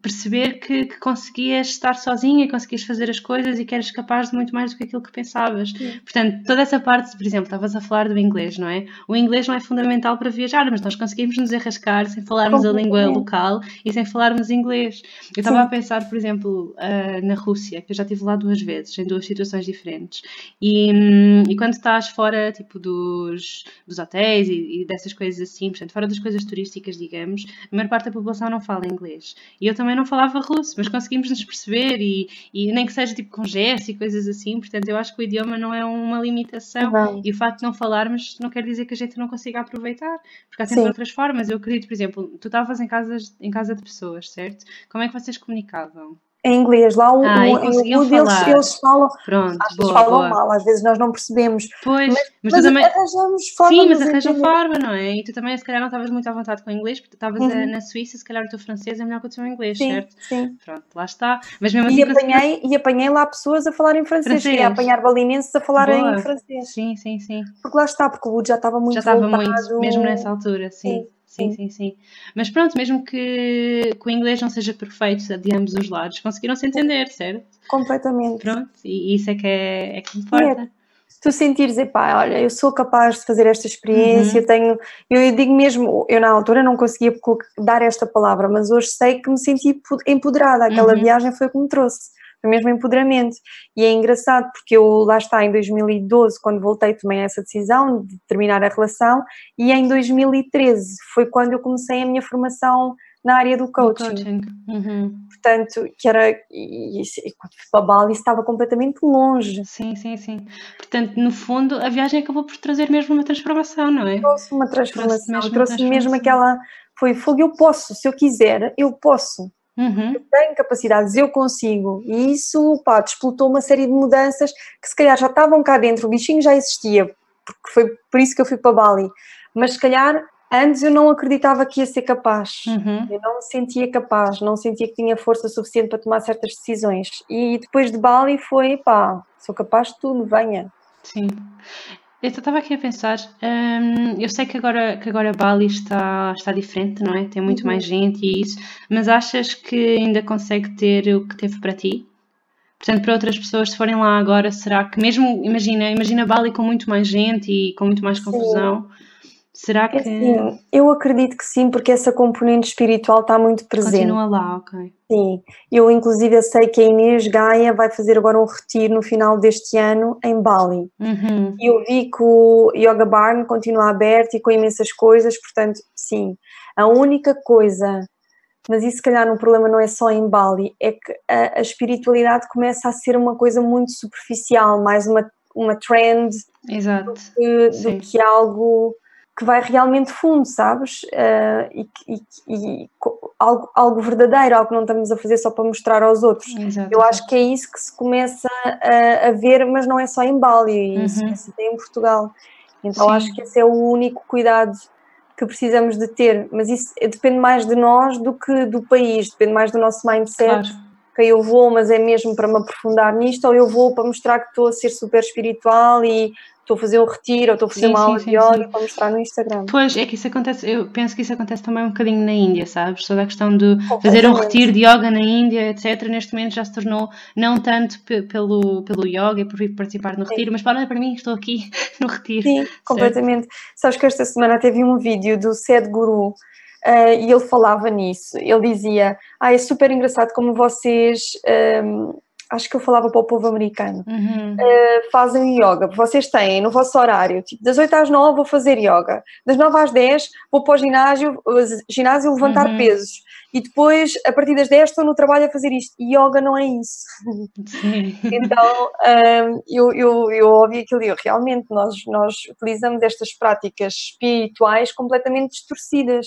Perceber 0.00 0.54
que, 0.54 0.86
que 0.86 0.98
conseguias 0.98 1.68
estar 1.68 1.94
sozinha, 1.94 2.48
conseguias 2.48 2.82
fazer 2.82 3.10
as 3.10 3.20
coisas 3.20 3.58
e 3.58 3.64
que 3.64 3.74
eras 3.74 3.90
capaz 3.90 4.30
de 4.30 4.36
muito 4.36 4.54
mais 4.54 4.72
do 4.72 4.78
que 4.78 4.84
aquilo 4.84 5.02
que 5.02 5.12
pensavas. 5.12 5.70
Sim. 5.70 6.00
Portanto, 6.00 6.44
toda 6.46 6.62
essa 6.62 6.80
parte, 6.80 7.16
por 7.16 7.26
exemplo, 7.26 7.44
estavas 7.44 7.76
a 7.76 7.80
falar 7.80 8.08
do 8.08 8.18
inglês, 8.18 8.56
não 8.56 8.68
é? 8.68 8.86
O 9.06 9.14
inglês 9.14 9.46
não 9.46 9.54
é 9.54 9.60
fundamental 9.60 10.16
para 10.16 10.30
viajar, 10.30 10.70
mas 10.70 10.80
nós 10.80 10.96
conseguimos 10.96 11.36
nos 11.36 11.52
arrascar 11.52 12.08
sem 12.08 12.24
falarmos 12.24 12.64
a 12.64 12.72
língua 12.72 13.04
Completamente. 13.04 13.16
local 13.16 13.60
e 13.84 13.92
sem 13.92 14.04
falarmos 14.06 14.48
inglês. 14.48 15.02
Eu 15.36 15.40
estava 15.40 15.60
a 15.60 15.66
pensar, 15.66 16.08
por 16.08 16.16
exemplo, 16.16 16.74
ah, 16.78 17.20
na 17.22 17.34
Rússia, 17.34 17.82
que 17.82 17.92
eu 17.92 17.96
já 17.96 18.02
estive 18.02 18.24
lá 18.24 18.34
duas 18.36 18.60
vezes, 18.62 18.96
em 18.98 19.06
duas 19.06 19.26
situações 19.26 19.66
diferentes. 19.66 20.22
E, 20.60 20.90
hum, 20.92 21.42
e 21.48 21.54
quando 21.54 21.74
estás 21.74 22.08
fora, 22.08 22.50
tipo, 22.50 22.78
dos, 22.78 23.64
dos 23.86 23.98
hotéis 23.98 24.48
e, 24.48 24.82
e 24.82 24.86
dessas 24.86 25.12
coisas 25.12 25.50
assim, 25.50 25.68
portanto, 25.70 25.92
fora 25.92 26.06
das 26.06 26.18
coisas 26.18 26.44
turísticas, 26.44 26.96
digamos, 26.96 27.44
a 27.70 27.76
maior 27.76 27.88
parte 27.88 28.06
da 28.06 28.12
população 28.12 28.48
não 28.48 28.60
fala 28.60 28.86
inglês. 28.86 29.34
E 29.60 29.65
eu 29.66 29.74
também 29.74 29.96
não 29.96 30.04
falava 30.04 30.38
russo, 30.40 30.74
mas 30.76 30.88
conseguimos 30.88 31.30
nos 31.30 31.44
perceber 31.44 32.00
e, 32.00 32.28
e 32.52 32.72
nem 32.72 32.86
que 32.86 32.92
seja 32.92 33.14
tipo 33.14 33.30
com 33.30 33.44
gestos 33.44 33.88
e 33.88 33.94
coisas 33.94 34.28
assim. 34.28 34.58
Portanto, 34.60 34.88
eu 34.88 34.96
acho 34.96 35.14
que 35.14 35.22
o 35.22 35.24
idioma 35.24 35.58
não 35.58 35.72
é 35.72 35.84
uma 35.84 36.20
limitação. 36.20 36.90
Não. 36.90 37.22
E 37.24 37.30
o 37.30 37.34
facto 37.34 37.58
de 37.58 37.64
não 37.64 37.72
falarmos 37.72 38.38
não 38.40 38.50
quer 38.50 38.62
dizer 38.62 38.86
que 38.86 38.94
a 38.94 38.96
gente 38.96 39.18
não 39.18 39.28
consiga 39.28 39.60
aproveitar, 39.60 40.18
porque 40.48 40.62
há 40.62 40.66
sempre 40.66 40.82
Sim. 40.82 40.88
outras 40.88 41.10
formas. 41.10 41.48
Eu 41.48 41.56
acredito, 41.56 41.86
por 41.86 41.94
exemplo, 41.94 42.38
tu 42.40 42.48
estavas 42.48 42.80
em, 42.80 42.86
casas, 42.86 43.34
em 43.40 43.50
casa 43.50 43.74
de 43.74 43.82
pessoas, 43.82 44.30
certo? 44.30 44.64
Como 44.88 45.02
é 45.02 45.08
que 45.08 45.14
vocês 45.14 45.36
comunicavam? 45.38 46.18
Em 46.46 46.54
inglês. 46.60 46.94
Lá 46.94 47.12
o, 47.12 47.24
Ah, 47.24 47.40
o, 47.40 47.44
em 47.44 47.92
eles, 47.92 48.12
eles 48.46 48.74
falam, 48.80 49.08
Pronto, 49.24 49.56
às 49.60 49.76
vezes 49.76 49.92
boa, 49.92 49.92
falam 49.94 50.10
boa. 50.18 50.28
mal, 50.28 50.52
às 50.52 50.64
vezes 50.64 50.82
nós 50.82 50.98
não 50.98 51.10
percebemos. 51.12 51.68
Pois, 51.82 52.08
mas, 52.08 52.22
Mas, 52.42 52.54
tu 52.54 52.62
também. 52.62 52.84
arranjamos 52.84 53.48
forma 53.56 53.82
Sim, 53.82 53.88
mas 53.88 54.00
arranja 54.02 54.30
entender. 54.30 54.44
forma, 54.46 54.78
não 54.78 54.90
é? 54.92 55.12
E 55.16 55.24
tu 55.24 55.32
também, 55.32 55.56
se 55.56 55.64
calhar, 55.64 55.80
não 55.80 55.88
estavas 55.88 56.10
muito 56.10 56.28
à 56.28 56.32
vontade 56.32 56.62
com 56.62 56.70
o 56.70 56.72
inglês, 56.72 57.00
porque 57.00 57.10
tu 57.10 57.16
estavas 57.16 57.40
Uhum. 57.42 57.50
eh, 57.50 57.66
na 57.66 57.80
Suíça, 57.80 58.16
se 58.16 58.24
calhar 58.24 58.44
o 58.44 58.48
teu 58.48 58.58
francês 58.58 59.00
é 59.00 59.04
melhor 59.04 59.20
que 59.20 59.26
o 59.26 59.30
teu 59.30 59.46
inglês, 59.46 59.78
Sim, 59.78 59.88
certo? 59.90 60.16
sim. 60.18 60.56
Pronto, 60.64 60.84
lá 60.94 61.04
está. 61.04 61.40
Mas 61.60 61.74
mesmo 61.74 61.88
assim, 61.88 61.98
E 61.98 62.02
apanhei, 62.02 62.60
e 62.64 62.76
apanhei 62.76 63.08
lá 63.10 63.26
pessoas 63.26 63.66
a 63.66 63.72
falar 63.72 63.96
em 63.96 64.04
francês, 64.04 64.42
Francês. 64.42 64.60
e 64.60 64.62
a 64.62 64.68
apanhar 64.68 65.02
balinenses 65.02 65.54
a 65.54 65.60
falar 65.60 65.86
Boa. 65.88 66.14
em 66.18 66.22
francês. 66.22 66.72
Sim, 66.72 66.96
sim, 66.96 67.18
sim. 67.18 67.42
Porque 67.62 67.76
lá 67.76 67.84
está, 67.84 68.08
porque 68.08 68.28
o 68.28 68.32
Wood 68.32 68.48
já 68.48 68.54
estava 68.56 68.78
muito 68.80 68.94
Já 68.94 69.00
estava 69.00 69.20
voltado. 69.20 69.44
muito, 69.46 69.80
mesmo 69.80 70.02
nessa 70.02 70.30
altura, 70.30 70.70
sim. 70.70 70.88
Sim, 71.02 71.06
Sim, 71.36 71.52
sim, 71.54 71.68
sim. 71.70 71.96
Mas 72.34 72.50
pronto, 72.50 72.76
mesmo 72.76 73.04
que, 73.04 73.90
que 74.00 74.06
o 74.08 74.10
inglês 74.10 74.40
não 74.40 74.48
seja 74.50 74.72
perfeito 74.74 75.36
de 75.38 75.54
ambos 75.54 75.74
os 75.74 75.88
lados, 75.88 76.18
conseguiram 76.20 76.56
se 76.56 76.66
entender, 76.66 77.08
certo? 77.08 77.44
Completamente. 77.68 78.40
Pronto, 78.42 78.70
e 78.84 79.14
isso 79.14 79.30
é 79.30 79.34
que 79.34 79.46
é, 79.46 79.98
é 79.98 80.00
que 80.02 80.18
importa. 80.18 80.68
tu 81.22 81.32
sentires, 81.32 81.76
epá, 81.78 82.18
olha, 82.20 82.40
eu 82.40 82.48
sou 82.50 82.72
capaz 82.72 83.16
de 83.20 83.26
fazer 83.26 83.46
esta 83.46 83.66
experiência, 83.66 84.40
Uhum. 84.40 84.46
tenho, 84.46 84.78
eu 85.10 85.34
digo 85.34 85.54
mesmo, 85.54 86.06
eu 86.08 86.20
na 86.20 86.30
altura 86.30 86.62
não 86.62 86.76
conseguia 86.76 87.12
dar 87.58 87.82
esta 87.82 88.06
palavra, 88.06 88.48
mas 88.48 88.70
hoje 88.70 88.88
sei 88.88 89.20
que 89.20 89.28
me 89.28 89.38
senti 89.38 89.74
po- 89.74 89.98
empoderada, 90.06 90.66
aquela 90.66 90.94
Uhum. 90.94 91.00
viagem 91.00 91.32
foi 91.32 91.48
o 91.48 91.50
que 91.50 91.58
me 91.58 91.68
trouxe, 91.68 92.10
foi 92.46 92.48
mesmo 92.48 92.70
empoderamento, 92.70 93.36
e 93.76 93.84
é 93.84 93.92
engraçado 93.92 94.50
porque 94.52 94.76
eu 94.76 94.84
lá 95.00 95.18
está 95.18 95.44
em 95.44 95.50
2012, 95.50 96.40
quando 96.40 96.60
voltei 96.60 96.94
tomei 96.94 97.18
essa 97.18 97.42
decisão 97.42 98.04
de 98.06 98.16
terminar 98.26 98.62
a 98.62 98.68
relação, 98.68 99.22
e 99.58 99.72
em 99.72 99.88
2013 99.88 100.96
foi 101.12 101.26
quando 101.26 101.52
eu 101.52 101.58
comecei 101.58 102.02
a 102.02 102.06
minha 102.06 102.22
formação 102.22 102.94
na 103.24 103.36
área 103.38 103.56
do 103.56 103.66
Do 103.66 103.72
coaching, 103.72 104.04
coaching. 104.04 104.40
Uhum. 104.68 105.26
portanto, 105.28 105.84
que 105.98 106.08
era, 106.08 106.30
e, 106.30 107.00
e, 107.00 107.02
e 107.02 107.34
quando 107.36 107.52
fui 107.54 107.66
para 107.72 107.80
Bali 107.80 108.12
estava 108.12 108.44
completamente 108.44 109.00
longe, 109.02 109.64
Sim, 109.64 109.96
sim, 109.96 110.16
sim. 110.16 110.46
Portanto, 110.76 111.16
no 111.16 111.32
fundo, 111.32 111.74
a 111.74 111.88
viagem 111.88 112.22
acabou 112.22 112.44
por 112.44 112.56
trazer 112.56 112.88
mesmo 112.88 113.14
uma 113.14 113.24
transformação, 113.24 113.90
não 113.90 114.06
é? 114.06 114.20
trouxe 114.20 114.54
uma 114.54 114.70
transformação, 114.70 115.34
mesmo 115.34 115.48
uma 115.48 115.52
trouxe 115.52 115.84
mesmo 115.84 116.14
aquela. 116.14 116.56
Foi 116.98 117.14
fogo, 117.14 117.40
eu 117.40 117.52
posso, 117.52 117.94
se 117.94 118.06
eu 118.08 118.12
quiser, 118.12 118.72
eu 118.78 118.92
posso. 118.92 119.50
Uhum. 119.76 120.14
Tenho 120.30 120.54
capacidades, 120.54 121.14
eu 121.14 121.28
consigo. 121.28 122.02
E 122.04 122.32
isso, 122.32 122.80
pá, 122.84 123.00
desplotou 123.00 123.50
uma 123.50 123.60
série 123.60 123.86
de 123.86 123.92
mudanças 123.92 124.52
que 124.80 124.88
se 124.88 124.96
calhar 124.96 125.16
já 125.16 125.26
estavam 125.26 125.62
cá 125.62 125.76
dentro, 125.78 126.06
o 126.06 126.10
bichinho 126.10 126.40
já 126.40 126.54
existia, 126.54 127.06
porque 127.44 127.70
foi 127.72 127.96
por 128.10 128.20
isso 128.20 128.34
que 128.34 128.40
eu 128.40 128.46
fui 128.46 128.56
para 128.56 128.72
Bali. 128.72 129.08
Mas 129.54 129.74
se 129.74 129.80
calhar 129.80 130.24
antes 130.50 130.82
eu 130.82 130.90
não 130.90 131.10
acreditava 131.10 131.66
que 131.66 131.80
ia 131.80 131.86
ser 131.86 132.02
capaz. 132.02 132.64
Uhum. 132.66 133.06
Eu 133.10 133.20
não 133.20 133.36
me 133.36 133.42
sentia 133.42 133.90
capaz, 133.90 134.40
não 134.40 134.56
sentia 134.56 134.86
que 134.88 134.94
tinha 134.94 135.16
força 135.16 135.48
suficiente 135.48 135.88
para 135.88 135.98
tomar 135.98 136.20
certas 136.20 136.54
decisões. 136.54 137.22
E 137.28 137.58
depois 137.58 137.90
de 137.90 137.98
Bali 137.98 138.38
foi, 138.38 138.76
pá, 138.78 139.22
sou 139.38 139.54
capaz 139.54 139.88
de 139.88 140.00
tudo, 140.00 140.24
venha. 140.24 140.72
Sim. 141.02 141.28
Eu 142.26 142.30
estava 142.30 142.58
aqui 142.58 142.74
a 142.74 142.78
pensar, 142.78 143.18
hum, 143.40 144.16
eu 144.18 144.28
sei 144.28 144.46
que 144.46 144.56
agora, 144.56 144.96
que 144.96 145.08
agora 145.08 145.32
Bali 145.32 145.66
está, 145.66 146.34
está 146.36 146.50
diferente, 146.50 147.00
não 147.00 147.14
é? 147.14 147.24
Tem 147.28 147.40
muito 147.40 147.60
Uhum. 147.60 147.66
mais 147.68 147.84
gente 147.84 148.18
e 148.26 148.40
isso, 148.40 148.58
mas 148.90 149.08
achas 149.08 149.54
que 149.54 149.76
ainda 149.96 150.20
consegue 150.22 150.70
ter 150.76 151.14
o 151.14 151.24
que 151.26 151.36
teve 151.36 151.60
para 151.60 151.72
ti? 151.72 152.04
Portanto, 152.80 153.02
para 153.04 153.12
outras 153.14 153.38
pessoas, 153.38 153.70
se 153.70 153.76
forem 153.76 153.94
lá 153.94 154.18
agora, 154.18 154.50
será 154.50 154.84
que 154.84 155.00
mesmo, 155.00 155.40
imagina, 155.44 155.88
imagina 155.88 156.26
Bali 156.26 156.52
com 156.52 156.62
muito 156.62 156.90
mais 156.90 157.06
gente 157.06 157.50
e 157.50 157.72
com 157.74 157.86
muito 157.86 158.02
mais 158.02 158.18
Sim. 158.18 158.24
Será 159.56 159.84
É 159.84 159.88
que 159.88 159.96
assim, 159.98 160.58
eu 160.70 160.90
acredito 160.90 161.36
que 161.36 161.44
sim, 161.44 161.70
porque 161.70 161.90
essa 161.90 162.12
componente 162.12 162.68
espiritual 162.68 163.20
está 163.20 163.38
muito 163.38 163.66
presente. 163.66 163.92
continua 163.98 164.26
lá? 164.26 164.56
Ok. 164.56 164.92
Sim, 165.10 165.42
eu 165.70 165.90
inclusive 165.90 166.40
sei 166.42 166.66
que 166.68 166.80
a 166.80 166.84
Inês 166.84 167.26
Gaia 167.28 167.72
vai 167.72 167.90
fazer 167.90 168.18
agora 168.18 168.38
um 168.40 168.44
retiro 168.44 168.94
no 168.94 169.02
final 169.02 169.38
deste 169.38 169.76
ano 169.78 170.18
em 170.24 170.40
Bali. 170.42 170.90
Uhum. 171.00 171.54
E 171.58 171.66
eu 171.70 171.78
vi 171.86 172.10
que 172.10 172.22
o 172.22 172.72
Yoga 172.74 173.04
Barn 173.06 173.44
continua 173.46 173.88
aberto 173.88 174.34
e 174.34 174.40
com 174.40 174.50
imensas 174.50 174.92
coisas, 174.92 175.40
portanto, 175.40 175.80
sim. 175.94 176.36
A 176.76 176.86
única 176.86 177.34
coisa, 177.44 178.04
mas 178.68 178.82
isso 178.82 178.96
se 178.96 179.02
calhar 179.02 179.32
um 179.32 179.38
problema 179.38 179.68
não 179.68 179.78
é 179.80 179.86
só 179.86 180.10
em 180.10 180.28
Bali, 180.28 180.74
é 180.80 180.92
que 180.92 181.12
a, 181.28 181.58
a 181.58 181.60
espiritualidade 181.62 182.48
começa 182.48 182.88
a 182.88 182.92
ser 182.92 183.16
uma 183.16 183.36
coisa 183.36 183.60
muito 183.60 183.92
superficial, 183.92 184.82
mais 184.82 185.06
uma, 185.06 185.24
uma 185.54 185.76
trend 185.76 186.34
Exato. 186.68 187.12
que- 187.36 187.72
Sim. 187.72 187.82
do 187.96 188.00
que 188.00 188.20
algo 188.20 188.94
que 189.38 189.44
vai 189.44 189.60
realmente 189.60 190.10
fundo, 190.12 190.46
sabes? 190.46 191.02
Ah, 191.14 191.68
e, 191.72 191.84
que- 191.84 192.12
e 192.12 192.18
que- 192.18 192.42
e 192.48 192.90
algo, 193.38 193.70
algo 193.74 194.00
verdadeiro, 194.00 194.56
algo 194.56 194.68
que 194.68 194.74
não 194.74 194.82
estamos 194.82 195.10
a 195.12 195.16
fazer 195.16 195.36
só 195.36 195.50
para 195.50 195.64
mostrar 195.64 196.02
aos 196.02 196.22
outros. 196.22 196.54
Exato. 196.56 196.88
Eu 196.90 197.02
acho 197.02 197.26
que 197.26 197.34
é 197.34 197.40
isso 197.40 197.70
que 197.70 197.78
se 197.80 197.94
começa 197.94 198.48
a, 198.64 199.28
a 199.28 199.32
ver, 199.32 199.66
mas 199.66 199.86
não 199.86 200.00
é 200.00 200.06
só 200.06 200.22
em 200.22 200.38
Bali, 200.38 201.04
isso 201.04 201.16
Uhum. 201.20 201.24
começa 201.26 201.50
até 201.50 201.62
em 201.66 201.76
Portugal. 201.76 202.30
Então 202.82 203.06
Sim. 203.08 203.12
acho 203.12 203.34
que 203.34 203.42
esse 203.42 203.58
é 203.60 203.64
o 203.64 203.72
único 203.72 204.24
cuidado 204.26 204.72
que 205.36 205.44
precisamos 205.44 205.98
de 205.98 206.08
ter, 206.08 206.48
mas 206.50 206.68
isso 206.70 206.94
depende 206.98 207.38
mais 207.38 207.66
de 207.66 207.76
nós 207.76 208.16
do 208.16 208.32
que 208.32 208.64
do 208.64 208.82
país, 208.82 209.28
depende 209.30 209.52
mais 209.52 209.70
do 209.70 209.78
nosso 209.78 210.06
mindset. 210.06 210.48
Claro. 210.48 210.85
Que 211.16 211.22
eu 211.24 211.42
vou, 211.42 211.70
mas 211.70 211.90
é 211.90 211.98
mesmo 211.98 212.36
para 212.36 212.46
me 212.46 212.58
aprofundar 212.58 213.14
nisto, 213.16 213.46
ou 213.46 213.54
eu 213.54 213.66
vou 213.66 213.94
para 213.94 214.04
mostrar 214.04 214.38
que 214.40 214.48
estou 214.50 214.68
a 214.68 214.72
ser 214.72 214.90
super 214.90 215.20
espiritual 215.20 216.04
e 216.04 216.30
estou 216.60 216.76
a 216.76 216.80
fazer 216.80 216.98
um 216.98 217.04
retiro, 217.06 217.52
ou 217.52 217.54
estou 217.54 217.66
a 217.66 217.70
fazer 217.70 217.86
Sim, 217.86 217.92
uma 217.92 218.00
sim, 218.00 218.04
aula 218.04 218.18
sim, 218.18 218.24
de 218.30 218.36
yoga 218.36 218.64
sim. 218.64 218.70
para 218.70 218.80
mostrar 218.80 219.10
no 219.12 219.18
Instagram. 219.20 219.64
Pois, 219.70 219.96
é 219.96 220.04
que 220.04 220.16
isso 220.16 220.26
acontece, 220.26 220.68
eu 220.68 220.88
penso 220.90 221.14
que 221.14 221.22
isso 221.22 221.32
acontece 221.32 221.62
também 221.62 221.84
um 221.84 221.88
bocadinho 221.88 222.24
na 222.26 222.32
Índia, 222.32 222.66
sabes? 222.66 223.06
Toda 223.06 223.22
a 223.22 223.24
questão 223.24 223.56
de 223.56 223.78
fazer 224.02 224.26
um 224.26 224.32
retiro 224.34 224.72
de 224.72 224.80
yoga 224.80 225.10
na 225.10 225.20
Índia, 225.20 225.70
etc. 225.70 226.08
Neste 226.08 226.34
momento 226.34 226.54
já 226.54 226.64
se 226.64 226.74
tornou 226.74 227.08
não 227.36 227.56
tanto 227.58 228.00
pe- 228.02 228.22
pelo, 228.22 228.82
pelo 228.82 229.06
yoga 229.06 229.40
e 229.40 229.44
por 229.44 229.56
vir 229.56 229.74
participar 229.76 230.18
no 230.18 230.24
retiro, 230.24 230.50
mas 230.50 230.60
para, 230.60 230.84
para 230.86 230.98
mim 230.98 231.14
estou 231.14 231.34
aqui 231.34 231.70
no 232.00 232.08
retiro. 232.08 232.42
Sim, 232.42 232.66
completamente. 232.84 233.46
Sabes 233.76 233.96
que 233.96 234.04
esta 234.06 234.24
semana 234.24 234.58
teve 234.58 234.82
um 234.82 234.98
vídeo 234.98 235.38
do 235.38 235.54
Sadhguru 235.54 236.34
uh, 236.86 237.20
e 237.20 237.30
ele 237.30 237.40
falava 237.40 237.88
nisso. 237.90 238.36
Ele 238.38 238.72
dizia: 238.72 239.18
Ah, 239.40 239.52
é 239.52 239.58
super 239.58 239.90
engraçado 239.90 240.32
como 240.32 240.54
vocês. 240.54 241.32
um, 241.84 242.14
acho 242.50 242.70
que 242.70 242.76
eu 242.76 242.80
falava 242.80 243.10
para 243.10 243.20
o 243.20 243.24
povo 243.24 243.48
americano. 243.48 244.04
Uhum. 244.06 244.54
uh, 244.54 245.10
fazem 245.10 245.56
yoga. 245.56 245.88
Vocês 245.88 246.28
têm 246.28 246.60
no 246.60 246.70
vosso 246.70 246.96
horário, 246.98 247.42
tipo, 247.42 247.62
das 247.62 247.76
8 247.76 247.92
às 247.94 248.08
9 248.10 248.36
vou 248.36 248.44
fazer 248.44 248.78
yoga, 248.78 249.22
das 249.44 249.56
9 249.56 249.76
às 249.78 249.90
10 249.90 250.28
vou 250.50 250.62
para 250.62 250.74
o 250.74 250.78
ginásio, 250.78 251.42
uh, 251.44 251.82
ginásio 251.90 252.32
levantar 252.32 252.68
Uhum. 252.68 252.76
pesos. 252.76 253.24
E 253.52 253.60
depois, 253.60 254.12
a 254.26 254.32
partir 254.32 254.54
das 254.54 254.68
10, 254.68 254.90
estou 254.90 255.04
no 255.04 255.14
trabalho 255.14 255.46
a 255.46 255.50
fazer 255.50 255.72
isto. 255.72 255.94
E 255.98 256.14
yoga 256.16 256.40
não 256.40 256.56
é 256.56 256.64
isso. 256.66 257.04
Então, 258.24 258.90
hum, 259.06 259.62
eu, 259.68 259.92
eu, 259.92 260.30
eu 260.30 260.48
ouvi 260.50 260.80
aquilo 260.80 261.02
e 261.02 261.08
eu, 261.08 261.16
realmente 261.24 261.66
nós, 261.70 261.94
nós 262.06 262.34
utilizamos 262.50 263.02
estas 263.02 263.32
práticas 263.32 263.94
espirituais 263.94 264.92
completamente 264.92 265.52
distorcidas. 265.52 266.26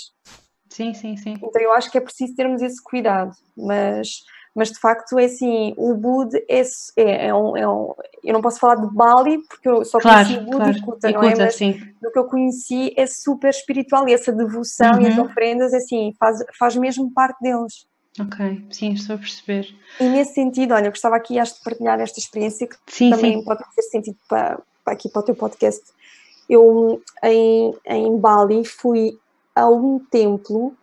Sim, 0.69 0.93
sim, 0.93 1.17
sim. 1.17 1.33
Então, 1.41 1.61
eu 1.61 1.71
acho 1.73 1.91
que 1.91 1.97
é 1.97 2.01
preciso 2.01 2.35
termos 2.35 2.61
esse 2.61 2.81
cuidado. 2.81 3.31
Mas, 3.57 4.23
mas 4.55 4.71
de 4.71 4.79
facto, 4.79 5.17
é 5.19 5.25
assim: 5.25 5.73
o 5.77 5.93
Bud 5.95 6.35
é, 6.49 6.61
é, 6.97 7.27
é 7.27 7.33
um, 7.33 7.57
é 7.57 7.67
um- 7.67 7.93
Eu 8.23 8.33
não 8.33 8.41
posso 8.41 8.59
falar 8.59 8.75
de 8.75 8.93
Bali, 8.93 9.39
porque 9.47 9.67
eu 9.69 9.83
só 9.85 9.99
conheci 9.99 10.33
Claro, 10.33 10.41
o 10.41 10.45
Bud 10.45 10.57
claro. 10.57 10.77
e 10.77 10.81
Kuta, 10.81 11.11
não 11.11 11.23
é? 11.23 11.35
Mas 11.35 11.55
sim. 11.55 11.79
do 12.01 12.11
que 12.11 12.19
eu 12.19 12.25
conheci 12.25 12.93
é 12.97 13.05
super 13.07 13.49
espiritual 13.49 14.07
e 14.07 14.13
essa 14.13 14.31
devoção 14.31 14.99
e 15.01 15.07
as 15.07 15.17
Uhum. 15.17 15.23
ofrendas, 15.25 15.73
é 15.73 15.77
assim, 15.77 16.13
faz, 16.19 16.39
faz 16.57 16.75
mesmo 16.75 17.11
parte 17.13 17.39
deles. 17.41 17.85
Ok, 18.19 18.67
sim, 18.71 18.93
estou 18.93 19.15
a 19.15 19.19
perceber. 19.19 19.67
E 19.99 20.09
nesse 20.09 20.33
sentido, 20.33 20.73
olha, 20.73 20.87
eu 20.87 20.91
gostava 20.91 21.15
aqui 21.15 21.39
acho, 21.39 21.55
de 21.55 21.61
partilhar 21.63 21.99
esta 22.01 22.19
experiência 22.19 22.67
que 22.67 22.75
Sim, 22.87 23.09
também 23.11 23.37
sim. 23.37 23.43
pode 23.45 23.63
fazer 23.63 23.81
sentido 23.83 24.17
para, 24.27 24.59
para 24.83 24.93
aqui 24.93 25.07
para 25.09 25.19
o 25.21 25.23
teu 25.23 25.35
podcast. 25.35 25.81
Eu 26.49 27.01
em, 27.23 27.73
em 27.85 28.17
Bali 28.17 28.65
fui 28.65 29.17
a 29.59 29.69
um 29.69 29.99
templo 30.11 30.73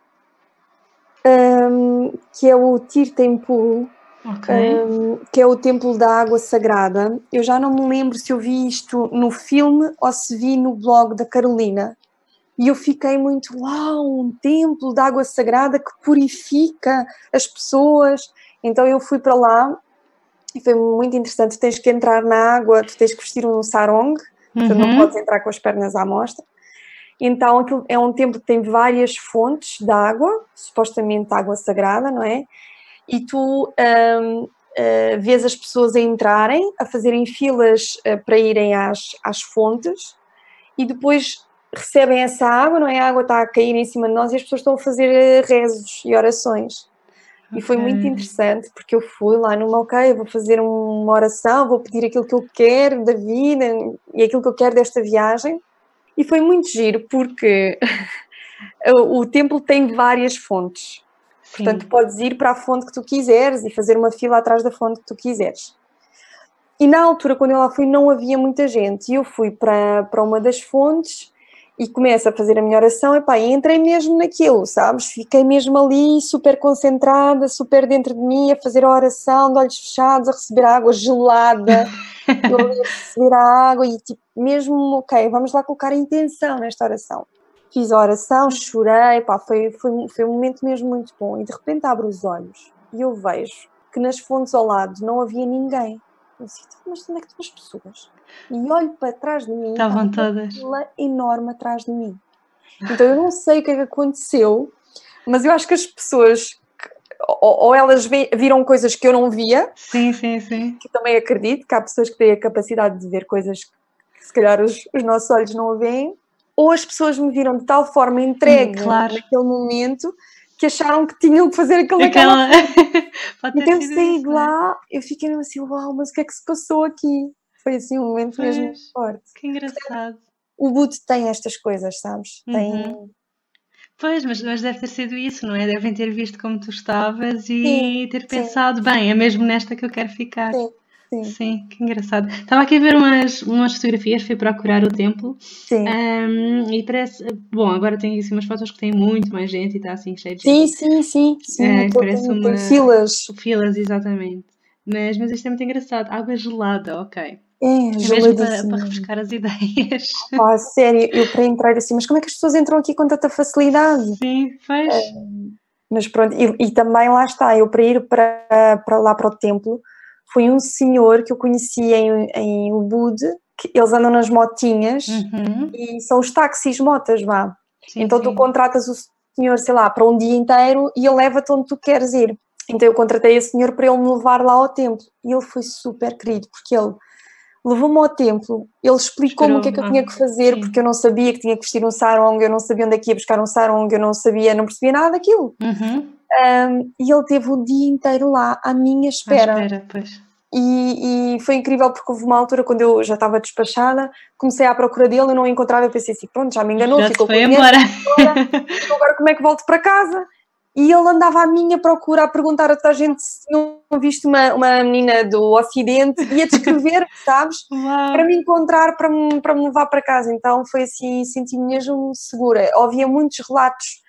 hum, 1.27 2.13
que 2.39 2.49
é 2.49 2.55
o 2.57 2.79
Tirtempul, 2.79 3.89
Ok. 4.25 4.55
hum, 4.89 5.21
que 5.33 5.41
é 5.41 5.47
o 5.47 5.57
templo 5.57 5.97
da 5.99 6.21
água 6.21 6.39
sagrada. 6.39 7.19
Eu 7.33 7.43
já 7.43 7.59
não 7.59 7.73
me 7.75 7.89
lembro 7.89 8.19
se 8.19 8.33
eu 8.33 8.39
vi 8.39 8.67
isto 8.67 9.09
no 9.13 9.31
filme 9.31 9.91
ou 10.01 10.13
se 10.13 10.37
vi 10.37 10.57
no 10.57 10.75
blog 10.75 11.15
da 11.15 11.25
Carolina. 11.25 11.97
E 12.59 12.69
eu 12.69 12.75
fiquei 12.75 13.19
muito, 13.19 13.55
uau, 13.59 14.21
um 14.21 14.33
templo 14.41 14.95
de 14.95 15.01
água 15.01 15.25
sagrada 15.25 15.79
que 15.79 15.91
purifica 16.03 17.07
as 17.33 17.47
pessoas. 17.47 18.23
Então 18.63 18.87
eu 18.87 18.99
fui 18.99 19.19
para 19.19 19.35
lá 19.35 19.77
e 20.55 20.61
foi 20.61 20.75
muito 20.75 21.17
interessante. 21.17 21.57
Tu 21.57 21.61
tens 21.61 21.79
que 21.79 21.91
entrar 21.91 22.23
na 22.23 22.57
água, 22.57 22.83
tu 22.83 22.97
tens 22.97 23.13
que 23.13 23.21
vestir 23.21 23.45
um 23.47 23.63
sarong, 23.63 24.15
portanto 24.55 24.79
não 24.79 24.89
Uhum. 24.89 24.97
podes 24.97 25.17
entrar 25.17 25.41
com 25.41 25.51
as 25.51 25.59
pernas 25.59 25.95
à 25.95 26.07
mostra. 26.07 26.45
Então 27.21 27.59
aquilo 27.59 27.85
é 27.89 27.99
um 27.99 28.13
templo 28.13 28.41
que 28.41 28.47
tem 28.47 28.63
várias 28.63 29.17
fontes 29.17 29.79
de 29.81 29.91
água, 29.91 30.45
supostamente 30.55 31.33
água 31.33 31.57
sagrada, 31.57 32.11
não 32.11 32.23
é? 32.23 32.45
E 33.09 33.25
tu 33.25 33.73
hum, 34.21 34.49
eh, 34.77 35.17
vês 35.17 35.43
as 35.43 35.57
pessoas 35.57 35.97
a 35.97 36.01
entrarem, 36.01 36.63
a 36.79 36.85
fazerem 36.85 37.25
filas 37.25 37.99
eh, 38.05 38.17
para 38.17 38.39
irem 38.39 38.75
às, 38.75 39.17
às 39.25 39.41
fontes 39.41 40.15
e 40.77 40.85
depois 40.85 41.47
recebem 41.75 42.23
essa 42.23 42.47
água, 42.47 42.79
não 42.79 42.87
é? 42.87 42.99
A 42.99 43.09
água 43.09 43.23
está 43.23 43.41
a 43.41 43.47
cair 43.47 43.75
em 43.75 43.85
cima 43.87 44.07
de 44.07 44.13
nós 44.13 44.33
e 44.33 44.37
as 44.37 44.43
pessoas 44.43 44.61
estão 44.61 44.75
a 44.75 44.79
fazer 44.79 45.09
eh, 45.09 45.41
rezos 45.41 46.03
e 46.05 46.15
orações. 46.15 46.91
E 47.55 47.63
foi 47.63 47.77
muito 47.77 48.05
interessante 48.07 48.71
porque 48.75 48.95
eu 48.95 49.01
fui 49.01 49.39
lá 49.39 49.57
numa, 49.57 49.79
ok, 49.79 50.13
vou 50.15 50.27
fazer 50.27 50.61
uma 50.61 51.13
oração, 51.13 51.69
vou 51.69 51.81
pedir 51.81 52.05
aquilo 52.05 52.27
que 52.27 52.35
eu 52.35 52.45
quero 52.53 53.05
da 53.05 53.15
vida 53.15 53.65
e 54.13 54.25
aquilo 54.25 54.43
que 54.43 54.49
eu 54.49 54.55
quero 54.55 54.75
desta 54.75 55.01
viagem. 55.01 55.59
E 56.17 56.25
foi 56.25 56.41
muito 56.41 56.69
giro 56.69 57.07
porque 57.09 57.79
o 59.09 59.27
templo 59.27 59.61
tem 59.61 59.95
várias 59.95 60.37
fontes. 60.37 61.05
Sim. 61.43 61.65
Portanto, 61.65 61.87
podes 61.89 62.19
ir 62.19 62.37
para 62.37 62.53
a 62.53 62.55
fonte 62.55 62.87
que 62.87 62.93
tu 62.93 63.03
quiseres 63.03 63.65
e 63.65 63.71
fazer 63.71 63.97
uma 63.97 64.11
fila 64.11 64.39
atrás 64.39 64.63
da 64.63 64.71
fonte 64.71 65.01
que 65.01 65.07
tu 65.07 65.17
quiseres. 65.17 65.77
E 66.79 66.87
na 66.87 67.03
altura, 67.03 67.35
quando 67.37 67.53
eu 67.53 67.59
lá 67.59 67.71
fui, 67.71 67.87
não 67.87 68.11
havia 68.11 68.37
muita 68.37 68.69
gente. 68.69 69.11
E 69.11 69.15
eu 69.15 69.25
fui 69.25 69.51
para, 69.51 70.05
para 70.05 70.23
uma 70.23 70.41
das 70.41 70.61
fontes 70.61 71.33
e 71.79 71.87
começo 71.87 72.29
a 72.29 72.33
fazer 72.33 72.59
a 72.59 72.63
minha 72.63 72.79
oração, 72.79 73.15
epá, 73.15 73.39
e 73.39 73.53
entrei 73.53 73.79
mesmo 73.79 74.17
naquilo, 74.17 74.65
sabes? 74.65 75.07
Fiquei 75.07 75.45
mesmo 75.45 75.77
ali, 75.77 76.21
super 76.23 76.59
concentrada, 76.59 77.49
super 77.49 77.87
dentro 77.87 78.15
de 78.15 78.21
mim, 78.21 78.51
a 78.51 78.57
fazer 78.57 78.85
a 78.85 78.91
oração, 78.91 79.53
de 79.53 79.59
olhos 79.59 79.79
fechados, 79.79 80.29
a 80.29 80.33
receber 80.33 80.65
água 80.65 80.93
gelada, 80.93 81.87
eu 82.51 82.57
a 82.73 82.83
receber 82.83 83.35
a 83.35 83.71
água 83.71 83.87
e 83.87 83.99
tipo, 83.99 84.21
mesmo, 84.35 84.75
ok, 84.99 85.29
vamos 85.29 85.53
lá 85.53 85.63
colocar 85.63 85.93
a 85.93 85.97
intenção 85.97 86.59
nesta 86.59 86.85
oração. 86.85 87.27
Fiz 87.71 87.93
a 87.93 88.01
oração, 88.01 88.51
chorei, 88.51 89.21
pá, 89.21 89.39
foi, 89.39 89.71
foi, 89.73 89.91
foi 90.09 90.25
um 90.25 90.33
momento 90.33 90.65
mesmo 90.65 90.89
muito 90.89 91.13
bom. 91.21 91.39
E 91.39 91.45
de 91.45 91.53
repente 91.53 91.85
abro 91.85 92.09
os 92.09 92.25
olhos 92.25 92.73
e 92.93 93.01
eu 93.03 93.15
vejo 93.15 93.69
que 93.93 94.01
nas 94.01 94.19
fontes 94.19 94.55
ao 94.55 94.65
lado 94.65 95.05
não 95.05 95.21
havia 95.21 95.45
ninguém. 95.45 96.01
Eu 96.39 96.47
disse, 96.47 96.63
mas 96.87 97.09
onde 97.09 97.19
é 97.19 97.23
que 97.23 97.29
estão 97.29 97.41
as 97.41 97.51
pessoas? 97.51 98.11
E 98.51 98.55
olho 98.55 98.91
para 99.01 99.13
trás 99.13 99.47
de 99.47 99.53
mim, 99.53 99.73
estavam 99.73 100.11
todas. 100.11 100.57
Uma 100.59 100.87
enorme 100.99 101.51
atrás 101.51 101.85
de 101.85 101.91
mim. 101.91 102.19
Então 102.83 103.07
eu 103.07 103.17
não 103.17 103.31
sei 103.31 103.61
o 103.61 103.63
que 103.63 103.71
é 103.71 103.75
que 103.77 103.81
aconteceu, 103.83 104.73
mas 105.27 105.45
eu 105.45 105.53
acho 105.53 105.67
que 105.67 105.75
as 105.75 105.87
pessoas 105.87 106.59
ou, 107.29 107.75
elas 107.75 108.07
viram 108.07 108.65
coisas 108.65 108.95
que 108.95 109.07
eu 109.07 109.13
não 109.13 109.31
via. 109.31 109.71
Sim, 109.75 110.13
sim, 110.13 110.41
sim. 110.41 110.77
Que 110.81 110.89
também 110.89 111.17
acredito 111.17 111.67
que 111.67 111.75
há 111.75 111.81
pessoas 111.81 112.11
que 112.11 112.17
têm 112.17 112.33
a 112.33 112.41
capacidade 112.41 113.01
de 113.01 113.09
ver 113.09 113.25
coisas 113.25 113.65
que 113.65 114.27
se 114.27 114.33
calhar 114.33 114.61
os, 114.61 114.87
os 114.93 115.03
nossos 115.03 115.31
olhos 115.31 115.55
não 115.55 115.79
veem. 115.79 116.15
Ou 116.55 116.71
as 116.71 116.85
pessoas 116.85 117.19
me 117.19 117.31
viram 117.31 117.59
de 117.59 117.65
tal 117.65 117.93
forma 117.93 118.21
entregue 118.21 118.83
claro. 118.83 119.15
naquele 119.15 119.43
momento 119.43 120.15
que 120.59 120.67
acharam 120.67 121.07
que 121.07 121.19
tinham 121.19 121.51
que 121.51 121.57
fazer 121.57 121.81
aquela. 121.81 122.05
aquela... 122.05 122.49
então 123.57 123.75
eu 123.75 123.83
saí 123.83 124.23
de 124.23 124.29
é? 124.29 124.33
lá, 124.33 124.81
eu 124.91 125.03
fiquei 125.03 125.33
assim, 125.35 125.61
uau, 125.61 125.95
mas 125.95 126.11
o 126.11 126.13
que 126.13 126.21
é 126.21 126.25
que 126.25 126.33
se 126.33 126.45
passou 126.45 126.85
aqui? 126.85 127.33
Foi 127.63 127.77
assim 127.77 127.99
um 127.99 128.09
momento 128.09 128.37
pois, 128.37 128.57
mesmo 128.57 128.75
forte. 128.93 129.33
Que 129.35 129.47
engraçado. 129.47 130.19
O 130.57 130.71
boot 130.71 131.05
tem 131.07 131.29
estas 131.29 131.57
coisas, 131.57 132.01
sabes? 132.01 132.43
Tem. 132.45 132.73
Uhum. 132.73 133.11
Pois, 133.99 134.25
mas, 134.25 134.43
mas 134.43 134.61
deve 134.61 134.79
ter 134.79 134.89
sido 134.89 135.15
isso, 135.17 135.47
não 135.47 135.55
é? 135.55 135.67
Devem 135.67 135.95
ter 135.95 136.11
visto 136.11 136.39
como 136.39 136.61
tu 136.61 136.71
estavas 136.71 137.45
e 137.49 137.63
sim, 137.63 138.09
ter 138.11 138.27
pensado, 138.27 138.79
sim. 138.79 138.85
bem, 138.85 139.11
é 139.11 139.15
mesmo 139.15 139.45
nesta 139.45 139.75
que 139.75 139.85
eu 139.85 139.91
quero 139.91 140.11
ficar. 140.11 140.53
Sim. 140.53 140.69
Sim. 141.09 141.25
Sim, 141.25 141.67
que 141.71 141.83
engraçado. 141.83 142.29
Estava 142.29 142.63
aqui 142.63 142.77
a 142.77 142.81
ver 142.81 142.97
umas, 142.97 143.43
umas 143.43 143.75
fotografias, 143.75 144.23
fui 144.23 144.35
procurar 144.35 144.83
o 144.83 144.89
templo. 144.89 145.37
Sim. 145.41 145.85
Um, 145.89 146.73
e 146.73 146.83
parece. 146.83 147.25
Bom, 147.53 147.69
agora 147.69 147.97
tem 147.97 148.19
assim 148.19 148.35
umas 148.35 148.45
fotos 148.45 148.71
que 148.71 148.79
tem 148.79 148.93
muito 148.93 149.33
mais 149.33 149.51
gente 149.51 149.75
e 149.75 149.77
está 149.77 149.93
assim 149.93 150.17
cheio 150.17 150.37
de 150.37 150.43
gente. 150.43 150.69
Sim, 150.69 151.03
sim, 151.03 151.03
sim. 151.03 151.39
sim 151.43 151.65
é, 151.65 151.89
parece 151.93 152.29
tem, 152.29 152.39
uma. 152.39 152.55
Tem 152.55 152.69
filas. 152.69 153.27
Filas, 153.39 153.77
exatamente. 153.77 154.47
Mas, 154.85 155.17
mas 155.17 155.31
isto 155.31 155.47
é 155.47 155.51
muito 155.51 155.63
engraçado. 155.63 156.11
Água 156.11 156.37
gelada, 156.37 157.01
ok. 157.01 157.23
É, 157.23 157.67
é 157.67 158.09
mesmo 158.09 158.35
para, 158.35 158.69
para 158.69 158.79
refrescar 158.79 159.19
as 159.19 159.31
ideias. 159.33 160.11
Ah, 160.39 160.59
sério, 160.59 161.09
eu 161.13 161.31
para 161.31 161.45
entrar 161.45 161.77
assim, 161.77 161.95
mas 161.95 162.07
como 162.07 162.19
é 162.19 162.21
que 162.21 162.27
as 162.27 162.35
pessoas 162.35 162.55
entram 162.55 162.79
aqui 162.79 162.95
com 162.95 163.07
tanta 163.07 163.29
facilidade? 163.31 164.17
Sim, 164.17 164.51
faz. 164.61 164.93
É, 164.93 165.13
mas 165.91 166.07
pronto, 166.09 166.35
e, 166.35 166.67
e, 166.67 166.71
também 166.73 167.09
lá 167.09 167.25
está, 167.25 167.57
eu 167.57 167.69
para 167.69 167.83
ir 167.83 168.07
para, 168.09 168.83
para 168.85 168.99
lá 168.99 169.15
para 169.15 169.29
o 169.29 169.37
templo, 169.37 169.81
foi 170.33 170.51
um 170.51 170.59
senhor 170.59 171.23
que 171.23 171.33
eu 171.33 171.37
conheci 171.37 171.93
em, 171.93 172.27
em 172.35 172.73
Ubud, 172.73 173.17
que 173.59 173.71
eles 173.75 173.93
andam 173.93 174.11
nas 174.11 174.29
motinhas 174.29 175.07
uhum. 175.09 175.71
e 175.73 176.01
são 176.01 176.19
os 176.19 176.31
táxis 176.31 176.79
motas, 176.79 177.23
vá. 177.23 177.57
Sim, 177.89 178.03
então 178.03 178.19
sim. 178.19 178.25
tu 178.25 178.35
contratas 178.35 178.89
o 178.89 178.95
senhor, 179.35 179.59
sei 179.59 179.75
lá, 179.75 179.89
para 179.89 180.05
um 180.05 180.17
dia 180.17 180.35
inteiro 180.35 180.91
e 180.97 181.07
ele 181.07 181.17
leva-te 181.17 181.53
onde 181.53 181.67
tu 181.67 181.77
queres 181.77 182.13
ir. 182.13 182.39
Então 182.69 182.87
eu 182.87 182.95
contratei 182.95 183.37
esse 183.37 183.53
senhor 183.53 183.73
para 183.73 183.87
ele 183.87 183.99
me 183.99 184.09
levar 184.09 184.43
lá 184.43 184.55
ao 184.55 184.69
templo 184.69 185.07
e 185.25 185.33
ele 185.33 185.43
foi 185.43 185.63
super 185.63 186.17
querido, 186.17 186.49
porque 186.51 186.77
ele 186.77 186.95
levou-me 187.67 187.99
ao 187.99 188.09
templo, 188.09 188.69
ele 188.81 188.95
explicou-me 188.95 189.57
o 189.57 189.61
que 189.61 189.71
é 189.71 189.73
que 189.73 189.81
eu 189.81 189.87
tinha 189.87 190.07
que 190.07 190.13
fazer, 190.13 190.55
sim. 190.55 190.61
porque 190.61 190.79
eu 190.79 190.85
não 190.85 190.95
sabia 190.95 191.33
que 191.33 191.41
tinha 191.41 191.57
que 191.57 191.63
vestir 191.63 191.85
um 191.85 191.91
sarong, 191.91 192.41
eu 192.41 192.49
não 192.49 192.61
sabia 192.61 192.87
onde 192.87 192.95
é 192.95 192.99
que 192.99 193.11
ia 193.11 193.15
buscar 193.17 193.41
um 193.41 193.47
sarong, 193.47 193.93
eu 193.93 193.99
não 193.99 194.15
sabia, 194.15 194.55
não 194.55 194.67
percebia 194.67 194.93
nada 194.93 195.11
daquilo. 195.13 195.57
Uhum. 195.61 196.07
Um, 196.39 196.93
e 197.01 197.13
ele 197.13 197.25
teve 197.25 197.51
o 197.51 197.65
dia 197.65 197.89
inteiro 197.89 198.31
lá 198.31 198.61
à 198.63 198.73
minha 198.73 199.09
espera. 199.09 199.57
À 199.57 199.65
espera 199.65 199.85
pois. 199.91 200.23
E, 200.55 201.35
e, 201.35 201.41
foi 201.41 201.57
incrível 201.57 201.93
porque 201.93 202.11
houve 202.11 202.25
uma 202.25 202.39
altura 202.39 202.63
quando 202.63 202.81
eu 202.81 203.03
já 203.03 203.15
estava 203.15 203.41
despachada, 203.41 204.11
comecei 204.39 204.65
à 204.65 204.75
procura 204.75 205.09
dele, 205.09 205.33
eu 205.33 205.35
não 205.35 205.47
encontrava, 205.47 205.87
eu 205.87 205.91
pensei 205.91 206.15
assim, 206.15 206.29
pronto, 206.33 206.55
já 206.55 206.63
me 206.63 206.73
enganou, 206.73 207.01
já 207.01 207.09
ficou 207.09 207.27
foi 207.27 207.43
embora. 207.43 207.77
Então 208.17 208.97
agora 208.97 209.15
como 209.17 209.29
é 209.29 209.35
que 209.35 209.43
volto 209.43 209.65
para 209.67 209.81
casa? 209.81 210.25
E 210.77 210.93
ele 210.93 211.09
andava 211.09 211.41
à 211.41 211.47
minha 211.47 211.79
procura 211.79 212.25
a 212.25 212.29
perguntar 212.29 212.71
a 212.71 212.77
toda 212.77 212.91
a 212.91 212.93
gente 212.93 213.23
se 213.23 213.47
tinham 213.47 213.81
visto 213.99 214.29
uma, 214.29 214.53
uma 214.53 214.85
menina 214.85 215.25
do 215.25 215.43
Ocidente 215.55 216.23
e 216.23 216.43
a 216.43 216.47
descrever, 216.47 217.07
sabes? 217.25 217.57
Uau. 217.73 218.13
Para 218.13 218.25
me 218.25 218.37
encontrar, 218.37 218.95
para 218.95 219.09
me, 219.09 219.41
para 219.41 219.55
me 219.55 219.65
levar 219.65 219.87
para 219.87 220.03
casa. 220.03 220.31
Então 220.35 220.65
foi 220.67 220.83
assim, 220.83 221.25
senti-me 221.25 221.65
mesmo 221.65 222.13
segura. 222.15 222.71
Havia 222.77 223.09
muitos 223.09 223.39
relatos 223.49 224.05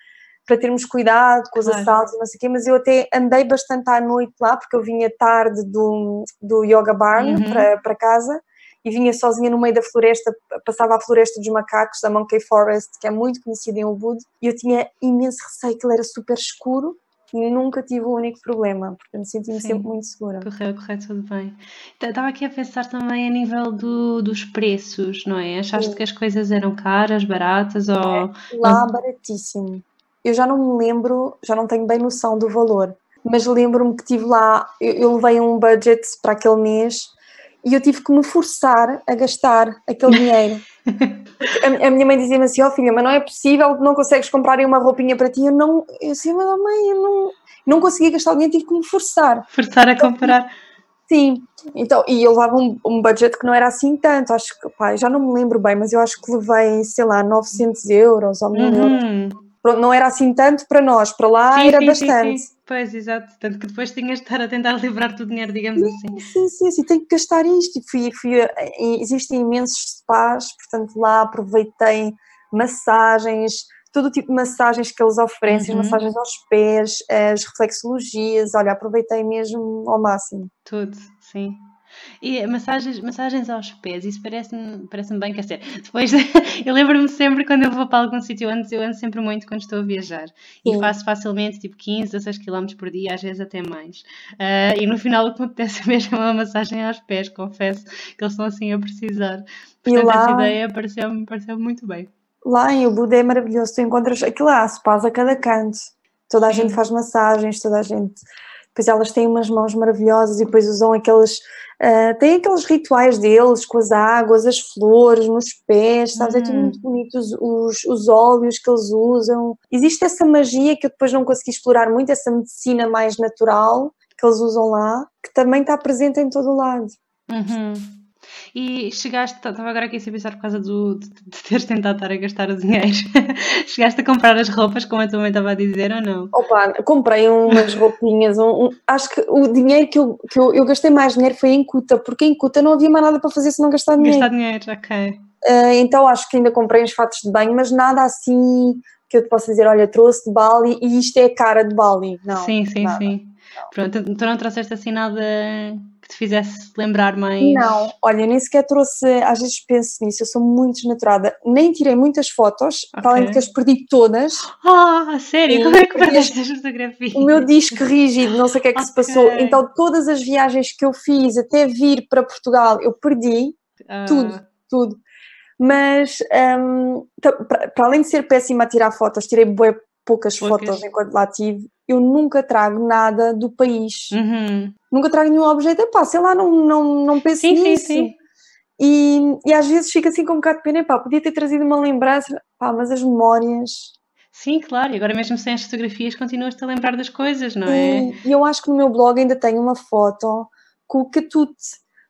para 0.46 0.58
termos 0.58 0.84
cuidado 0.84 1.48
com 1.50 1.58
os 1.58 1.66
claro. 1.66 1.80
assaltos 1.80 2.14
e 2.14 2.18
não 2.18 2.26
sei 2.26 2.36
o 2.36 2.40
quê, 2.40 2.48
mas 2.48 2.66
eu 2.66 2.76
até 2.76 3.08
andei 3.14 3.44
bastante 3.44 3.88
à 3.88 4.00
noite 4.00 4.32
lá, 4.38 4.56
porque 4.56 4.76
eu 4.76 4.82
vinha 4.82 5.10
tarde 5.18 5.62
do, 5.64 6.24
do 6.40 6.64
Yoga 6.64 6.92
Barn 6.92 7.34
uhum. 7.34 7.50
para, 7.50 7.78
para 7.78 7.94
casa 7.94 8.40
e 8.88 8.90
vinha 8.90 9.12
sozinha 9.12 9.50
no 9.50 9.60
meio 9.60 9.74
da 9.74 9.82
floresta, 9.82 10.34
passava 10.64 10.96
a 10.96 11.00
floresta 11.00 11.40
dos 11.40 11.48
macacos, 11.48 12.00
da 12.02 12.10
Monkey 12.10 12.40
Forest, 12.40 12.90
que 13.00 13.06
é 13.06 13.10
muito 13.10 13.42
conhecida 13.42 13.78
em 13.78 13.84
Ubud, 13.84 14.18
e 14.42 14.46
eu 14.46 14.56
tinha 14.56 14.88
imenso 15.02 15.38
receio 15.44 15.78
que 15.78 15.86
ele 15.86 15.94
era 15.94 16.04
super 16.04 16.34
escuro 16.34 16.96
e 17.34 17.50
nunca 17.50 17.82
tive 17.82 18.06
o 18.06 18.12
um 18.12 18.14
único 18.14 18.40
problema, 18.40 18.96
portanto 18.98 19.26
senti-me 19.26 19.60
sempre 19.60 19.86
muito 19.86 20.06
segura. 20.06 20.40
Correu, 20.42 20.74
correu 20.74 20.98
tudo 20.98 21.22
bem. 21.28 21.54
Estava 22.02 22.28
aqui 22.28 22.46
a 22.46 22.50
pensar 22.50 22.88
também 22.88 23.28
a 23.28 23.30
nível 23.30 23.70
do, 23.70 24.22
dos 24.22 24.44
preços, 24.44 25.26
não 25.26 25.38
é? 25.38 25.58
Achaste 25.58 25.90
Sim. 25.90 25.96
que 25.96 26.02
as 26.02 26.12
coisas 26.12 26.50
eram 26.50 26.74
caras, 26.74 27.24
baratas 27.24 27.88
ou... 27.88 27.96
É, 27.96 28.30
lá 28.58 28.86
baratíssimo 28.86 29.82
eu 30.24 30.34
já 30.34 30.46
não 30.46 30.58
me 30.58 30.84
lembro, 30.84 31.36
já 31.44 31.54
não 31.54 31.66
tenho 31.66 31.86
bem 31.86 31.98
noção 31.98 32.38
do 32.38 32.48
valor, 32.48 32.94
mas 33.24 33.46
lembro-me 33.46 33.96
que 33.96 34.04
tive 34.04 34.24
lá, 34.24 34.68
eu, 34.80 34.92
eu 34.94 35.14
levei 35.16 35.40
um 35.40 35.58
budget 35.58 36.00
para 36.22 36.32
aquele 36.32 36.56
mês 36.56 37.08
e 37.64 37.74
eu 37.74 37.80
tive 37.80 38.02
que 38.02 38.12
me 38.12 38.24
forçar 38.24 39.02
a 39.06 39.14
gastar 39.14 39.76
aquele 39.86 40.18
dinheiro. 40.18 40.60
a, 41.82 41.86
a, 41.86 41.90
minha 41.90 42.06
mãe 42.06 42.16
dizia-me 42.16 42.44
assim: 42.44 42.62
Ó 42.62 42.68
oh, 42.68 42.70
filha, 42.70 42.92
mas 42.92 43.04
não 43.04 43.10
é 43.10 43.20
possível, 43.20 43.76
não 43.80 43.94
consegues 43.94 44.30
comprar 44.30 44.58
uma 44.60 44.78
roupinha 44.78 45.16
para 45.16 45.30
ti. 45.30 45.44
Eu 45.44 45.52
não, 45.52 45.84
eu 46.00 46.12
disse, 46.12 46.32
mas 46.32 46.46
oh, 46.46 46.62
mãe, 46.62 46.90
eu 46.90 47.02
não, 47.02 47.30
não 47.66 47.80
conseguia 47.80 48.12
gastar 48.12 48.32
o 48.32 48.34
dinheiro, 48.34 48.52
tive 48.52 48.66
que 48.66 48.74
me 48.74 48.84
forçar. 48.84 49.44
Forçar 49.48 49.88
a 49.88 49.98
comprar. 49.98 50.50
Sim, 51.08 51.42
então, 51.74 52.04
e 52.06 52.22
eu 52.22 52.32
levava 52.32 52.54
um, 52.56 52.78
um 52.84 53.00
budget 53.00 53.38
que 53.38 53.46
não 53.46 53.54
era 53.54 53.66
assim 53.66 53.96
tanto, 53.96 54.30
acho 54.34 54.60
que, 54.60 54.68
pá, 54.68 54.94
já 54.94 55.08
não 55.08 55.18
me 55.18 55.32
lembro 55.32 55.58
bem, 55.58 55.74
mas 55.74 55.90
eu 55.90 56.00
acho 56.00 56.20
que 56.20 56.30
levei, 56.30 56.84
sei 56.84 57.04
lá, 57.06 57.22
900 57.22 57.88
euros 57.88 58.42
ou 58.42 58.50
1000 58.50 58.62
uhum. 58.62 58.74
euros 58.74 59.48
pronto, 59.62 59.80
não 59.80 59.92
era 59.92 60.06
assim 60.06 60.32
tanto 60.32 60.66
para 60.66 60.80
nós, 60.80 61.12
para 61.12 61.28
lá 61.28 61.54
sim, 61.54 61.68
era 61.68 61.78
sim, 61.80 61.86
bastante. 61.86 62.38
Sim, 62.38 62.54
pois, 62.68 62.94
exato, 62.94 63.34
tanto 63.40 63.58
que 63.58 63.66
depois 63.66 63.90
tinhas 63.90 64.18
de 64.18 64.24
estar 64.24 64.40
a 64.40 64.46
tentar 64.46 64.74
livrar-te 64.78 65.16
do 65.16 65.26
dinheiro, 65.26 65.52
digamos 65.52 65.82
assim. 65.82 66.20
Sim, 66.20 66.48
sim, 66.48 66.70
sim, 66.70 66.84
tenho 66.84 67.00
que 67.00 67.16
gastar 67.16 67.44
isto. 67.46 67.80
E 67.80 67.90
fui, 67.90 68.10
fui, 68.12 68.32
existem 69.00 69.40
imensos 69.40 70.02
spas, 70.02 70.46
portanto 70.56 70.96
lá 71.00 71.22
aproveitei 71.22 72.12
massagens, 72.52 73.64
todo 73.92 74.06
o 74.06 74.10
tipo 74.10 74.28
de 74.28 74.34
massagens 74.34 74.92
que 74.92 75.02
eles 75.02 75.18
oferecem, 75.18 75.74
uhum. 75.74 75.82
massagens 75.82 76.16
aos 76.16 76.36
pés, 76.48 76.96
as 77.10 77.44
reflexologias, 77.44 78.54
olha, 78.54 78.72
aproveitei 78.72 79.24
mesmo 79.24 79.84
ao 79.88 80.00
máximo. 80.00 80.48
Tudo, 80.64 80.96
sim. 81.20 81.56
E 82.20 82.46
massagens, 82.46 83.00
massagens 83.00 83.48
aos 83.48 83.72
pés, 83.72 84.04
isso 84.04 84.20
parece-me 84.22 84.86
parece 84.88 85.16
bem, 85.18 85.32
quer 85.32 85.42
dizer, 85.42 85.60
depois 85.82 86.12
eu 86.64 86.74
lembro-me 86.74 87.08
sempre 87.08 87.44
quando 87.44 87.64
eu 87.64 87.70
vou 87.70 87.86
para 87.86 88.04
algum 88.04 88.20
sítio 88.20 88.48
antes, 88.48 88.72
eu 88.72 88.82
ando 88.82 88.94
sempre 88.94 89.20
muito 89.20 89.46
quando 89.46 89.60
estou 89.60 89.80
a 89.80 89.82
viajar 89.82 90.28
Sim. 90.28 90.76
e 90.76 90.78
faço 90.78 91.04
facilmente 91.04 91.60
tipo 91.60 91.76
15, 91.76 92.12
16 92.12 92.38
km 92.38 92.66
por 92.76 92.90
dia, 92.90 93.14
às 93.14 93.22
vezes 93.22 93.40
até 93.40 93.62
mais. 93.62 94.00
Uh, 94.32 94.80
e 94.80 94.86
no 94.86 94.98
final 94.98 95.26
o 95.26 95.34
que 95.34 95.40
me 95.40 95.46
apetece 95.46 95.86
mesmo 95.88 96.16
é 96.16 96.20
uma 96.20 96.34
massagem 96.34 96.84
aos 96.84 97.00
pés, 97.00 97.28
confesso 97.28 97.84
que 97.84 98.22
eles 98.22 98.32
estão 98.32 98.46
assim 98.46 98.72
a 98.72 98.78
precisar. 98.78 99.44
Portanto, 99.82 100.06
lá... 100.06 100.22
essa 100.22 100.30
ideia 100.32 100.68
pareceu-me 100.72 101.24
pareceu 101.24 101.58
muito 101.58 101.86
bem. 101.86 102.08
Lá 102.44 102.72
em 102.72 102.86
Ubud 102.86 103.14
é 103.14 103.22
maravilhoso, 103.22 103.74
tu 103.74 103.80
encontras 103.80 104.22
aquilo 104.22 104.48
lá, 104.48 104.66
se 104.66 104.82
passa 104.82 105.08
a 105.08 105.10
cada 105.10 105.36
canto. 105.36 105.78
Toda 106.28 106.46
a 106.46 106.52
Sim. 106.52 106.62
gente 106.62 106.74
faz 106.74 106.90
massagens, 106.90 107.60
toda 107.60 107.78
a 107.78 107.82
gente 107.82 108.20
Pois 108.78 108.86
elas 108.86 109.10
têm 109.10 109.26
umas 109.26 109.50
mãos 109.50 109.74
maravilhosas 109.74 110.38
e 110.38 110.44
depois 110.44 110.68
usam 110.68 110.92
aqueles. 110.92 111.38
Uh, 111.82 112.16
têm 112.20 112.36
aqueles 112.36 112.64
rituais 112.64 113.18
deles 113.18 113.66
com 113.66 113.76
as 113.78 113.90
águas, 113.90 114.46
as 114.46 114.60
flores 114.60 115.26
nos 115.26 115.46
pés, 115.66 116.14
sabes? 116.14 116.36
É 116.36 116.40
tudo 116.40 116.54
Uhum. 116.54 116.62
muito 116.62 116.80
bonito, 116.80 117.18
os, 117.18 117.32
os, 117.40 117.84
os 117.84 118.08
óleos 118.08 118.60
que 118.60 118.70
eles 118.70 118.88
usam. 118.92 119.58
Existe 119.72 120.04
essa 120.04 120.24
magia 120.24 120.76
que 120.76 120.86
eu 120.86 120.90
depois 120.90 121.12
não 121.12 121.24
consegui 121.24 121.50
explorar 121.50 121.90
muito, 121.90 122.12
essa 122.12 122.30
medicina 122.30 122.88
mais 122.88 123.16
natural 123.18 123.92
que 124.16 124.24
eles 124.24 124.38
usam 124.38 124.70
lá, 124.70 125.06
que 125.24 125.34
também 125.34 125.62
está 125.62 125.76
presente 125.76 126.20
em 126.20 126.30
todo 126.30 126.50
o 126.50 126.56
lado. 126.56 126.86
Uhum. 127.28 127.97
E 128.54 128.90
chegaste, 128.92 129.36
estava 129.36 129.68
agora 129.68 129.86
aqui 129.86 129.96
a 129.96 130.00
pensar 130.12 130.32
por 130.32 130.42
causa 130.42 130.58
do, 130.58 130.98
de, 130.98 131.08
de 131.08 131.42
teres 131.48 131.64
tentado 131.64 131.96
estar 131.96 132.10
a 132.12 132.16
gastar 132.16 132.50
o 132.50 132.56
dinheiro. 132.56 132.86
chegaste 133.66 134.00
a 134.00 134.04
comprar 134.04 134.36
as 134.36 134.48
roupas, 134.48 134.84
como 134.84 135.02
a 135.02 135.08
tua 135.08 135.20
mãe 135.20 135.28
estava 135.28 135.50
a 135.50 135.54
dizer, 135.54 135.92
ou 135.92 136.00
não? 136.00 136.28
Opa, 136.32 136.72
comprei 136.84 137.28
umas 137.28 137.74
roupinhas, 137.74 138.38
um- 138.38 138.66
um- 138.66 138.70
acho 138.86 139.10
que 139.10 139.24
o 139.28 139.48
dinheiro 139.52 139.88
que, 139.88 139.98
eu, 139.98 140.18
que 140.30 140.38
eu, 140.38 140.54
eu 140.54 140.64
gastei 140.64 140.90
mais 140.90 141.14
dinheiro 141.14 141.34
foi 141.34 141.50
em 141.50 141.64
Cuta, 141.64 141.98
porque 141.98 142.24
em 142.24 142.34
Cuta 142.36 142.62
não 142.62 142.72
havia 142.72 142.90
mais 142.90 143.04
nada 143.04 143.20
para 143.20 143.30
fazer 143.30 143.50
se 143.50 143.62
não 143.62 143.70
gastar 143.70 143.96
dinheiro. 143.96 144.18
Gastar 144.18 144.34
dinheiro, 144.34 144.64
ok. 144.72 145.18
Ah, 145.46 145.74
então 145.74 146.06
acho 146.08 146.28
que 146.28 146.36
ainda 146.36 146.50
comprei 146.50 146.82
uns 146.82 146.92
fatos 146.92 147.20
de 147.22 147.30
banho, 147.30 147.54
mas 147.54 147.70
nada 147.70 148.02
assim 148.02 148.74
que 149.08 149.16
eu 149.16 149.22
te 149.22 149.28
possa 149.28 149.50
dizer, 149.50 149.66
olha, 149.66 149.86
trouxe 149.88 150.24
de 150.26 150.32
Bali 150.32 150.78
e 150.82 150.98
isto 150.98 151.16
é 151.18 151.24
a 151.24 151.34
cara 151.34 151.62
de 151.62 151.74
Bali. 151.74 152.20
Não, 152.24 152.36
sim, 152.44 152.64
sim, 152.66 152.82
nada. 152.82 152.98
sim. 152.98 153.26
Pronto, 153.74 154.02
tu 154.14 154.26
não 154.26 154.36
trouxeste 154.36 154.72
assim 154.74 154.92
nada 154.92 155.20
que 156.08 156.14
te 156.14 156.16
fizesse 156.16 156.72
lembrar 156.76 157.16
mais. 157.16 157.42
Não, 157.54 157.92
olha, 158.02 158.26
nem 158.26 158.38
sequer 158.40 158.64
trouxe, 158.66 159.06
às 159.22 159.38
vezes 159.40 159.64
penso 159.64 159.96
nisso, 160.04 160.22
eu 160.22 160.26
sou 160.26 160.42
muito 160.42 160.76
desnaturada, 160.76 161.36
nem 161.44 161.70
tirei 161.72 161.94
muitas 161.94 162.28
fotos, 162.30 162.88
para 162.90 163.10
além 163.10 163.26
de 163.26 163.32
que 163.32 163.38
as 163.38 163.48
perdi 163.48 163.86
todas. 163.88 164.34
Ah, 164.64 165.18
sério? 165.20 165.56
Sim, 165.58 165.62
Como 165.64 165.76
é 165.76 165.86
que 165.86 165.98
perdeste 165.98 166.40
as 166.40 166.48
fotografias? 166.48 167.14
O 167.14 167.24
meu 167.24 167.44
disco 167.44 167.84
rígido, 167.84 168.36
não 168.36 168.48
sei 168.48 168.58
o 168.58 168.62
que 168.62 168.68
é 168.68 168.72
que 168.72 168.82
se 168.84 168.94
passou. 168.94 169.30
Então, 169.38 169.68
todas 169.74 170.08
as 170.08 170.22
viagens 170.22 170.72
que 170.76 170.84
eu 170.84 170.92
fiz 170.92 171.36
até 171.36 171.66
vir 171.66 172.06
para 172.08 172.22
Portugal, 172.22 172.80
eu 172.82 172.92
perdi 172.92 173.54
Ah, 173.88 174.04
tudo, 174.08 174.40
tudo. 174.68 174.96
Mas, 175.60 176.18
ta- 177.20 177.32
para 177.74 177.86
além 177.86 178.02
de 178.02 178.08
ser 178.08 178.22
péssima 178.28 178.64
a 178.64 178.68
tirar 178.68 178.92
fotos, 178.92 179.26
tirei 179.26 179.44
poucas 179.44 180.38
Poucas. 180.38 180.38
fotos 180.38 180.82
enquanto 180.84 181.12
lá 181.12 181.26
tive, 181.26 181.68
eu 181.88 182.00
nunca 182.00 182.42
trago 182.42 182.86
nada 182.86 183.32
do 183.32 183.50
país. 183.50 184.10
Uhum. 184.12 184.72
Nunca 184.92 185.10
trago 185.10 185.30
nenhum 185.30 185.44
objeto. 185.44 185.82
Epá, 185.82 186.04
sei 186.04 186.20
lá, 186.20 186.34
não, 186.34 186.50
não, 186.64 187.06
não 187.06 187.20
penso 187.20 187.40
Sim, 187.40 187.56
sim, 187.56 187.62
nisso. 187.62 187.86
sim. 187.86 188.14
E, 188.80 189.20
e 189.46 189.52
às 189.52 189.66
vezes 189.66 189.90
fico 189.90 190.08
assim 190.08 190.24
com 190.24 190.34
um 190.34 190.36
bocado 190.36 190.58
de 190.58 190.64
pena. 190.64 190.84
Pá, 190.84 190.98
podia 190.98 191.20
ter 191.20 191.32
trazido 191.32 191.64
uma 191.64 191.80
lembrança. 191.80 192.40
Pá, 192.58 192.72
mas 192.72 192.90
as 192.90 193.02
memórias... 193.02 193.96
Sim, 194.30 194.60
claro. 194.60 194.92
E 194.92 194.96
agora 194.96 195.14
mesmo 195.14 195.36
sem 195.36 195.54
as 195.54 195.64
fotografias 195.64 196.14
continuas-te 196.14 196.62
a 196.62 196.66
lembrar 196.66 196.96
das 196.96 197.08
coisas, 197.08 197.56
não 197.56 197.66
é? 197.66 198.12
E 198.24 198.30
eu 198.30 198.44
acho 198.44 198.62
que 198.62 198.70
no 198.70 198.76
meu 198.76 198.88
blog 198.88 199.18
ainda 199.18 199.34
tenho 199.34 199.60
uma 199.60 199.74
foto 199.74 200.46
com 200.86 201.00
o 201.00 201.10
Catute. 201.10 201.56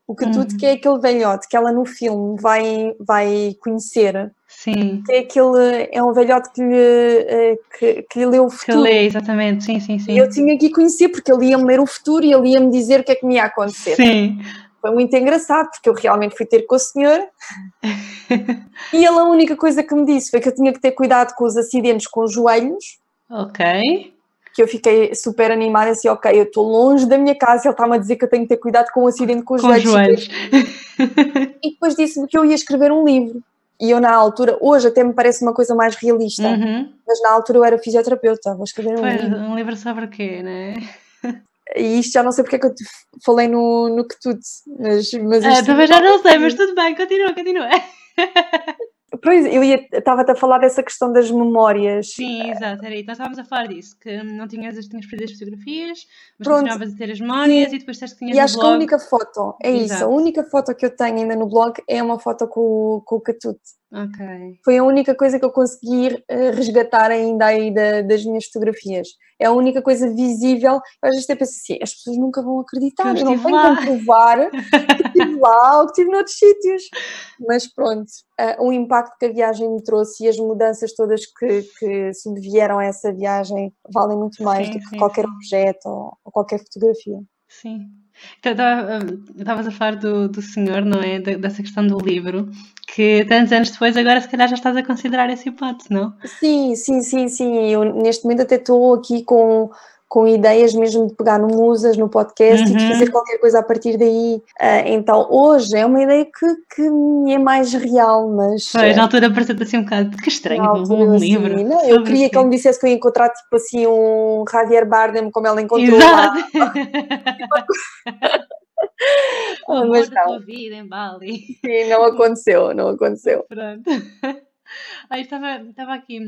O 0.09 0.15
Catute, 0.15 0.53
Uhum. 0.55 0.59
que 0.59 0.65
é 0.67 0.73
aquele 0.73 0.99
velhote 0.99 1.47
que 1.47 1.55
ela 1.57 1.71
no 1.71 1.85
filme 1.85 2.41
vai, 2.41 2.95
vai 2.99 3.55
conhecer. 3.63 4.33
Sim. 4.49 5.03
Que 5.05 5.13
é 5.13 5.19
aquele. 5.19 5.89
É 5.93 6.03
um 6.03 6.15
velhote 6.15 6.51
que 6.55 6.63
lhe, 6.63 6.75
eh, 6.75 7.59
que, 7.79 8.03
que 8.11 8.19
lhe 8.19 8.27
leu 8.27 8.47
o 8.47 8.49
Que 8.49 8.57
futuro. 8.57 8.81
lê, 8.81 9.05
exatamente. 9.05 9.65
Sim, 9.65 9.79
sim, 9.79 9.99
sim. 9.99 10.13
E 10.13 10.17
eu 10.17 10.31
tinha 10.31 10.59
que 10.59 10.71
conhecer, 10.71 11.11
porque 11.11 11.31
ele 11.31 11.49
ia-me 11.51 11.65
ler 11.65 11.79
o 11.79 11.87
futuro 11.87 12.25
e 12.25 12.33
ele 12.33 12.49
ia-me 12.53 12.71
dizer 12.71 13.01
o 13.01 13.05
que 13.05 13.13
é 13.13 13.15
que 13.17 13.27
me 13.27 13.35
ia 13.35 13.45
acontecer. 13.45 13.97
Sim. 13.97 14.39
Foi 14.81 14.93
muito 14.93 15.15
engraçado, 15.15 15.69
porque 15.71 15.91
eu 15.91 15.95
realmente 15.95 16.37
fui 16.37 16.47
ter 16.47 16.63
com 16.63 16.77
o 16.77 16.79
senhor 16.79 17.21
e 18.93 18.97
ele 19.05 19.07
a 19.19 19.25
única 19.25 19.57
coisa 19.57 19.83
que 19.83 19.95
me 19.95 20.05
disse 20.05 20.31
foi 20.31 20.41
que 20.41 20.49
eu 20.49 20.55
tinha 20.55 20.73
que 20.73 20.81
ter 20.81 20.93
cuidado 20.93 21.35
com 21.35 21.45
os 21.45 21.57
acidentes 21.57 22.07
com 22.07 22.23
os 22.23 22.33
joelhos. 22.33 22.99
Ok. 23.31 24.15
Que 24.59 24.63
eu 24.65 24.67
fiquei 24.67 25.15
super 25.15 25.53
animada, 25.53 25.93
assim, 25.93 26.09
ok, 26.09 26.33
eu 26.37 26.43
estou 26.43 26.67
longe 26.67 27.07
da 27.07 27.17
minha 27.17 27.37
casa, 27.37 27.69
ele 27.69 27.73
está-me 27.75 27.95
a 27.95 27.99
dizer 27.99 28.17
que 28.17 28.25
eu 28.25 28.29
tenho 28.29 28.43
que 28.43 28.49
ter 28.49 28.57
cuidado 28.57 28.89
com 28.93 29.05
o 29.05 29.07
acidente 29.07 29.45
com 29.45 29.55
os 29.55 29.61
Com 29.63 29.69
os 29.69 29.81
joelhos. 29.83 30.29
E 31.63 31.71
depois 31.71 31.95
disse-me 31.95 32.27
que 32.27 32.37
eu 32.37 32.45
ia 32.45 32.57
escrever 32.57 32.91
um 32.91 33.05
livro. 33.05 33.41
E 33.81 33.89
eu 33.93 34.01
na 34.01 34.13
altura, 34.13 34.59
hoje 34.61 34.89
até 34.89 35.05
me 35.05 35.13
parece 35.13 35.45
uma 35.45 35.55
coisa 35.55 35.77
mais 35.77 35.95
realista, 35.95 36.49
Uhum. 36.49 36.93
mas 37.07 37.23
na 37.23 37.31
altura 37.31 37.59
eu 37.61 37.65
era 37.65 37.79
fisioterapeuta, 37.79 38.53
vou 38.57 38.65
escrever 38.65 38.99
um 38.99 39.01
Pois, 39.01 39.23
livro. 39.23 39.39
um 39.39 39.55
livro 39.55 39.77
sobre 39.77 40.07
o 40.07 40.11
quê, 40.11 40.43
né? 40.43 40.75
E 41.77 42.01
isto 42.01 42.15
já 42.15 42.23
não 42.25 42.33
sei 42.33 42.43
porque 42.43 42.57
é 42.57 42.59
que 42.59 42.67
eu 42.67 42.75
te 42.75 42.83
falei 43.25 43.47
no, 43.47 43.89
no 43.91 44.09
que 44.09 44.17
tudo, 44.21 44.41
mas, 44.81 45.13
mas 45.13 45.45
Ah, 45.45 45.63
também 45.65 45.87
já 45.87 46.01
não 46.01 46.19
sei, 46.21 46.37
mas 46.39 46.55
tudo 46.55 46.75
bem, 46.75 46.97
continua, 46.97 47.33
continua. 47.33 47.69
Pois, 49.23 49.47
eu 49.47 49.63
estava-te 49.63 50.33
a 50.33 50.35
falar 50.35 50.59
dessa 50.59 50.83
questão 50.83 51.11
das 51.11 51.31
memórias. 51.31 52.13
Sim, 52.13 52.51
exato, 52.51 52.85
era 52.85 52.95
isso. 52.95 53.07
Nós 53.07 53.15
estávamos 53.17 53.39
a 53.39 53.45
falar 53.45 53.67
disso, 53.67 53.97
que 53.99 54.23
não 54.23 54.47
tinhas, 54.47 54.77
as- 54.77 54.87
tinhas 54.87 55.07
perdido 55.07 55.33
as 55.33 55.39
fotografias, 55.39 55.99
mas 56.39 56.47
Pronto. 56.47 56.59
continuavas 56.61 56.93
a 56.95 56.97
ter 56.97 57.11
as 57.13 57.21
memórias 57.21 57.71
Sim. 57.71 57.77
e 57.77 57.79
depois 57.79 57.97
disseste 57.97 58.19
que 58.19 58.25
tinhas 58.27 58.37
E 58.37 58.41
acho 58.41 58.55
que 58.55 58.61
a 58.61 58.65
blog. 58.65 58.77
única 58.77 58.99
foto, 58.99 59.57
é 59.63 59.71
isso, 59.71 59.93
a 59.95 59.97
Exato. 59.97 60.13
única 60.13 60.45
foto 60.45 60.75
que 60.75 60.85
eu 60.85 60.95
tenho 60.95 61.17
ainda 61.21 61.35
no 61.37 61.47
blog 61.49 61.83
é 61.89 62.03
uma 62.03 62.19
foto 62.19 62.47
com, 62.49 63.01
com 63.05 63.17
o 63.17 63.21
Catute. 63.21 63.61
Ok. 63.91 64.59
Foi 64.65 64.77
a 64.77 64.85
única 64.85 65.15
coisa 65.15 65.39
que 65.39 65.45
eu 65.45 65.51
consegui 65.51 66.23
eh, 66.29 66.51
resgatar 66.51 67.11
ainda 67.11 67.47
aí 67.47 67.73
da- 67.73 68.03
das 68.03 68.23
minhas 68.25 68.45
fotografias. 68.45 69.09
É 69.41 69.47
a 69.47 69.53
única 69.53 69.81
coisa 69.81 70.13
visível. 70.13 70.75
Eu 70.75 71.09
às 71.09 71.11
vezes 71.15 71.25
até 71.25 71.37
penso 71.37 71.53
assim, 71.53 71.79
as 71.83 71.95
pessoas 71.95 72.19
nunca 72.19 72.43
vão 72.43 72.61
acreditar, 72.61 73.17
eu 73.17 73.25
não 73.25 73.33
estive 73.33 73.45
tenho 73.45 73.57
lá. 73.57 73.77
como 73.77 74.05
provar 74.05 74.51
que 75.01 75.07
estive 75.07 75.37
lá 75.41 75.79
ou 75.81 75.87
que 75.87 75.93
estive 75.93 76.11
noutros 76.11 76.37
sítios. 76.37 76.83
Mas 77.49 77.67
pronto, 77.73 78.11
eh, 78.39 78.57
o 78.61 78.73
impacto 78.73 79.17
que 79.19 79.27
a 79.27 79.33
viagem 79.33 79.71
me 79.73 79.83
trouxe 79.83 80.25
e 80.25 80.29
as 80.29 80.37
mudanças 80.37 80.93
todas 80.95 81.25
que, 81.25 81.63
que 81.79 82.13
subvieram 82.13 82.79
a 82.79 82.85
essa 82.85 83.11
viagem 83.13 83.73
valem 83.91 84.19
muito 84.19 84.43
mais 84.43 84.67
Sim, 84.67 84.73
do 84.75 84.79
que 84.81 84.89
sim, 84.91 84.97
qualquer 84.99 85.25
sim. 85.25 85.31
objeto 85.31 85.89
ou, 85.89 86.13
ou 86.25 86.33
qualquer 86.33 86.59
fotografia. 86.59 87.19
Sim. 87.49 87.87
Então, 88.41 88.55
tava- 88.55 88.99
Estavas 89.39 89.67
a 89.67 89.71
falar 89.71 89.97
do, 89.97 90.29
do 90.29 90.43
senhor, 90.43 90.85
não 90.85 91.01
é? 91.01 91.19
Dessa 91.21 91.63
questão 91.63 91.87
do 91.87 91.99
livro, 91.99 92.49
que 92.87 93.25
tantos 93.27 93.53
anos 93.53 93.71
depois, 93.71 93.97
agora 93.97 94.21
se 94.21 94.29
calhar 94.29 94.49
já 94.49 94.55
estás 94.55 94.77
a 94.77 94.83
considerar 94.83 95.31
essa 95.31 95.49
hipótese, 95.49 95.91
não? 95.93 96.13
Sim, 96.25 96.75
sim, 96.75 97.01
sim, 97.03 97.29
sim. 97.29 97.69
Eu 97.71 97.85
neste 98.03 98.25
momento 98.25 98.43
até 98.43 98.57
estou 98.57 98.95
aqui 98.95 99.23
com, 99.25 99.71
com 100.09 100.27
ideias 100.27 100.73
mesmo 100.75 101.07
de 101.07 101.15
pegar 101.15 101.39
no 101.39 101.49
Musas, 101.49 101.97
no 101.97 102.09
podcast 102.09 102.65
e 102.67 102.75
de 102.75 102.83
Uhum. 102.83 102.89
fazer 102.89 103.11
qualquer 103.11 103.39
coisa 103.39 103.59
a 103.59 103.63
partir 103.63 103.97
daí. 103.99 104.43
Ah, 104.59 104.81
então, 104.89 105.27
hoje 105.31 105.77
é 105.77 105.85
uma 105.85 106.03
ideia 106.03 106.25
que, 106.25 106.75
que 106.75 106.89
me 106.91 107.35
é 107.35 107.39
mais 107.39 107.73
real, 107.75 108.29
mas 108.31 108.71
Pois, 108.73 108.95
ah, 108.95 108.97
na 108.97 109.03
altura 109.03 109.31
pareceu-te 109.31 109.63
assim 109.63 109.77
um 109.79 109.85
bocado, 109.85 110.17
que 110.17 110.29
estranho, 110.29 110.63
um, 110.63 110.67
altura 110.67 111.01
um 111.05 111.15
assim, 111.15 111.37
livro. 111.37 111.63
não, 111.63 111.85
eu 111.85 112.03
queria 112.05 112.27
o 112.27 112.31
que 112.31 112.37
ele 112.39 112.45
me 112.47 112.57
dissesse 112.57 112.81
que 112.81 112.87
eu 112.87 112.91
ia 112.91 112.97
encontrar 112.97 113.29
tipo 113.29 113.55
assim 113.57 113.87
um 113.87 114.45
Javier 114.51 114.89
Bardem 114.89 115.31
como 115.31 115.47
ela 115.47 115.61
encontrou 115.61 115.99
lá, 115.99 116.35
Exato! 116.55 116.79
o 119.69 119.73
amor 119.73 119.89
mas 119.89 120.11
não, 120.11 120.25
tua 120.25 120.41
vida 120.41 120.75
em 120.77 120.87
Bali. 120.87 121.39
sim, 121.65 121.89
não 121.89 122.05
aconteceu, 122.05 122.75
não 122.75 122.89
aconteceu. 122.89 123.45
Pronto. 123.49 123.83
Aí 125.11 125.23
estava, 125.23 125.57
estava 125.69 125.95
aqui 125.95 126.21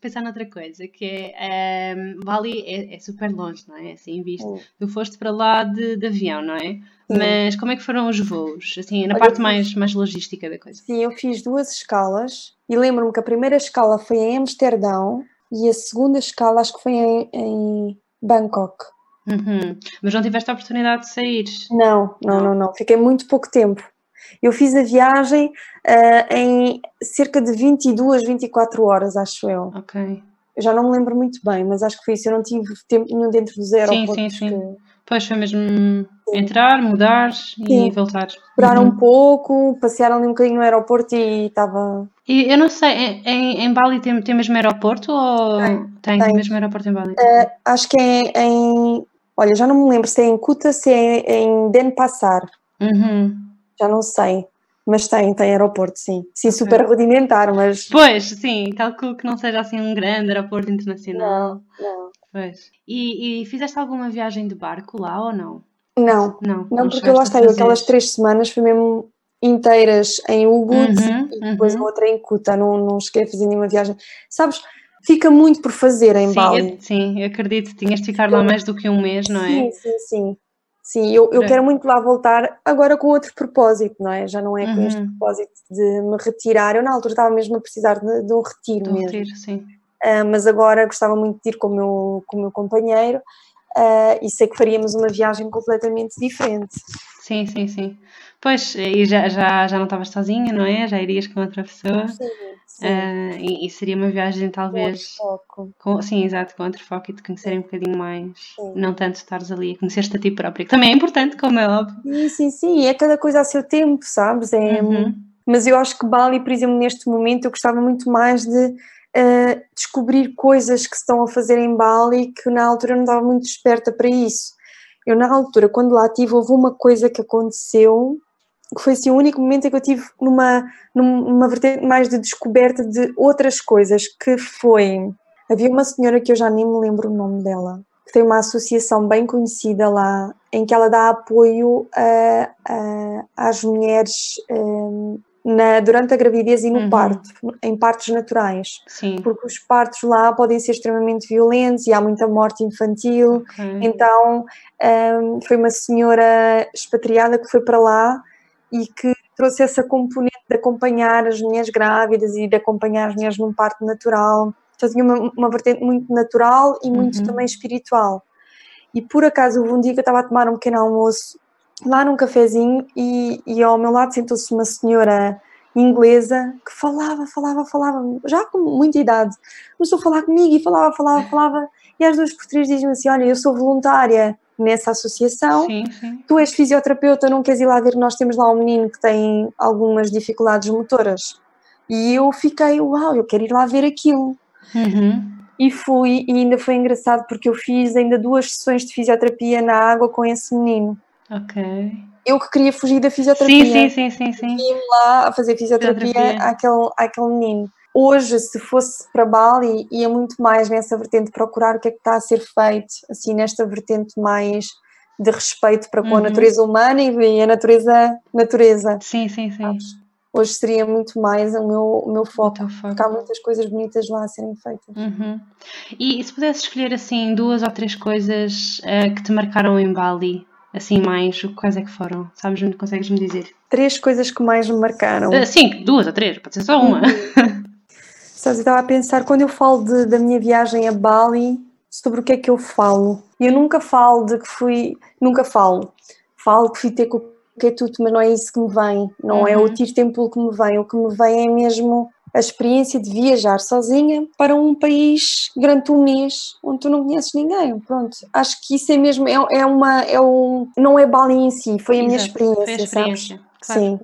pensar 0.00 0.22
noutra 0.22 0.46
coisa, 0.46 0.86
que 0.88 1.04
é 1.04 1.92
ehm, 1.92 2.20
Bali 2.24 2.62
é, 2.66 2.94
é 2.94 2.98
super 2.98 3.30
longe, 3.30 3.64
não 3.68 3.76
é? 3.76 3.92
Assim 3.92 4.22
visto. 4.22 4.46
Hum, 4.46 4.60
Tu 4.78 4.88
foste 4.88 5.18
para 5.18 5.30
lá 5.30 5.64
de, 5.64 5.96
de 5.96 6.06
avião, 6.06 6.42
não 6.42 6.54
é? 6.54 6.60
Sim. 7.10 7.18
Mas 7.18 7.56
como 7.56 7.72
é 7.72 7.76
que 7.76 7.82
foram 7.82 8.08
os 8.08 8.18
voos? 8.20 8.76
Assim, 8.78 9.06
na 9.06 9.14
Olha, 9.14 9.20
parte 9.20 9.40
mais, 9.40 9.74
mais 9.74 9.94
logística 9.94 10.48
da 10.48 10.58
coisa. 10.58 10.80
Sim, 10.82 11.02
eu 11.02 11.10
fiz 11.12 11.42
duas 11.42 11.72
escalas 11.72 12.54
e 12.68 12.76
lembro-me 12.76 13.12
que 13.12 13.20
a 13.20 13.22
primeira 13.22 13.56
escala 13.56 13.98
foi 13.98 14.16
em 14.16 14.36
Amsterdão 14.38 15.24
e 15.52 15.68
a 15.68 15.72
segunda 15.72 16.18
escala 16.18 16.60
acho 16.60 16.72
que 16.76 16.82
foi 16.82 16.92
em, 16.92 17.28
em 17.32 18.00
Bangkok. 18.22 18.84
Uhum. 19.26 19.78
Mas 20.02 20.14
não 20.14 20.22
tiveste 20.22 20.50
a 20.50 20.54
oportunidade 20.54 21.02
de 21.02 21.10
sair. 21.10 21.44
Não, 21.70 22.14
Não. 22.24 22.40
não, 22.40 22.54
não. 22.54 22.74
Fiquei 22.74 22.96
muito 22.96 23.26
pouco 23.26 23.50
tempo. 23.50 23.82
Eu 24.42 24.52
fiz 24.52 24.74
a 24.74 24.82
viagem 24.82 25.52
ah, 25.86 26.26
em 26.34 26.80
cerca 27.02 27.40
de 27.40 27.52
22, 27.52 28.24
24 28.24 28.82
horas, 28.84 29.16
acho 29.16 29.48
eu. 29.50 29.72
Ok. 29.74 30.22
Eu 30.56 30.62
já 30.62 30.74
não 30.74 30.90
me 30.90 30.96
lembro 30.98 31.16
muito 31.16 31.38
bem, 31.44 31.64
mas 31.64 31.82
acho 31.82 31.98
que 31.98 32.04
foi 32.04 32.14
isso. 32.14 32.28
Eu 32.28 32.34
não 32.34 32.42
tive 32.42 32.64
tempo 32.88 33.06
nenhum 33.08 33.30
dentro 33.30 33.54
dos 33.54 33.72
aeroportos 33.72 34.14
sim, 34.14 34.30
sim. 34.30 34.48
que 34.48 34.90
Pois 35.10 35.26
foi 35.26 35.36
mesmo 35.36 36.06
entrar, 36.32 36.80
mudar 36.80 37.30
e 37.30 37.66
Sim. 37.66 37.90
voltar. 37.90 38.28
esperaram 38.28 38.82
Uhum. 38.82 38.88
um 38.90 38.96
pouco, 38.96 39.78
passearam 39.80 40.16
ali 40.18 40.26
um 40.26 40.28
bocadinho 40.28 40.56
no 40.58 40.62
aeroporto 40.62 41.16
e 41.16 41.46
estava. 41.46 42.08
E 42.28 42.44
eu 42.48 42.56
não 42.56 42.68
sei, 42.68 42.90
em, 42.92 43.22
em, 43.26 43.64
em 43.64 43.72
Bali 43.74 43.98
tem, 44.00 44.22
tem 44.22 44.36
mesmo 44.36 44.54
aeroporto 44.54 45.10
ou 45.10 45.58
Tem, 45.58 45.86
tem, 46.00 46.18
tem. 46.20 46.34
mesmo 46.34 46.54
aeroporto 46.54 46.88
em 46.88 46.92
Bali? 46.92 47.16
Acho 47.64 47.88
que 47.88 47.96
é 48.00 48.40
em. 48.44 49.04
Olha, 49.36 49.54
já 49.56 49.66
não 49.66 49.74
me 49.82 49.90
lembro 49.90 50.06
se 50.06 50.20
é 50.22 50.26
em 50.26 50.38
Kuta, 50.38 50.72
se 50.72 50.92
é 50.92 51.42
em 51.42 51.70
Denpasar. 51.72 52.48
Uhum. 52.80 53.36
Já 53.80 53.88
não 53.88 54.02
sei. 54.02 54.46
Mas 54.86 55.08
tem, 55.08 55.32
tem 55.34 55.52
aeroporto, 55.52 55.98
sim. 55.98 56.24
Sim, 56.34 56.50
super 56.50 56.84
rudimentar, 56.86 57.54
mas. 57.54 57.88
Pois, 57.88 58.24
sim, 58.24 58.70
calculo 58.76 59.16
que 59.16 59.24
não 59.24 59.36
seja 59.36 59.60
assim 59.60 59.80
um 59.80 59.94
grande 59.94 60.30
aeroporto 60.30 60.70
internacional. 60.70 61.60
Não, 61.78 62.10
Pois. 62.32 62.70
E, 62.86 63.42
e 63.42 63.46
fizeste 63.46 63.78
alguma 63.78 64.08
viagem 64.08 64.46
de 64.46 64.54
barco 64.54 65.00
lá 65.00 65.22
ou 65.24 65.32
não? 65.32 65.62
não. 65.98 66.38
Não, 66.40 66.66
Não, 66.70 66.88
porque 66.88 67.10
lá 67.10 67.22
está, 67.22 67.38
eu 67.38 67.46
fazer. 67.46 67.54
aquelas 67.60 67.82
três 67.82 68.12
semanas 68.12 68.50
foi 68.50 68.62
mesmo 68.62 69.10
inteiras 69.42 70.20
em 70.28 70.46
Ubud 70.46 71.00
Uhum, 71.00 71.28
e 71.32 71.40
depois 71.40 71.74
uhum. 71.74 71.82
outra 71.82 72.08
em 72.08 72.18
Kuta, 72.18 72.56
não, 72.56 72.76
não 72.78 73.00
cheguei 73.00 73.24
a 73.24 73.26
fazer 73.26 73.46
nenhuma 73.46 73.68
viagem. 73.68 73.96
Sabes, 74.28 74.60
fica 75.04 75.30
muito 75.30 75.60
por 75.60 75.72
fazer 75.72 76.14
em 76.16 76.28
sim, 76.28 76.34
Bali. 76.34 76.70
Eu, 76.72 76.80
sim, 76.80 77.20
eu 77.20 77.26
acredito. 77.26 77.74
Tinhas 77.74 78.00
de 78.00 78.06
ficar 78.06 78.30
lá 78.30 78.42
mais 78.42 78.64
do 78.64 78.74
que 78.74 78.88
um 78.88 79.00
mês, 79.00 79.28
não 79.28 79.42
é? 79.42 79.48
Sim, 79.48 79.72
sim, 79.72 79.98
sim. 79.98 80.36
Sim, 80.82 81.12
eu, 81.14 81.30
eu 81.32 81.46
quero 81.46 81.62
muito 81.62 81.86
lá 81.86 82.00
voltar, 82.00 82.58
agora 82.64 82.96
com 82.96 83.08
outro 83.08 83.32
propósito, 83.34 83.96
não 84.00 84.10
é? 84.10 84.26
Já 84.26 84.40
não 84.40 84.56
é 84.56 84.64
com 84.64 84.80
uhum. 84.80 84.86
este 84.86 85.00
propósito 85.00 85.52
de 85.70 86.02
me 86.02 86.16
retirar. 86.18 86.74
Eu, 86.74 86.82
na 86.82 86.94
altura, 86.94 87.12
estava 87.12 87.34
mesmo 87.34 87.56
a 87.56 87.60
precisar 87.60 87.94
de, 87.94 88.22
de 88.22 88.32
um 88.32 88.40
retiro 88.40 88.84
de 88.84 88.90
um 88.90 88.94
mesmo. 88.94 89.18
Retiro, 89.18 89.36
sim. 89.36 89.66
Uh, 90.02 90.24
mas 90.30 90.46
agora 90.46 90.86
gostava 90.86 91.14
muito 91.14 91.38
de 91.44 91.50
ir 91.50 91.58
com 91.58 91.68
o 91.68 91.76
meu, 91.76 92.24
com 92.26 92.38
o 92.38 92.40
meu 92.40 92.50
companheiro 92.50 93.18
uh, 93.76 94.18
e 94.24 94.30
sei 94.30 94.48
que 94.48 94.56
faríamos 94.56 94.94
uma 94.94 95.08
viagem 95.08 95.50
completamente 95.50 96.14
diferente. 96.18 96.74
Sim, 97.20 97.46
sim, 97.46 97.68
sim. 97.68 97.98
Pois, 98.40 98.74
e 98.74 99.04
já, 99.04 99.28
já, 99.28 99.66
já 99.68 99.76
não 99.76 99.84
estavas 99.84 100.08
sozinha, 100.08 100.50
não 100.52 100.64
é? 100.64 100.88
Já 100.88 101.00
irias 101.00 101.26
com 101.26 101.40
outra 101.40 101.62
pessoa. 101.62 102.08
Sim, 102.08 102.24
sim. 102.66 102.86
Uh, 102.86 103.36
e, 103.38 103.66
e, 103.66 103.70
seria 103.70 103.94
uma 103.94 104.08
viagem 104.08 104.48
talvez. 104.48 105.16
Com 105.18 105.24
foco. 105.24 105.74
Com, 105.78 106.00
sim, 106.00 106.24
exato, 106.24 106.56
com 106.56 106.64
outro 106.64 106.82
foco 106.82 107.10
e 107.10 107.14
te 107.14 107.22
conhecerem 107.22 107.58
um 107.58 107.62
bocadinho 107.62 107.98
mais. 107.98 108.32
Sim. 108.56 108.72
Não 108.74 108.94
tanto 108.94 109.16
estares 109.16 109.52
ali 109.52 109.72
a 109.72 109.78
conhecer-te 109.78 110.16
a 110.16 110.20
ti 110.20 110.30
própria, 110.30 110.64
que 110.64 110.70
também 110.70 110.90
é 110.90 110.94
importante, 110.94 111.36
como 111.36 111.58
é 111.58 111.68
óbvio. 111.68 112.00
Sim, 112.02 112.28
sim, 112.30 112.50
sim. 112.50 112.86
É 112.86 112.94
cada 112.94 113.18
coisa 113.18 113.40
a 113.40 113.44
seu 113.44 113.62
tempo, 113.62 114.02
sabes? 114.06 114.54
É, 114.54 114.80
uhum. 114.82 115.14
Mas 115.44 115.66
eu 115.66 115.76
acho 115.76 115.98
que 115.98 116.06
Bali, 116.06 116.40
por 116.40 116.52
exemplo, 116.52 116.78
neste 116.78 117.08
momento, 117.08 117.44
eu 117.44 117.50
gostava 117.50 117.78
muito 117.78 118.10
mais 118.10 118.46
de 118.46 118.66
uh, 118.68 119.60
descobrir 119.74 120.34
coisas 120.34 120.86
que 120.86 120.96
se 120.96 121.02
estão 121.02 121.22
a 121.22 121.28
fazer 121.28 121.58
em 121.58 121.76
Bali 121.76 122.32
que 122.32 122.48
na 122.48 122.64
altura 122.64 122.94
não 122.94 123.02
estava 123.02 123.22
muito 123.22 123.44
esperta 123.44 123.92
para 123.92 124.08
isso. 124.08 124.54
Eu, 125.06 125.14
na 125.14 125.30
altura, 125.30 125.68
quando 125.68 125.92
lá 125.92 126.06
estive, 126.06 126.32
houve 126.32 126.52
uma 126.52 126.72
coisa 126.72 127.10
que 127.10 127.20
aconteceu 127.20 128.18
que 128.74 128.82
foi 128.82 128.92
assim, 128.92 129.10
o 129.10 129.16
único 129.16 129.40
momento 129.40 129.66
em 129.66 129.70
que 129.70 129.76
eu 129.76 129.80
tive 129.80 130.04
numa, 130.20 130.64
numa 130.94 131.48
vertente 131.48 131.84
mais 131.84 132.08
de 132.08 132.18
descoberta 132.18 132.84
de 132.84 133.12
outras 133.16 133.60
coisas, 133.60 134.04
que 134.06 134.38
foi, 134.38 135.10
havia 135.50 135.68
uma 135.68 135.84
senhora 135.84 136.20
que 136.20 136.30
eu 136.30 136.36
já 136.36 136.48
nem 136.48 136.64
me 136.64 136.78
lembro 136.78 137.10
o 137.10 137.14
nome 137.14 137.42
dela, 137.42 137.80
que 138.06 138.12
tem 138.12 138.22
uma 138.22 138.38
associação 138.38 139.06
bem 139.06 139.26
conhecida 139.26 139.88
lá, 139.88 140.32
em 140.52 140.64
que 140.64 140.74
ela 140.74 140.88
dá 140.88 141.10
apoio 141.10 141.88
a, 141.94 142.50
a, 142.68 143.24
às 143.36 143.62
mulheres 143.64 144.34
um, 144.50 145.18
na, 145.44 145.80
durante 145.80 146.14
a 146.14 146.16
gravidez 146.16 146.62
e 146.64 146.70
no 146.70 146.80
uhum. 146.80 146.90
parto, 146.90 147.28
em 147.62 147.76
partos 147.76 148.08
naturais. 148.08 148.80
Sim. 148.86 149.16
Porque 149.22 149.46
os 149.46 149.58
partos 149.58 150.02
lá 150.02 150.32
podem 150.32 150.60
ser 150.60 150.72
extremamente 150.72 151.26
violentos 151.26 151.86
e 151.86 151.92
há 151.92 152.00
muita 152.00 152.28
morte 152.28 152.62
infantil. 152.62 153.36
Okay. 153.36 153.80
Então, 153.82 154.44
um, 155.22 155.40
foi 155.46 155.56
uma 155.56 155.70
senhora 155.70 156.68
expatriada 156.74 157.38
que 157.38 157.48
foi 157.48 157.62
para 157.62 157.78
lá 157.78 158.22
e 158.72 158.86
que 158.86 159.12
trouxe 159.36 159.62
essa 159.62 159.82
componente 159.82 160.42
de 160.48 160.56
acompanhar 160.56 161.26
as 161.26 161.40
mulheres 161.40 161.70
grávidas 161.70 162.36
e 162.36 162.46
de 162.46 162.56
acompanhar 162.56 163.08
as 163.08 163.14
mulheres 163.14 163.38
num 163.38 163.52
parto 163.52 163.84
natural. 163.84 164.54
Então 164.76 164.88
tinha 164.90 165.04
uma, 165.04 165.32
uma 165.36 165.50
vertente 165.50 165.82
muito 165.82 166.12
natural 166.12 166.78
e 166.82 166.90
muito 166.90 167.18
uhum. 167.18 167.24
também 167.24 167.46
espiritual. 167.46 168.22
E 168.94 169.00
por 169.00 169.24
acaso 169.24 169.60
houve 169.60 169.72
um 169.72 169.80
dia 169.80 169.92
que 169.92 170.00
eu 170.00 170.02
estava 170.02 170.20
a 170.20 170.22
tomar 170.24 170.48
um 170.48 170.54
pequeno 170.54 170.80
almoço 170.80 171.38
lá 171.84 172.04
num 172.04 172.16
cafezinho 172.16 172.86
e, 172.96 173.42
e 173.46 173.62
ao 173.62 173.78
meu 173.78 173.90
lado 173.90 174.12
sentou-se 174.12 174.52
uma 174.52 174.64
senhora 174.64 175.40
inglesa 175.74 176.52
que 176.66 176.72
falava, 176.72 177.26
falava, 177.26 177.64
falava, 177.64 178.02
já 178.26 178.44
com 178.46 178.58
muita 178.58 178.98
idade, 178.98 179.36
começou 179.78 179.98
a 179.98 180.02
falar 180.02 180.22
comigo 180.22 180.56
e 180.56 180.62
falava, 180.62 180.94
falava, 180.94 181.22
falava, 181.28 181.68
e 181.98 182.04
às 182.04 182.16
duas 182.16 182.32
por 182.32 182.46
três 182.46 182.66
diziam 182.66 182.90
assim, 182.90 183.08
olha, 183.08 183.24
eu 183.24 183.36
sou 183.36 183.56
voluntária 183.56 184.38
nessa 184.62 184.90
associação. 184.90 185.66
Sim, 185.66 185.84
sim. 185.90 186.24
Tu 186.26 186.38
és 186.38 186.52
fisioterapeuta, 186.52 187.28
não 187.28 187.42
queres 187.42 187.60
ir 187.60 187.66
lá 187.66 187.80
ver? 187.80 187.96
Nós 187.96 188.14
temos 188.16 188.36
lá 188.36 188.50
um 188.50 188.56
menino 188.56 188.90
que 188.90 189.00
tem 189.00 189.48
algumas 189.58 190.10
dificuldades 190.10 190.68
motoras. 190.70 191.40
E 191.88 192.14
eu 192.14 192.30
fiquei, 192.32 192.80
uau, 192.80 193.16
eu 193.16 193.24
quero 193.24 193.44
ir 193.44 193.52
lá 193.52 193.66
ver 193.66 193.84
aquilo. 193.84 194.36
Uhum. 194.74 195.40
E 195.58 195.70
fui, 195.70 196.24
e 196.26 196.32
ainda 196.32 196.56
foi 196.56 196.74
engraçado 196.74 197.26
porque 197.28 197.48
eu 197.48 197.54
fiz 197.54 197.96
ainda 197.96 198.18
duas 198.18 198.52
sessões 198.52 198.84
de 198.84 198.94
fisioterapia 198.94 199.60
na 199.60 199.74
água 199.74 200.08
com 200.08 200.24
esse 200.24 200.54
menino. 200.54 200.96
Ok. 201.30 201.62
Eu 202.24 202.38
que 202.38 202.50
queria 202.50 202.72
fugir 202.72 203.00
da 203.00 203.10
fisioterapia. 203.10 203.64
Sim, 203.64 203.88
sim, 203.88 204.10
sim, 204.10 204.32
sim. 204.32 204.32
sim. 204.32 204.56
E 204.58 204.74
lá 204.90 205.28
a 205.28 205.32
fazer 205.32 205.56
fisioterapia, 205.56 206.06
fisioterapia. 206.06 206.48
Àquele, 206.48 206.90
àquele 206.96 207.28
menino 207.28 207.72
hoje, 207.94 208.38
se 208.38 208.58
fosse 208.58 209.10
para 209.12 209.24
Bali, 209.24 209.86
ia 209.90 210.08
muito 210.08 210.36
mais 210.38 210.68
nessa 210.68 210.96
vertente, 210.96 211.30
procurar 211.30 211.76
o 211.76 211.80
que 211.80 211.88
é 211.88 211.90
que 211.90 211.98
está 211.98 212.16
a 212.16 212.20
ser 212.20 212.40
feito, 212.40 212.94
assim, 213.10 213.34
nesta 213.34 213.66
vertente 213.66 214.18
mais 214.20 214.66
de 215.18 215.30
respeito 215.30 215.90
para 215.90 216.02
com 216.02 216.08
uhum. 216.08 216.16
a 216.16 216.20
natureza 216.22 216.62
humana 216.62 217.02
e 217.02 217.42
a 217.42 217.46
natureza 217.46 218.18
natureza. 218.32 218.98
Sim, 219.02 219.28
sim, 219.28 219.50
sim. 219.50 219.78
Hoje 220.32 220.54
seria 220.54 220.86
muito 220.86 221.20
mais 221.20 221.54
o 221.54 221.66
meu, 221.66 221.82
o 222.06 222.12
meu 222.12 222.24
foco, 222.24 222.56
foco, 222.56 222.70
porque 222.82 223.02
há 223.02 223.08
muitas 223.08 223.38
coisas 223.40 223.66
bonitas 223.66 224.08
lá 224.08 224.24
a 224.24 224.28
serem 224.28 224.54
feitas. 224.54 224.96
Uhum. 224.96 225.40
E, 225.98 226.20
e 226.20 226.24
se 226.24 226.32
pudesse 226.32 226.60
escolher 226.60 226.94
assim 226.94 227.34
duas 227.34 227.62
ou 227.62 227.70
três 227.70 227.96
coisas 227.96 228.80
uh, 228.84 229.12
que 229.14 229.24
te 229.24 229.32
marcaram 229.32 229.78
em 229.78 229.92
Bali, 229.92 230.46
assim 230.72 231.00
mais, 231.00 231.42
quais 231.56 231.76
é 231.76 231.82
que 231.82 231.90
foram? 231.90 232.30
Sabes, 232.34 232.62
consegues-me 232.76 233.18
dizer? 233.18 233.48
Três 233.68 233.98
coisas 233.98 234.30
que 234.30 234.42
mais 234.42 234.70
me 234.70 234.78
marcaram. 234.78 235.30
Uh, 235.30 235.44
sim, 235.44 235.82
duas 235.84 236.06
ou 236.06 236.12
três, 236.12 236.38
pode 236.38 236.54
ser 236.54 236.62
só 236.62 236.80
uma. 236.80 236.98
Uhum. 236.98 237.59
Sabes, 238.40 238.60
eu 238.60 238.62
estava 238.62 238.78
a 238.78 238.82
pensar, 238.82 239.26
quando 239.26 239.42
eu 239.42 239.48
falo 239.48 239.84
de, 239.84 240.06
da 240.06 240.18
minha 240.18 240.40
viagem 240.40 240.88
a 240.88 240.92
Bali, 240.92 241.60
sobre 241.90 242.20
o 242.20 242.22
que 242.22 242.32
é 242.32 242.38
que 242.38 242.48
eu 242.48 242.56
falo. 242.56 243.22
Eu 243.38 243.52
nunca 243.52 243.80
falo 243.80 244.24
de 244.24 244.38
que 244.38 244.48
fui, 244.48 244.96
nunca 245.20 245.44
falo. 245.44 245.92
Falo 246.42 246.70
que 246.70 246.78
fui 246.78 246.90
ter 246.90 247.04
com 247.04 247.20
é 247.62 247.70
tudo, 247.70 247.92
mas 248.00 248.10
não 248.10 248.18
é 248.18 248.32
isso 248.32 248.50
que 248.50 248.58
me 248.58 248.68
vem, 248.68 249.10
não 249.22 249.40
uhum. 249.40 249.46
é 249.46 249.54
o 249.54 249.68
tiro 249.74 249.92
templo 249.92 250.30
que 250.30 250.38
me 250.38 250.50
vem, 250.56 250.78
o 250.78 250.84
que 250.86 250.96
me 250.96 251.14
vem 251.14 251.46
é 251.46 251.50
mesmo 251.50 252.08
a 252.32 252.40
experiência 252.40 252.98
de 252.98 253.10
viajar 253.10 253.60
sozinha 253.60 254.26
para 254.38 254.54
um 254.54 254.74
país 254.74 255.50
durante 255.54 255.92
um 255.92 256.02
mês 256.02 256.56
onde 256.64 256.80
tu 256.80 256.88
não 256.88 257.04
conheces 257.04 257.34
ninguém. 257.34 257.78
Pronto, 257.80 258.16
acho 258.32 258.56
que 258.66 258.76
isso 258.76 258.90
é 258.90 258.96
mesmo, 258.96 259.28
é, 259.28 259.34
é 259.50 259.66
uma, 259.66 260.00
é 260.04 260.18
um, 260.18 260.66
não 260.74 260.98
é 260.98 261.06
Bali 261.06 261.34
em 261.34 261.50
si, 261.50 261.78
foi 261.78 262.00
a 262.00 262.02
minha 262.02 262.16
experiência, 262.16 262.64
foi 262.64 262.72
a 262.72 262.76
experiência 262.76 263.36
sabes? 263.36 263.50
Claro. 263.60 263.80
Sim. 263.80 264.00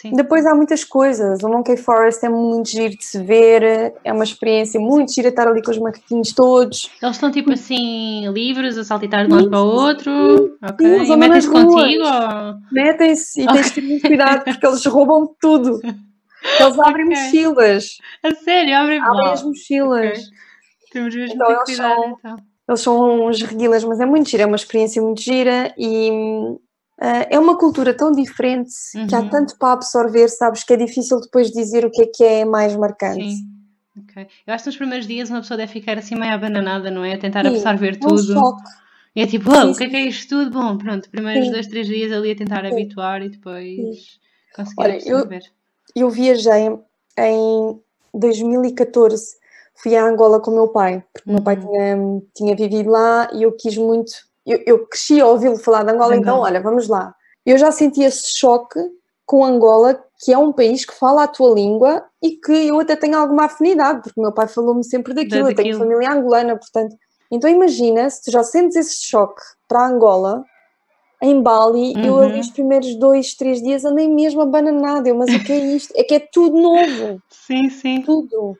Sim. 0.00 0.12
Depois 0.12 0.46
há 0.46 0.54
muitas 0.54 0.82
coisas. 0.82 1.42
O 1.42 1.48
Monkey 1.50 1.76
Forest 1.76 2.24
é 2.24 2.28
muito 2.30 2.70
giro 2.70 2.96
de 2.96 3.04
se 3.04 3.22
ver, 3.22 3.92
é 4.02 4.10
uma 4.10 4.24
experiência 4.24 4.80
muito 4.80 5.12
gira 5.12 5.28
estar 5.28 5.46
ali 5.46 5.62
com 5.62 5.70
os 5.70 5.78
macaquinhos 5.78 6.32
todos. 6.32 6.90
Eles 7.02 7.16
estão 7.16 7.30
tipo 7.30 7.52
assim 7.52 8.26
livres 8.32 8.78
a 8.78 8.84
saltitar 8.84 9.26
de 9.26 9.32
um 9.34 9.36
lado 9.36 9.50
para 9.50 9.60
o 9.60 9.66
outro. 9.66 10.56
Ok. 10.62 11.04
Sim, 11.04 11.12
e 11.12 11.16
metem-se 11.16 11.50
contigo? 11.50 12.02
Ou... 12.02 12.54
Metem-se 12.72 13.42
e 13.42 13.44
okay. 13.44 13.54
tens 13.56 13.66
de 13.66 13.74
ter 13.74 13.80
muito 13.82 14.08
cuidado 14.08 14.44
porque 14.44 14.66
eles 14.66 14.86
roubam 14.86 15.36
tudo. 15.38 15.78
Eles 16.58 16.78
abrem 16.78 17.04
okay. 17.04 17.22
mochilas. 17.22 17.84
A 18.22 18.34
sério? 18.34 18.74
Abrem, 18.74 18.98
abrem 18.98 19.28
as 19.28 19.42
mochilas. 19.42 20.18
Okay. 20.18 20.24
Temos 20.90 21.14
mesmo 21.14 21.34
então, 21.34 21.50
eles 21.50 21.64
cuidado, 21.64 21.94
são, 21.94 22.16
então. 22.18 22.36
Eles 22.66 22.80
são 22.80 23.26
uns 23.26 23.42
reguilas, 23.42 23.84
mas 23.84 24.00
é 24.00 24.06
muito 24.06 24.30
gira, 24.30 24.44
é 24.44 24.46
uma 24.46 24.56
experiência 24.56 25.02
muito 25.02 25.20
gira 25.20 25.74
e 25.76 26.10
Uh, 27.00 27.24
é 27.30 27.38
uma 27.38 27.56
cultura 27.56 27.94
tão 27.94 28.12
diferente 28.12 28.72
uhum. 28.94 29.06
que 29.06 29.14
há 29.14 29.20
uhum. 29.20 29.30
tanto 29.30 29.56
para 29.56 29.72
absorver, 29.72 30.28
sabes, 30.28 30.62
que 30.62 30.74
é 30.74 30.76
difícil 30.76 31.18
depois 31.18 31.50
dizer 31.50 31.82
o 31.86 31.90
que 31.90 32.02
é 32.02 32.06
que 32.06 32.22
é 32.22 32.44
mais 32.44 32.76
marcante. 32.76 33.24
Sim. 33.24 33.60
Okay. 34.02 34.28
Eu 34.46 34.54
acho 34.54 34.64
que 34.64 34.68
nos 34.68 34.76
primeiros 34.76 35.06
dias 35.06 35.30
uma 35.30 35.40
pessoa 35.40 35.56
deve 35.56 35.72
ficar 35.72 35.96
assim 35.96 36.14
meio 36.14 36.34
abananada, 36.34 36.90
não 36.90 37.02
é? 37.02 37.14
A 37.14 37.18
tentar 37.18 37.42
Sim, 37.44 37.56
absorver 37.56 37.94
é 37.94 38.06
um 38.06 38.08
tudo. 38.08 38.32
Choque. 38.34 38.62
E 39.16 39.22
é 39.22 39.26
tipo, 39.26 39.50
oh, 39.50 39.70
o 39.70 39.74
que 39.74 39.84
é 39.84 39.88
que 39.88 39.96
é 39.96 40.00
isto 40.02 40.28
tudo? 40.28 40.50
Bom, 40.50 40.76
pronto, 40.76 41.10
primeiros 41.10 41.46
Sim. 41.46 41.52
dois, 41.52 41.66
três 41.66 41.86
dias 41.86 42.12
ali 42.12 42.32
a 42.32 42.36
tentar 42.36 42.64
Sim. 42.64 42.72
habituar 42.72 43.22
e 43.22 43.30
depois 43.30 44.20
conseguir 44.54 44.82
Olha, 44.82 44.94
absorver. 44.96 45.42
Eu, 45.96 46.06
eu 46.06 46.10
viajei 46.10 46.68
em 47.18 47.80
2014, 48.14 49.36
fui 49.74 49.96
a 49.96 50.04
Angola 50.04 50.38
com 50.40 50.50
o 50.50 50.54
meu 50.54 50.68
pai, 50.68 51.02
porque 51.12 51.28
o 51.28 51.32
meu 51.32 51.42
pai 51.42 51.56
uhum. 51.56 52.20
tinha, 52.34 52.54
tinha 52.54 52.56
vivido 52.56 52.90
lá 52.90 53.28
e 53.32 53.42
eu 53.42 53.52
quis 53.52 53.76
muito 53.76 54.12
eu, 54.50 54.62
eu 54.66 54.86
cresci 54.86 55.20
a 55.20 55.26
ouvi-lo 55.26 55.56
falar 55.56 55.84
de 55.84 55.92
Angola, 55.92 56.16
então 56.16 56.38
olha, 56.38 56.60
vamos 56.60 56.88
lá. 56.88 57.14
Eu 57.46 57.56
já 57.56 57.70
senti 57.70 58.02
esse 58.02 58.38
choque 58.38 58.78
com 59.24 59.44
Angola, 59.44 60.02
que 60.18 60.32
é 60.32 60.38
um 60.38 60.52
país 60.52 60.84
que 60.84 60.92
fala 60.92 61.22
a 61.22 61.28
tua 61.28 61.54
língua 61.54 62.04
e 62.22 62.32
que 62.32 62.68
eu 62.68 62.80
até 62.80 62.96
tenho 62.96 63.16
alguma 63.16 63.44
afinidade, 63.44 64.02
porque 64.02 64.20
meu 64.20 64.32
pai 64.32 64.48
falou-me 64.48 64.84
sempre 64.84 65.14
daquilo, 65.14 65.48
eu 65.48 65.54
tenho 65.54 65.78
família 65.78 66.12
angolana, 66.12 66.56
portanto. 66.56 66.96
Então 67.30 67.48
imagina 67.48 68.10
se 68.10 68.24
tu 68.24 68.32
já 68.32 68.42
sentes 68.42 68.76
esse 68.76 69.04
choque 69.04 69.40
para 69.68 69.86
Angola, 69.86 70.44
em 71.22 71.40
Bali, 71.40 71.92
uhum. 71.94 72.04
eu 72.04 72.18
ali 72.18 72.40
os 72.40 72.50
primeiros 72.50 72.94
dois, 72.96 73.34
três 73.34 73.62
dias 73.62 73.84
andei 73.84 74.08
mesmo 74.08 74.40
abananada, 74.40 75.08
eu, 75.08 75.14
mas 75.14 75.32
o 75.32 75.44
que 75.44 75.52
é 75.52 75.58
isto? 75.76 75.92
É 75.96 76.02
que 76.02 76.14
é 76.14 76.18
tudo 76.18 76.60
novo. 76.60 77.22
Sim, 77.30 77.68
sim. 77.70 78.02
Tudo. 78.02 78.56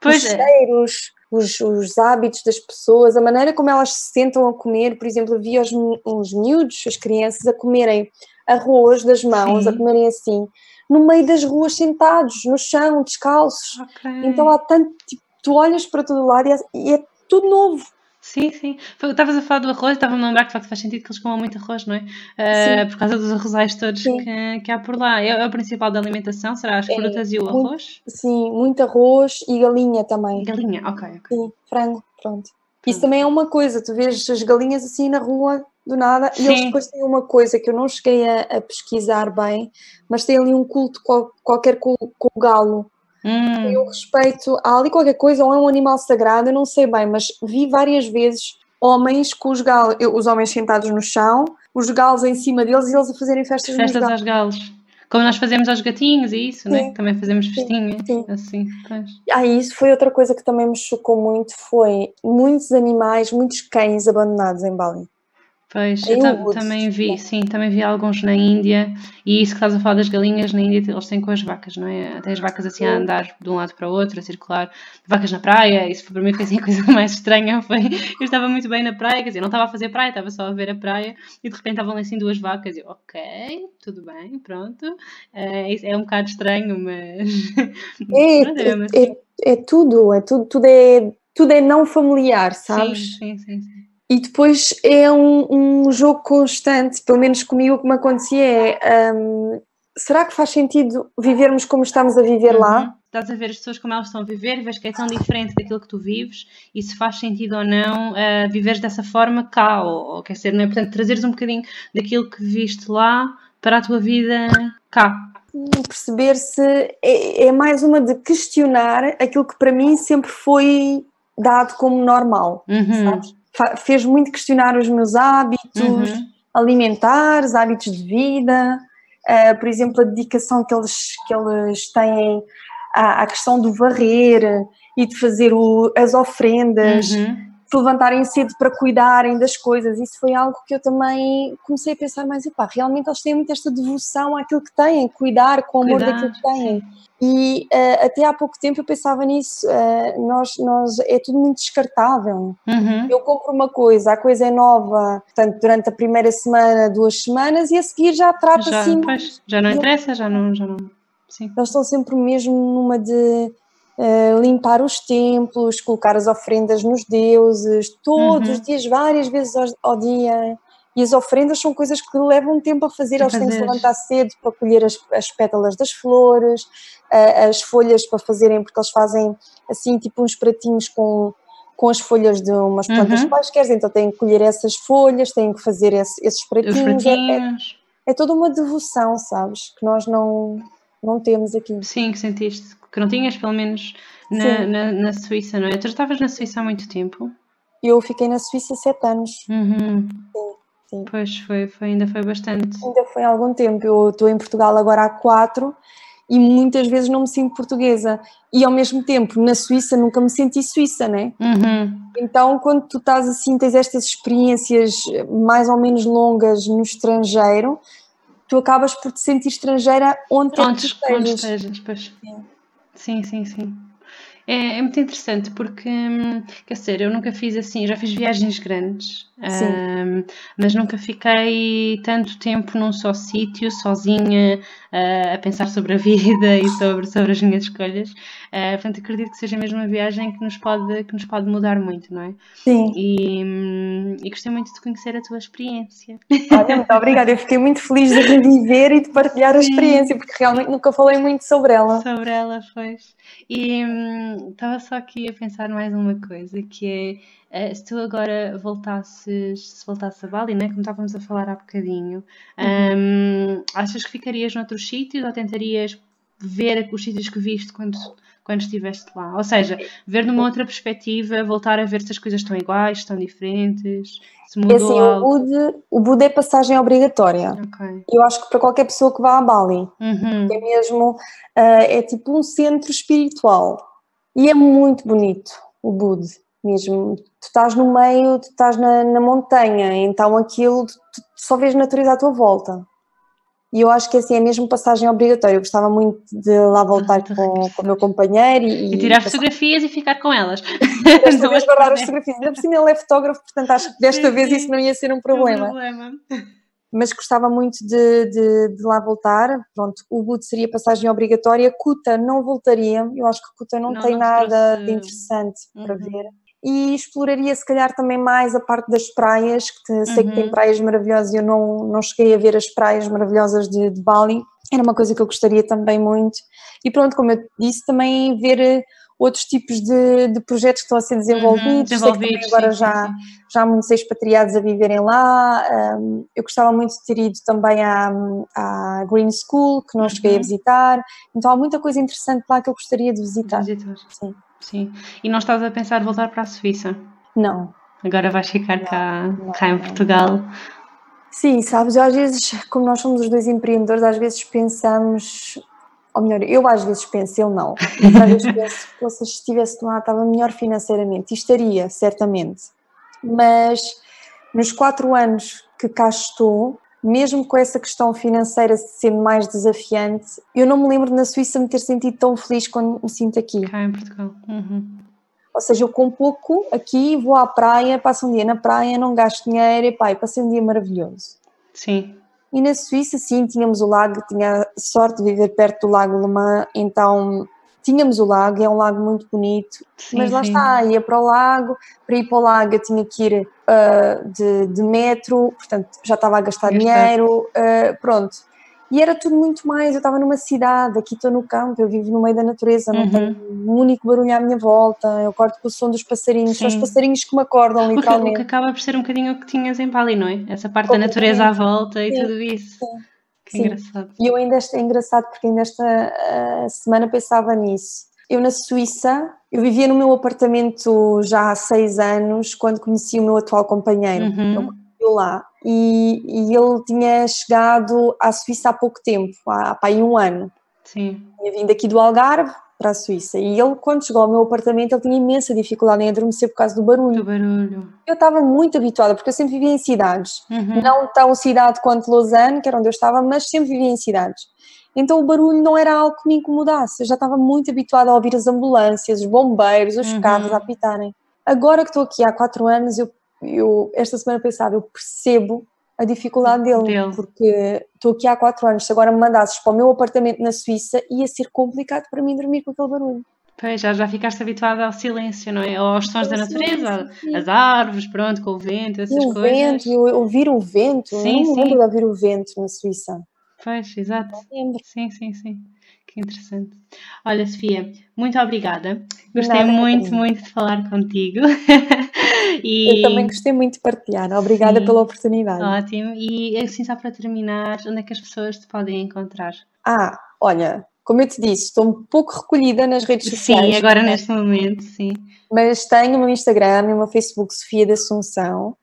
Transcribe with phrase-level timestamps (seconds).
[0.00, 0.36] Pois os é.
[0.36, 5.06] cheiros, os, os, hábitos das pessoas, a maneira como elas se sentam a comer, por
[5.06, 5.70] exemplo, via os,
[6.04, 8.10] os miúdos, as crianças, a comerem
[8.46, 9.70] arroz das mãos, Sim.
[9.70, 10.46] a comerem assim,
[10.90, 13.80] no meio das ruas, sentados, no chão, descalços.
[13.80, 14.26] Okay.
[14.26, 17.84] Então há tanto, tipo, tu olhas para todo lado e é, e é tudo novo.
[18.22, 18.76] Sim, sim.
[19.02, 21.18] Estavas a falar do arroz, estava-me a lembrar que de facto faz sentido que eles
[21.18, 21.98] comam muito arroz, não é?
[21.98, 25.20] Uh, por causa dos arrozais todos que, que, há por lá.
[25.20, 26.54] É, é, o principal da alimentação?
[26.54, 28.00] Será as é, frutas e o muito, arroz?
[28.06, 30.44] Sim, muito arroz e galinha também.
[30.44, 31.08] Galinha, ok.
[31.08, 31.20] okay.
[31.36, 32.48] Sim, frango, pronto.
[32.86, 36.44] Isso também é uma coisa, tu vês as galinhas assim na rua do nada sim.
[36.44, 39.70] e eles depois têm uma coisa que eu não cheguei a, a pesquisar bem,
[40.08, 42.90] mas tem ali um culto qual, qualquer com, com o galo.
[43.24, 43.70] Hum.
[43.70, 47.06] Eu respeito, há ali qualquer coisa, ou é um animal sagrado, eu não sei bem,
[47.06, 52.24] mas vi várias vezes homens com os galos, os homens sentados no chão, os galos
[52.24, 54.12] em cima deles e eles a fazerem festas, festas galos.
[54.12, 54.72] aos galos.
[55.08, 56.90] Como nós fazemos aos gatinhos e isso, né?
[56.94, 58.32] Também fazemos festinhas, sim, sim.
[58.32, 58.66] assim.
[58.88, 59.10] Pois.
[59.30, 64.08] Ah, isso foi outra coisa que também me chocou muito, foi muitos animais, muitos cães
[64.08, 65.06] abandonados em Bali.
[65.72, 68.92] Pois, eu, eu também vi, sim, também vi alguns na Índia
[69.24, 71.78] e isso que estás a falar das galinhas na Índia eles têm com as vacas,
[71.78, 72.18] não é?
[72.18, 74.70] Até as vacas assim a andar de um lado para o outro, a circular,
[75.06, 77.78] vacas na praia, isso para mim foi assim a coisa mais estranha, foi,
[78.20, 80.48] eu estava muito bem na praia, quer dizer, não estava a fazer praia, estava só
[80.48, 84.02] a ver a praia e de repente estavam assim duas vacas e eu, ok, tudo
[84.02, 84.84] bem, pronto,
[85.32, 87.30] é, é um bocado estranho, mas...
[88.14, 93.16] É, é, é, é, tudo, é tudo, tudo é, tudo é não familiar, sabes?
[93.16, 93.62] sim, sim.
[93.62, 93.81] sim.
[94.10, 99.12] E depois é um, um, jogo constante, pelo menos comigo o que me acontecia é
[99.12, 99.60] um,
[99.96, 102.60] será que faz sentido vivermos como estamos a viver uhum.
[102.60, 102.94] lá?
[103.06, 105.06] Estás a ver as pessoas como elas estão a viver e vês que é tão
[105.06, 109.44] diferente daquilo que tu vives e se faz sentido ou não uh, viveres dessa forma
[109.44, 110.66] cá, ou, ou quer dizer, não é?
[110.66, 111.62] Portanto, trazeres um bocadinho
[111.94, 113.26] daquilo que viste lá
[113.60, 114.48] para a tua vida
[114.90, 115.30] cá.
[115.86, 116.62] Perceber se
[117.02, 121.04] é, é mais uma de questionar aquilo que para mim sempre foi
[121.36, 123.10] dado como normal, uhum.
[123.10, 123.34] sabes?
[123.78, 126.26] Fez muito questionar os meus hábitos uhum.
[126.54, 128.78] alimentares, hábitos de vida,
[129.28, 132.42] uh, por exemplo, a dedicação que eles, que eles têm
[132.94, 134.42] à, à questão do varrer
[134.96, 137.12] e de fazer o, as ofrendas.
[137.12, 139.98] Uhum levantarem cedo para cuidarem das coisas.
[139.98, 143.52] Isso foi algo que eu também comecei a pensar mais, epá, realmente eles têm muito
[143.52, 146.80] esta devoção àquilo que têm, cuidar com o amor cuidar, daquilo que têm.
[146.80, 147.02] Sim.
[147.24, 151.58] E uh, até há pouco tempo eu pensava nisso, uh, nós, nós, é tudo muito
[151.58, 152.56] descartável.
[152.66, 153.06] Uhum.
[153.08, 157.70] Eu compro uma coisa, a coisa é nova, portanto, durante a primeira semana, duas semanas,
[157.70, 159.00] e a seguir já trata já, assim.
[159.00, 160.52] Pois, já não interessa, já não.
[160.52, 160.76] Já não...
[161.28, 161.44] Sim.
[161.56, 163.52] Eles estão sempre mesmo numa de
[163.98, 168.54] Uh, limpar os templos, colocar as ofrendas nos deuses, todos uhum.
[168.54, 170.58] os dias, várias vezes ao, ao, dia.
[170.96, 173.92] E as ofrendas são coisas que levam tempo a fazer, eles têm que se levantar
[173.94, 176.62] cedo para colher as, as pétalas das flores,
[177.12, 179.36] uh, as folhas para fazerem, porque eles fazem
[179.70, 181.34] assim, tipo uns pratinhos com,
[181.76, 183.28] com as folhas de umas plantas uhum.
[183.28, 187.04] quaisquer, então têm que colher essas folhas, têm que fazer esse, esses pratinhos.
[187.04, 187.56] É, é,
[188.06, 189.74] é, toda uma devoção, sabes?
[189.78, 190.58] Que nós não,
[191.02, 191.78] não temos aqui.
[191.82, 193.94] Sim, que sentiste que não tinhas, pelo menos
[194.30, 195.76] na, na, na, Suíça, não é?
[195.76, 197.30] Tu estavas na Suíça há muito tempo?
[197.82, 199.30] Eu fiquei na Suíça sete anos.
[199.48, 200.08] Uhum.
[200.08, 200.54] Sim,
[200.88, 201.04] sim.
[201.10, 202.78] Pois foi, foi, ainda foi bastante.
[202.84, 203.84] Ainda foi há algum tempo.
[203.84, 205.74] Eu estou em Portugal agora há quatro
[206.28, 208.20] e muitas vezes não me sinto portuguesa.
[208.52, 211.32] E ao mesmo tempo, na Suíça, nunca me senti suíça, né?
[211.40, 211.98] Uhum.
[212.18, 217.80] Então, quando tu estás assim, tens estas experiências mais ou menos longas no estrangeiro,
[218.46, 221.80] tu acabas por te sentir estrangeira onde, onde, onde estejas.
[221.80, 222.12] Pois.
[222.20, 222.51] Sim.
[222.94, 223.76] Sim, sim, sim.
[224.46, 228.58] É, é muito interessante porque, hum, quer dizer, eu nunca fiz assim, já fiz viagens
[228.58, 230.24] grandes, um,
[230.56, 234.60] mas nunca fiquei tanto tempo num só sítio, sozinha,
[234.92, 238.10] uh, a pensar sobre a vida e sobre, sobre as minhas escolhas.
[238.10, 241.80] Uh, portanto, acredito que seja mesmo uma viagem que nos pode, que nos pode mudar
[241.80, 242.34] muito, não é?
[242.54, 242.92] Sim.
[242.94, 246.20] E, hum, e gostei muito de conhecer a tua experiência.
[246.52, 247.30] Olha, muito obrigada.
[247.30, 251.18] Eu fiquei muito feliz de reviver e de partilhar a experiência, porque realmente nunca falei
[251.18, 252.00] muito sobre ela.
[252.00, 253.16] Sobre ela, pois.
[253.50, 257.98] E hum, estava só aqui a pensar mais uma coisa, que é uh, se tu
[257.98, 262.24] agora voltasses, se voltasses a Bali, né, como estávamos a falar há bocadinho,
[262.58, 263.58] uhum.
[263.58, 265.98] um, achas que ficarias noutros sítios ou tentarias
[266.38, 267.96] ver os sítios que viste quando,
[268.42, 269.36] quando estiveste lá?
[269.36, 273.16] Ou seja, ver numa outra perspectiva, voltar a ver se as coisas estão iguais, estão
[273.16, 275.26] diferentes, se mudou é assim, algo.
[275.26, 277.52] O Bud, o Bud é passagem obrigatória.
[277.52, 278.04] Okay.
[278.12, 280.48] Eu acho que para qualquer pessoa que vá a Bali, uhum.
[280.50, 281.16] é mesmo, uh,
[281.56, 283.78] é tipo um centro espiritual.
[284.34, 286.26] E é muito bonito o Bud,
[286.64, 287.16] mesmo.
[287.16, 290.86] Tu estás no meio, tu estás na, na montanha, então aquilo,
[291.36, 292.86] só vês natureza à tua volta.
[293.72, 295.56] E eu acho que assim é mesmo passagem obrigatória.
[295.56, 299.82] Eu gostava muito de lá voltar com, com o meu companheiro e, e tirar fotografias
[299.82, 300.60] e ficar com elas.
[301.24, 302.36] Desta vez guardar as fotografias.
[302.36, 304.56] Ainda por cima ele é fotógrafo, portanto acho que desta sim, vez sim.
[304.56, 305.66] isso não ia ser um problema.
[305.66, 306.12] Um problema.
[306.92, 309.48] Mas gostava muito de, de, de, lá voltar.
[309.74, 311.72] Pronto, o Bud seria passagem obrigatória.
[311.78, 313.10] Kuta não voltaria.
[313.16, 314.84] Eu acho que Kuta não, não tem não nada trouxe...
[314.84, 315.84] de interessante uhum.
[315.84, 316.24] para ver.
[316.64, 320.50] E exploraria se calhar também mais a parte das praias, que sei que tem uhum.
[320.50, 324.42] praias maravilhosas e eu não, não cheguei a ver as praias maravilhosas de, de Bali,
[324.72, 326.38] era uma coisa que eu gostaria também muito.
[326.84, 328.82] E pronto, como eu disse, também ver eh,
[329.18, 333.06] outros tipos de, de projetos que estão a ser desenvolvidos, uhum, desenvolvidos agora sim, já,
[333.06, 333.12] sim.
[333.52, 337.84] já há muitos expatriados a viverem lá, um, eu gostava muito de ter ido também
[337.84, 338.12] à,
[338.56, 340.08] à Green School, que não uhum.
[340.08, 340.42] cheguei a uhum.
[340.42, 341.04] visitar,
[341.36, 343.60] então há muita coisa interessante lá que eu gostaria de visitar.
[343.60, 343.94] visitar.
[344.08, 344.34] Sim.
[344.62, 344.92] Sim.
[345.22, 346.96] E não estás a pensar voltar para a Suíça?
[347.36, 347.74] Não.
[348.04, 350.40] Agora vais ficar não, cá, não, cá em Portugal?
[351.30, 355.58] Sim, sabes, às vezes, como nós somos os dois empreendedores, às vezes pensamos
[356.14, 359.98] ou melhor, eu às vezes penso, ele não, mas às vezes penso, se estivesse lá
[359.98, 362.64] estava melhor financeiramente, e estaria, certamente,
[363.22, 363.80] mas
[364.54, 370.66] nos quatro anos que cá estou, mesmo com essa questão financeira sendo mais desafiante, eu
[370.66, 373.62] não me lembro na Suíça me ter sentido tão feliz quando me sinto aqui.
[373.62, 374.30] Cá em Portugal.
[374.48, 374.98] Uhum.
[375.54, 379.14] Ou seja, eu com pouco aqui vou à praia, passo um dia na praia, não
[379.14, 381.36] gasto dinheiro e pá, passei um dia maravilhoso.
[381.74, 382.14] Sim.
[382.52, 386.66] E na Suíça, sim, tínhamos o lago, tinha sorte de viver perto do Lago Le
[386.74, 387.48] então
[387.82, 390.50] tínhamos o lago, é um lago muito bonito, sim, mas lá sim.
[390.50, 391.76] está, ia para o lago,
[392.06, 396.14] para ir para o lago eu tinha que ir uh, de, de, metro, portanto já
[396.14, 398.36] estava a gastar dinheiro, uh, pronto.
[398.90, 399.92] E era tudo muito mais.
[399.92, 403.04] Eu estava numa cidade, aqui estou no campo, eu vivo no meio da natureza, não
[403.04, 403.10] uhum.
[403.10, 406.68] tenho um único barulho à minha volta, eu acordo com o som dos passarinhos, são
[406.68, 408.32] os passarinhos que me acordam, literalmente.
[408.32, 410.28] O que, o que acaba por ser um bocadinho o que tinhas em Bali, não
[410.28, 410.44] é?
[410.46, 412.20] Essa parte da natureza à volta e Sim.
[412.20, 412.78] tudo isso.
[412.80, 413.11] Sim.
[413.52, 413.66] Sim.
[413.66, 414.10] engraçado.
[414.18, 418.06] E eu ainda, é engraçado porque ainda esta uh, semana pensava nisso.
[418.28, 423.22] Eu na Suíça, eu vivia no meu apartamento já há seis anos, quando conheci o
[423.22, 424.26] meu atual companheiro.
[424.26, 424.70] Uhum.
[424.98, 430.16] Eu lá e, e, ele tinha chegado à Suíça há pouco tempo, há, há um
[430.16, 430.50] ano.
[430.84, 431.22] Sim.
[431.38, 432.52] Tinha vindo aqui do Algarve
[432.82, 436.08] para a Suíça e ele, quando chegou ao meu apartamento, ele tinha imensa dificuldade em
[436.08, 437.16] adormecer por causa do barulho.
[437.16, 437.88] Do barulho.
[438.06, 440.42] Eu estava muito habituada, porque eu sempre vivia em cidades.
[440.50, 440.82] Uhum.
[440.82, 444.42] Não tão cidade quanto Lausanne, que era onde eu estava, mas sempre vivia em cidades.
[444.94, 447.02] Então o barulho não era algo que me incomodasse.
[447.02, 450.20] Eu já estava muito habituada a ouvir as ambulâncias, os bombeiros, os uhum.
[450.20, 451.14] carros a apitarem.
[451.46, 453.10] Agora que estou aqui há quatro anos, eu
[453.42, 455.66] eu esta semana pensava, eu percebo
[456.02, 459.72] a dificuldade dele, dele, porque estou aqui há quatro anos, se agora me mandasses para
[459.72, 463.22] o meu apartamento na Suíça, ia ser complicado para mim dormir com aquele barulho.
[463.56, 465.76] Pois, já, já ficaste habituada ao silêncio, não é?
[465.76, 469.52] Aos sons da natureza, as árvores, pronto, com o vento, essas o coisas.
[469.52, 473.20] vento, eu ouvir o vento, sim, não me lembro de ouvir o vento na Suíça.
[473.62, 474.34] Pois, exato.
[474.82, 475.56] Sim, sim, sim.
[476.12, 476.76] Que interessante.
[477.24, 479.02] Olha, Sofia, muito obrigada.
[479.34, 481.40] Gostei Nada, muito, muito de falar contigo.
[482.62, 482.98] e...
[482.98, 484.30] Eu também gostei muito de partilhar.
[484.32, 484.84] Obrigada Sim.
[484.84, 485.62] pela oportunidade.
[485.62, 486.12] Ótimo.
[486.14, 489.54] E assim, só para terminar, onde é que as pessoas te podem encontrar?
[489.86, 493.74] Ah, olha, como eu te disse, estou um pouco recolhida nas redes sociais.
[493.74, 495.14] Sim, agora neste momento, sim.
[495.50, 498.76] Mas tenho o meu Instagram e o meu Facebook Sofia da Assunção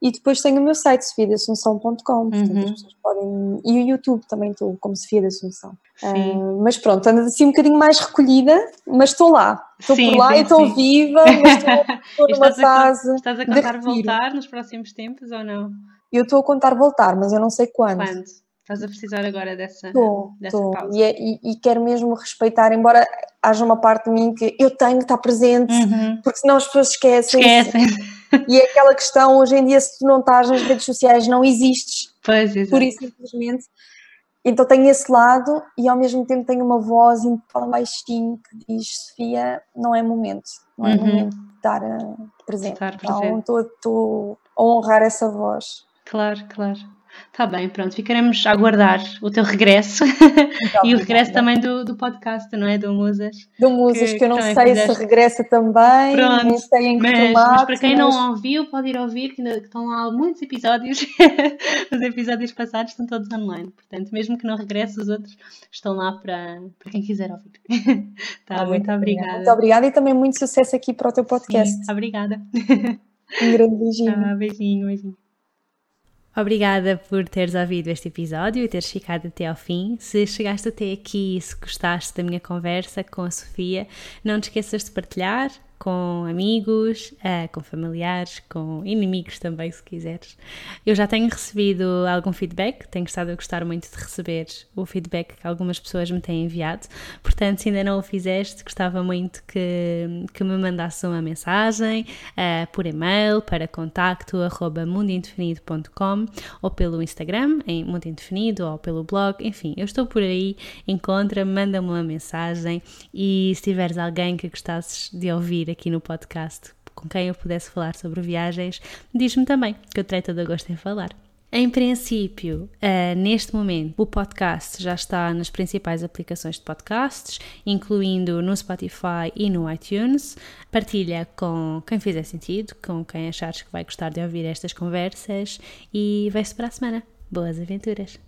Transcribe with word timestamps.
e 0.00 0.10
depois 0.10 0.40
tenho 0.42 0.60
o 0.60 0.64
meu 0.64 0.74
site 0.74 1.02
sofiadassunção.com, 1.02 2.00
portanto 2.02 2.52
uhum. 2.52 2.64
as 2.64 2.70
pessoas 2.70 2.94
podem. 3.02 3.60
E 3.64 3.82
o 3.82 3.86
YouTube 3.88 4.22
também 4.28 4.50
estou 4.50 4.76
como 4.80 4.96
Sofia 4.96 5.22
da 5.22 5.28
Assunção. 5.28 5.76
Uh, 6.02 6.62
mas 6.62 6.76
pronto, 6.76 7.06
ando 7.08 7.22
assim 7.22 7.46
um 7.46 7.50
bocadinho 7.50 7.78
mais 7.78 7.98
recolhida, 7.98 8.70
mas 8.86 9.10
estou 9.10 9.30
lá. 9.30 9.64
Estou 9.80 9.96
por 9.96 10.16
lá 10.16 10.28
sim, 10.28 10.34
e 10.34 10.42
estou 10.42 10.74
viva, 10.74 11.24
mas 11.42 11.58
estou, 11.58 12.28
numa 12.28 12.48
estás 12.48 12.60
fase. 12.60 13.10
A, 13.10 13.14
estás 13.14 13.40
a 13.40 13.46
contar 13.46 13.80
voltar 13.80 14.34
nos 14.34 14.46
próximos 14.46 14.92
tempos 14.92 15.30
ou 15.30 15.42
não? 15.42 15.70
Eu 16.12 16.24
estou 16.24 16.40
a 16.40 16.44
contar 16.44 16.74
voltar, 16.74 17.16
mas 17.16 17.32
eu 17.32 17.40
não 17.40 17.50
sei 17.50 17.66
quando. 17.66 18.04
Quando? 18.04 18.24
Estás 18.66 18.82
a 18.82 18.88
precisar 18.88 19.24
agora 19.24 19.54
dessa, 19.54 19.86
estou, 19.86 20.32
dessa 20.40 20.56
estou. 20.56 20.72
pausa. 20.72 20.98
E, 20.98 21.00
é, 21.00 21.14
e, 21.16 21.52
e, 21.52 21.56
quero 21.56 21.82
mesmo 21.82 22.12
respeitar, 22.14 22.72
embora 22.72 23.06
haja 23.40 23.64
uma 23.64 23.80
parte 23.80 24.06
de 24.06 24.10
mim 24.10 24.34
que 24.34 24.56
eu 24.58 24.70
tenho 24.70 24.98
que 24.98 25.04
estar 25.04 25.18
presente, 25.18 25.72
uhum. 25.72 26.20
porque 26.22 26.40
senão 26.40 26.56
as 26.56 26.66
pessoas 26.66 26.90
esquecem. 26.90 27.40
Esquecem. 27.40 27.86
E 28.48 28.58
é 28.58 28.64
aquela 28.70 28.94
questão, 28.94 29.38
hoje 29.38 29.56
em 29.56 29.66
dia, 29.66 29.80
se 29.80 29.98
tu 29.98 30.06
não 30.06 30.20
estás 30.20 30.50
nas 30.50 30.62
redes 30.62 30.84
sociais, 30.84 31.26
não 31.26 31.44
existes. 31.44 32.14
Pois, 32.24 32.54
exato. 32.54 32.70
Por 32.70 32.82
isso, 32.82 32.98
simplesmente. 32.98 33.64
Então 34.44 34.64
tenho 34.64 34.88
esse 34.88 35.10
lado 35.10 35.60
e 35.76 35.88
ao 35.88 35.96
mesmo 35.96 36.24
tempo 36.24 36.46
tenho 36.46 36.64
uma 36.64 36.78
voz 36.78 37.24
e 37.24 37.36
fala 37.52 37.66
baixinho 37.66 38.38
que 38.48 38.56
diz 38.68 39.08
Sofia, 39.08 39.60
não 39.74 39.92
é 39.92 40.04
momento, 40.04 40.48
não 40.78 40.86
é 40.86 40.94
uhum. 40.94 41.00
momento 41.04 41.36
de 41.36 41.56
estar 41.56 41.82
uh, 41.82 42.30
presente. 42.46 42.74
Estar 42.74 42.96
presente. 42.96 43.26
Então 43.26 43.60
estou 43.60 44.38
a 44.56 44.62
honrar 44.62 45.02
essa 45.02 45.28
voz. 45.28 45.84
Claro, 46.04 46.46
claro. 46.48 46.78
Está 47.36 47.46
bem, 47.46 47.68
pronto, 47.68 47.94
ficaremos 47.94 48.46
a 48.46 48.50
aguardar 48.50 48.98
o 49.20 49.30
teu 49.30 49.44
regresso 49.44 50.04
e 50.82 50.94
o 50.94 50.98
regresso 50.98 51.32
também 51.34 51.60
do, 51.60 51.84
do 51.84 51.94
podcast, 51.94 52.54
não 52.56 52.66
é? 52.66 52.78
Do 52.78 52.94
Musas. 52.94 53.36
Do 53.60 53.68
Musas, 53.68 54.12
que, 54.12 54.18
que 54.18 54.24
eu 54.24 54.28
não 54.30 54.40
sei 54.40 54.54
fizeste... 54.54 54.94
se 54.94 55.00
regressa 55.00 55.44
também, 55.44 56.16
pronto, 56.16 56.58
sei 56.58 56.86
em 56.86 56.98
que 56.98 57.02
mas, 57.02 57.32
mas 57.32 57.64
para 57.64 57.76
quem 57.76 57.94
mas... 57.94 57.98
não 57.98 58.30
ouviu, 58.30 58.64
pode 58.70 58.88
ir 58.88 58.98
ouvir, 58.98 59.34
que 59.34 59.42
ainda 59.42 59.58
estão 59.58 59.86
lá 59.86 60.10
muitos 60.10 60.40
episódios, 60.40 61.06
os 61.92 62.00
episódios 62.00 62.52
passados 62.52 62.92
estão 62.92 63.06
todos 63.06 63.30
online, 63.30 63.70
portanto, 63.70 64.10
mesmo 64.12 64.38
que 64.38 64.46
não 64.46 64.56
regresse, 64.56 64.98
os 64.98 65.08
outros 65.08 65.36
estão 65.70 65.92
lá 65.92 66.12
para, 66.12 66.62
para 66.78 66.90
quem 66.90 67.02
quiser 67.02 67.30
ouvir. 67.30 67.52
tá, 68.46 68.62
ah, 68.62 68.64
muito, 68.64 68.90
obrigada. 68.90 69.32
Muito 69.34 69.50
obrigada 69.50 69.86
e 69.86 69.90
também 69.90 70.14
muito 70.14 70.38
sucesso 70.38 70.74
aqui 70.74 70.94
para 70.94 71.10
o 71.10 71.12
teu 71.12 71.24
podcast. 71.24 71.84
Sim, 71.84 71.92
obrigada. 71.92 72.40
Um 73.42 73.52
grande 73.52 73.76
beijinho. 73.76 74.14
Tá, 74.14 74.34
beijinho, 74.34 74.86
beijinho. 74.86 75.25
Obrigada 76.36 76.98
por 77.08 77.26
teres 77.26 77.54
ouvido 77.54 77.88
este 77.88 78.08
episódio 78.08 78.62
e 78.62 78.68
teres 78.68 78.90
ficado 78.90 79.28
até 79.28 79.46
ao 79.46 79.56
fim. 79.56 79.96
Se 79.98 80.26
chegaste 80.26 80.68
até 80.68 80.92
aqui 80.92 81.38
e 81.38 81.40
se 81.40 81.56
gostaste 81.56 82.14
da 82.14 82.22
minha 82.22 82.38
conversa 82.38 83.02
com 83.02 83.22
a 83.22 83.30
Sofia, 83.30 83.88
não 84.22 84.38
te 84.38 84.44
esqueças 84.44 84.84
de 84.84 84.90
partilhar 84.90 85.50
com 85.78 86.26
amigos, 86.28 87.12
uh, 87.18 87.48
com 87.52 87.60
familiares, 87.60 88.42
com 88.48 88.82
inimigos 88.84 89.38
também, 89.38 89.70
se 89.70 89.82
quiseres. 89.82 90.36
Eu 90.84 90.94
já 90.94 91.06
tenho 91.06 91.28
recebido 91.28 91.84
algum 92.08 92.32
feedback, 92.32 92.86
tenho 92.88 93.04
estado 93.04 93.30
a 93.30 93.34
gostar 93.34 93.64
muito 93.64 93.90
de 93.90 93.96
receber 93.96 94.46
o 94.74 94.86
feedback 94.86 95.36
que 95.36 95.46
algumas 95.46 95.78
pessoas 95.78 96.10
me 96.10 96.20
têm 96.20 96.44
enviado, 96.44 96.86
portanto, 97.22 97.58
se 97.58 97.68
ainda 97.68 97.84
não 97.84 97.98
o 97.98 98.02
fizeste, 98.02 98.64
gostava 98.64 99.02
muito 99.02 99.42
que, 99.44 100.24
que 100.32 100.42
me 100.42 100.56
mandasse 100.56 101.06
uma 101.06 101.20
mensagem 101.20 102.06
uh, 102.32 102.66
por 102.72 102.86
e-mail 102.86 103.42
para 103.42 103.68
contacto 103.68 104.38
arroba 104.38 104.86
mundoindefinido.com 104.86 106.26
ou 106.62 106.70
pelo 106.70 107.02
Instagram 107.02 107.60
em 107.66 107.84
Mundo 107.84 108.06
Indefinido 108.06 108.66
ou 108.66 108.78
pelo 108.78 109.04
blog, 109.04 109.36
enfim, 109.46 109.74
eu 109.76 109.84
estou 109.84 110.06
por 110.06 110.22
aí, 110.22 110.56
encontra, 110.86 111.44
manda-me 111.44 111.88
uma 111.88 112.02
mensagem 112.02 112.82
e 113.12 113.52
se 113.54 113.62
tiveres 113.62 113.98
alguém 113.98 114.36
que 114.36 114.48
gostasses 114.48 115.10
de 115.12 115.30
ouvir 115.30 115.65
aqui 115.70 115.90
no 115.90 116.00
podcast 116.00 116.76
com 116.96 117.08
quem 117.08 117.28
eu 117.28 117.34
pudesse 117.34 117.70
falar 117.70 117.94
sobre 117.94 118.20
viagens, 118.22 118.80
diz-me 119.14 119.44
também, 119.44 119.76
que 119.94 120.00
eu 120.00 120.04
terei 120.04 120.22
todo 120.22 120.38
a 120.40 120.44
gosto 120.44 120.72
em 120.72 120.76
falar. 120.76 121.10
Em 121.52 121.70
princípio, 121.70 122.68
uh, 122.82 123.16
neste 123.16 123.54
momento, 123.54 123.94
o 124.02 124.06
podcast 124.06 124.82
já 124.82 124.94
está 124.94 125.32
nas 125.32 125.48
principais 125.48 126.02
aplicações 126.02 126.56
de 126.56 126.62
podcasts, 126.62 127.38
incluindo 127.64 128.42
no 128.42 128.56
Spotify 128.56 129.32
e 129.34 129.48
no 129.48 129.70
iTunes. 129.70 130.36
Partilha 130.72 131.26
com 131.36 131.82
quem 131.86 132.00
fizer 132.00 132.24
sentido, 132.24 132.74
com 132.84 133.04
quem 133.04 133.28
achares 133.28 133.62
que 133.62 133.70
vai 133.70 133.84
gostar 133.84 134.10
de 134.10 134.20
ouvir 134.20 134.44
estas 134.44 134.72
conversas 134.72 135.60
e 135.94 136.28
vejo-se 136.32 136.54
para 136.54 136.66
a 136.66 136.70
semana. 136.70 137.02
Boas 137.30 137.60
aventuras! 137.60 138.26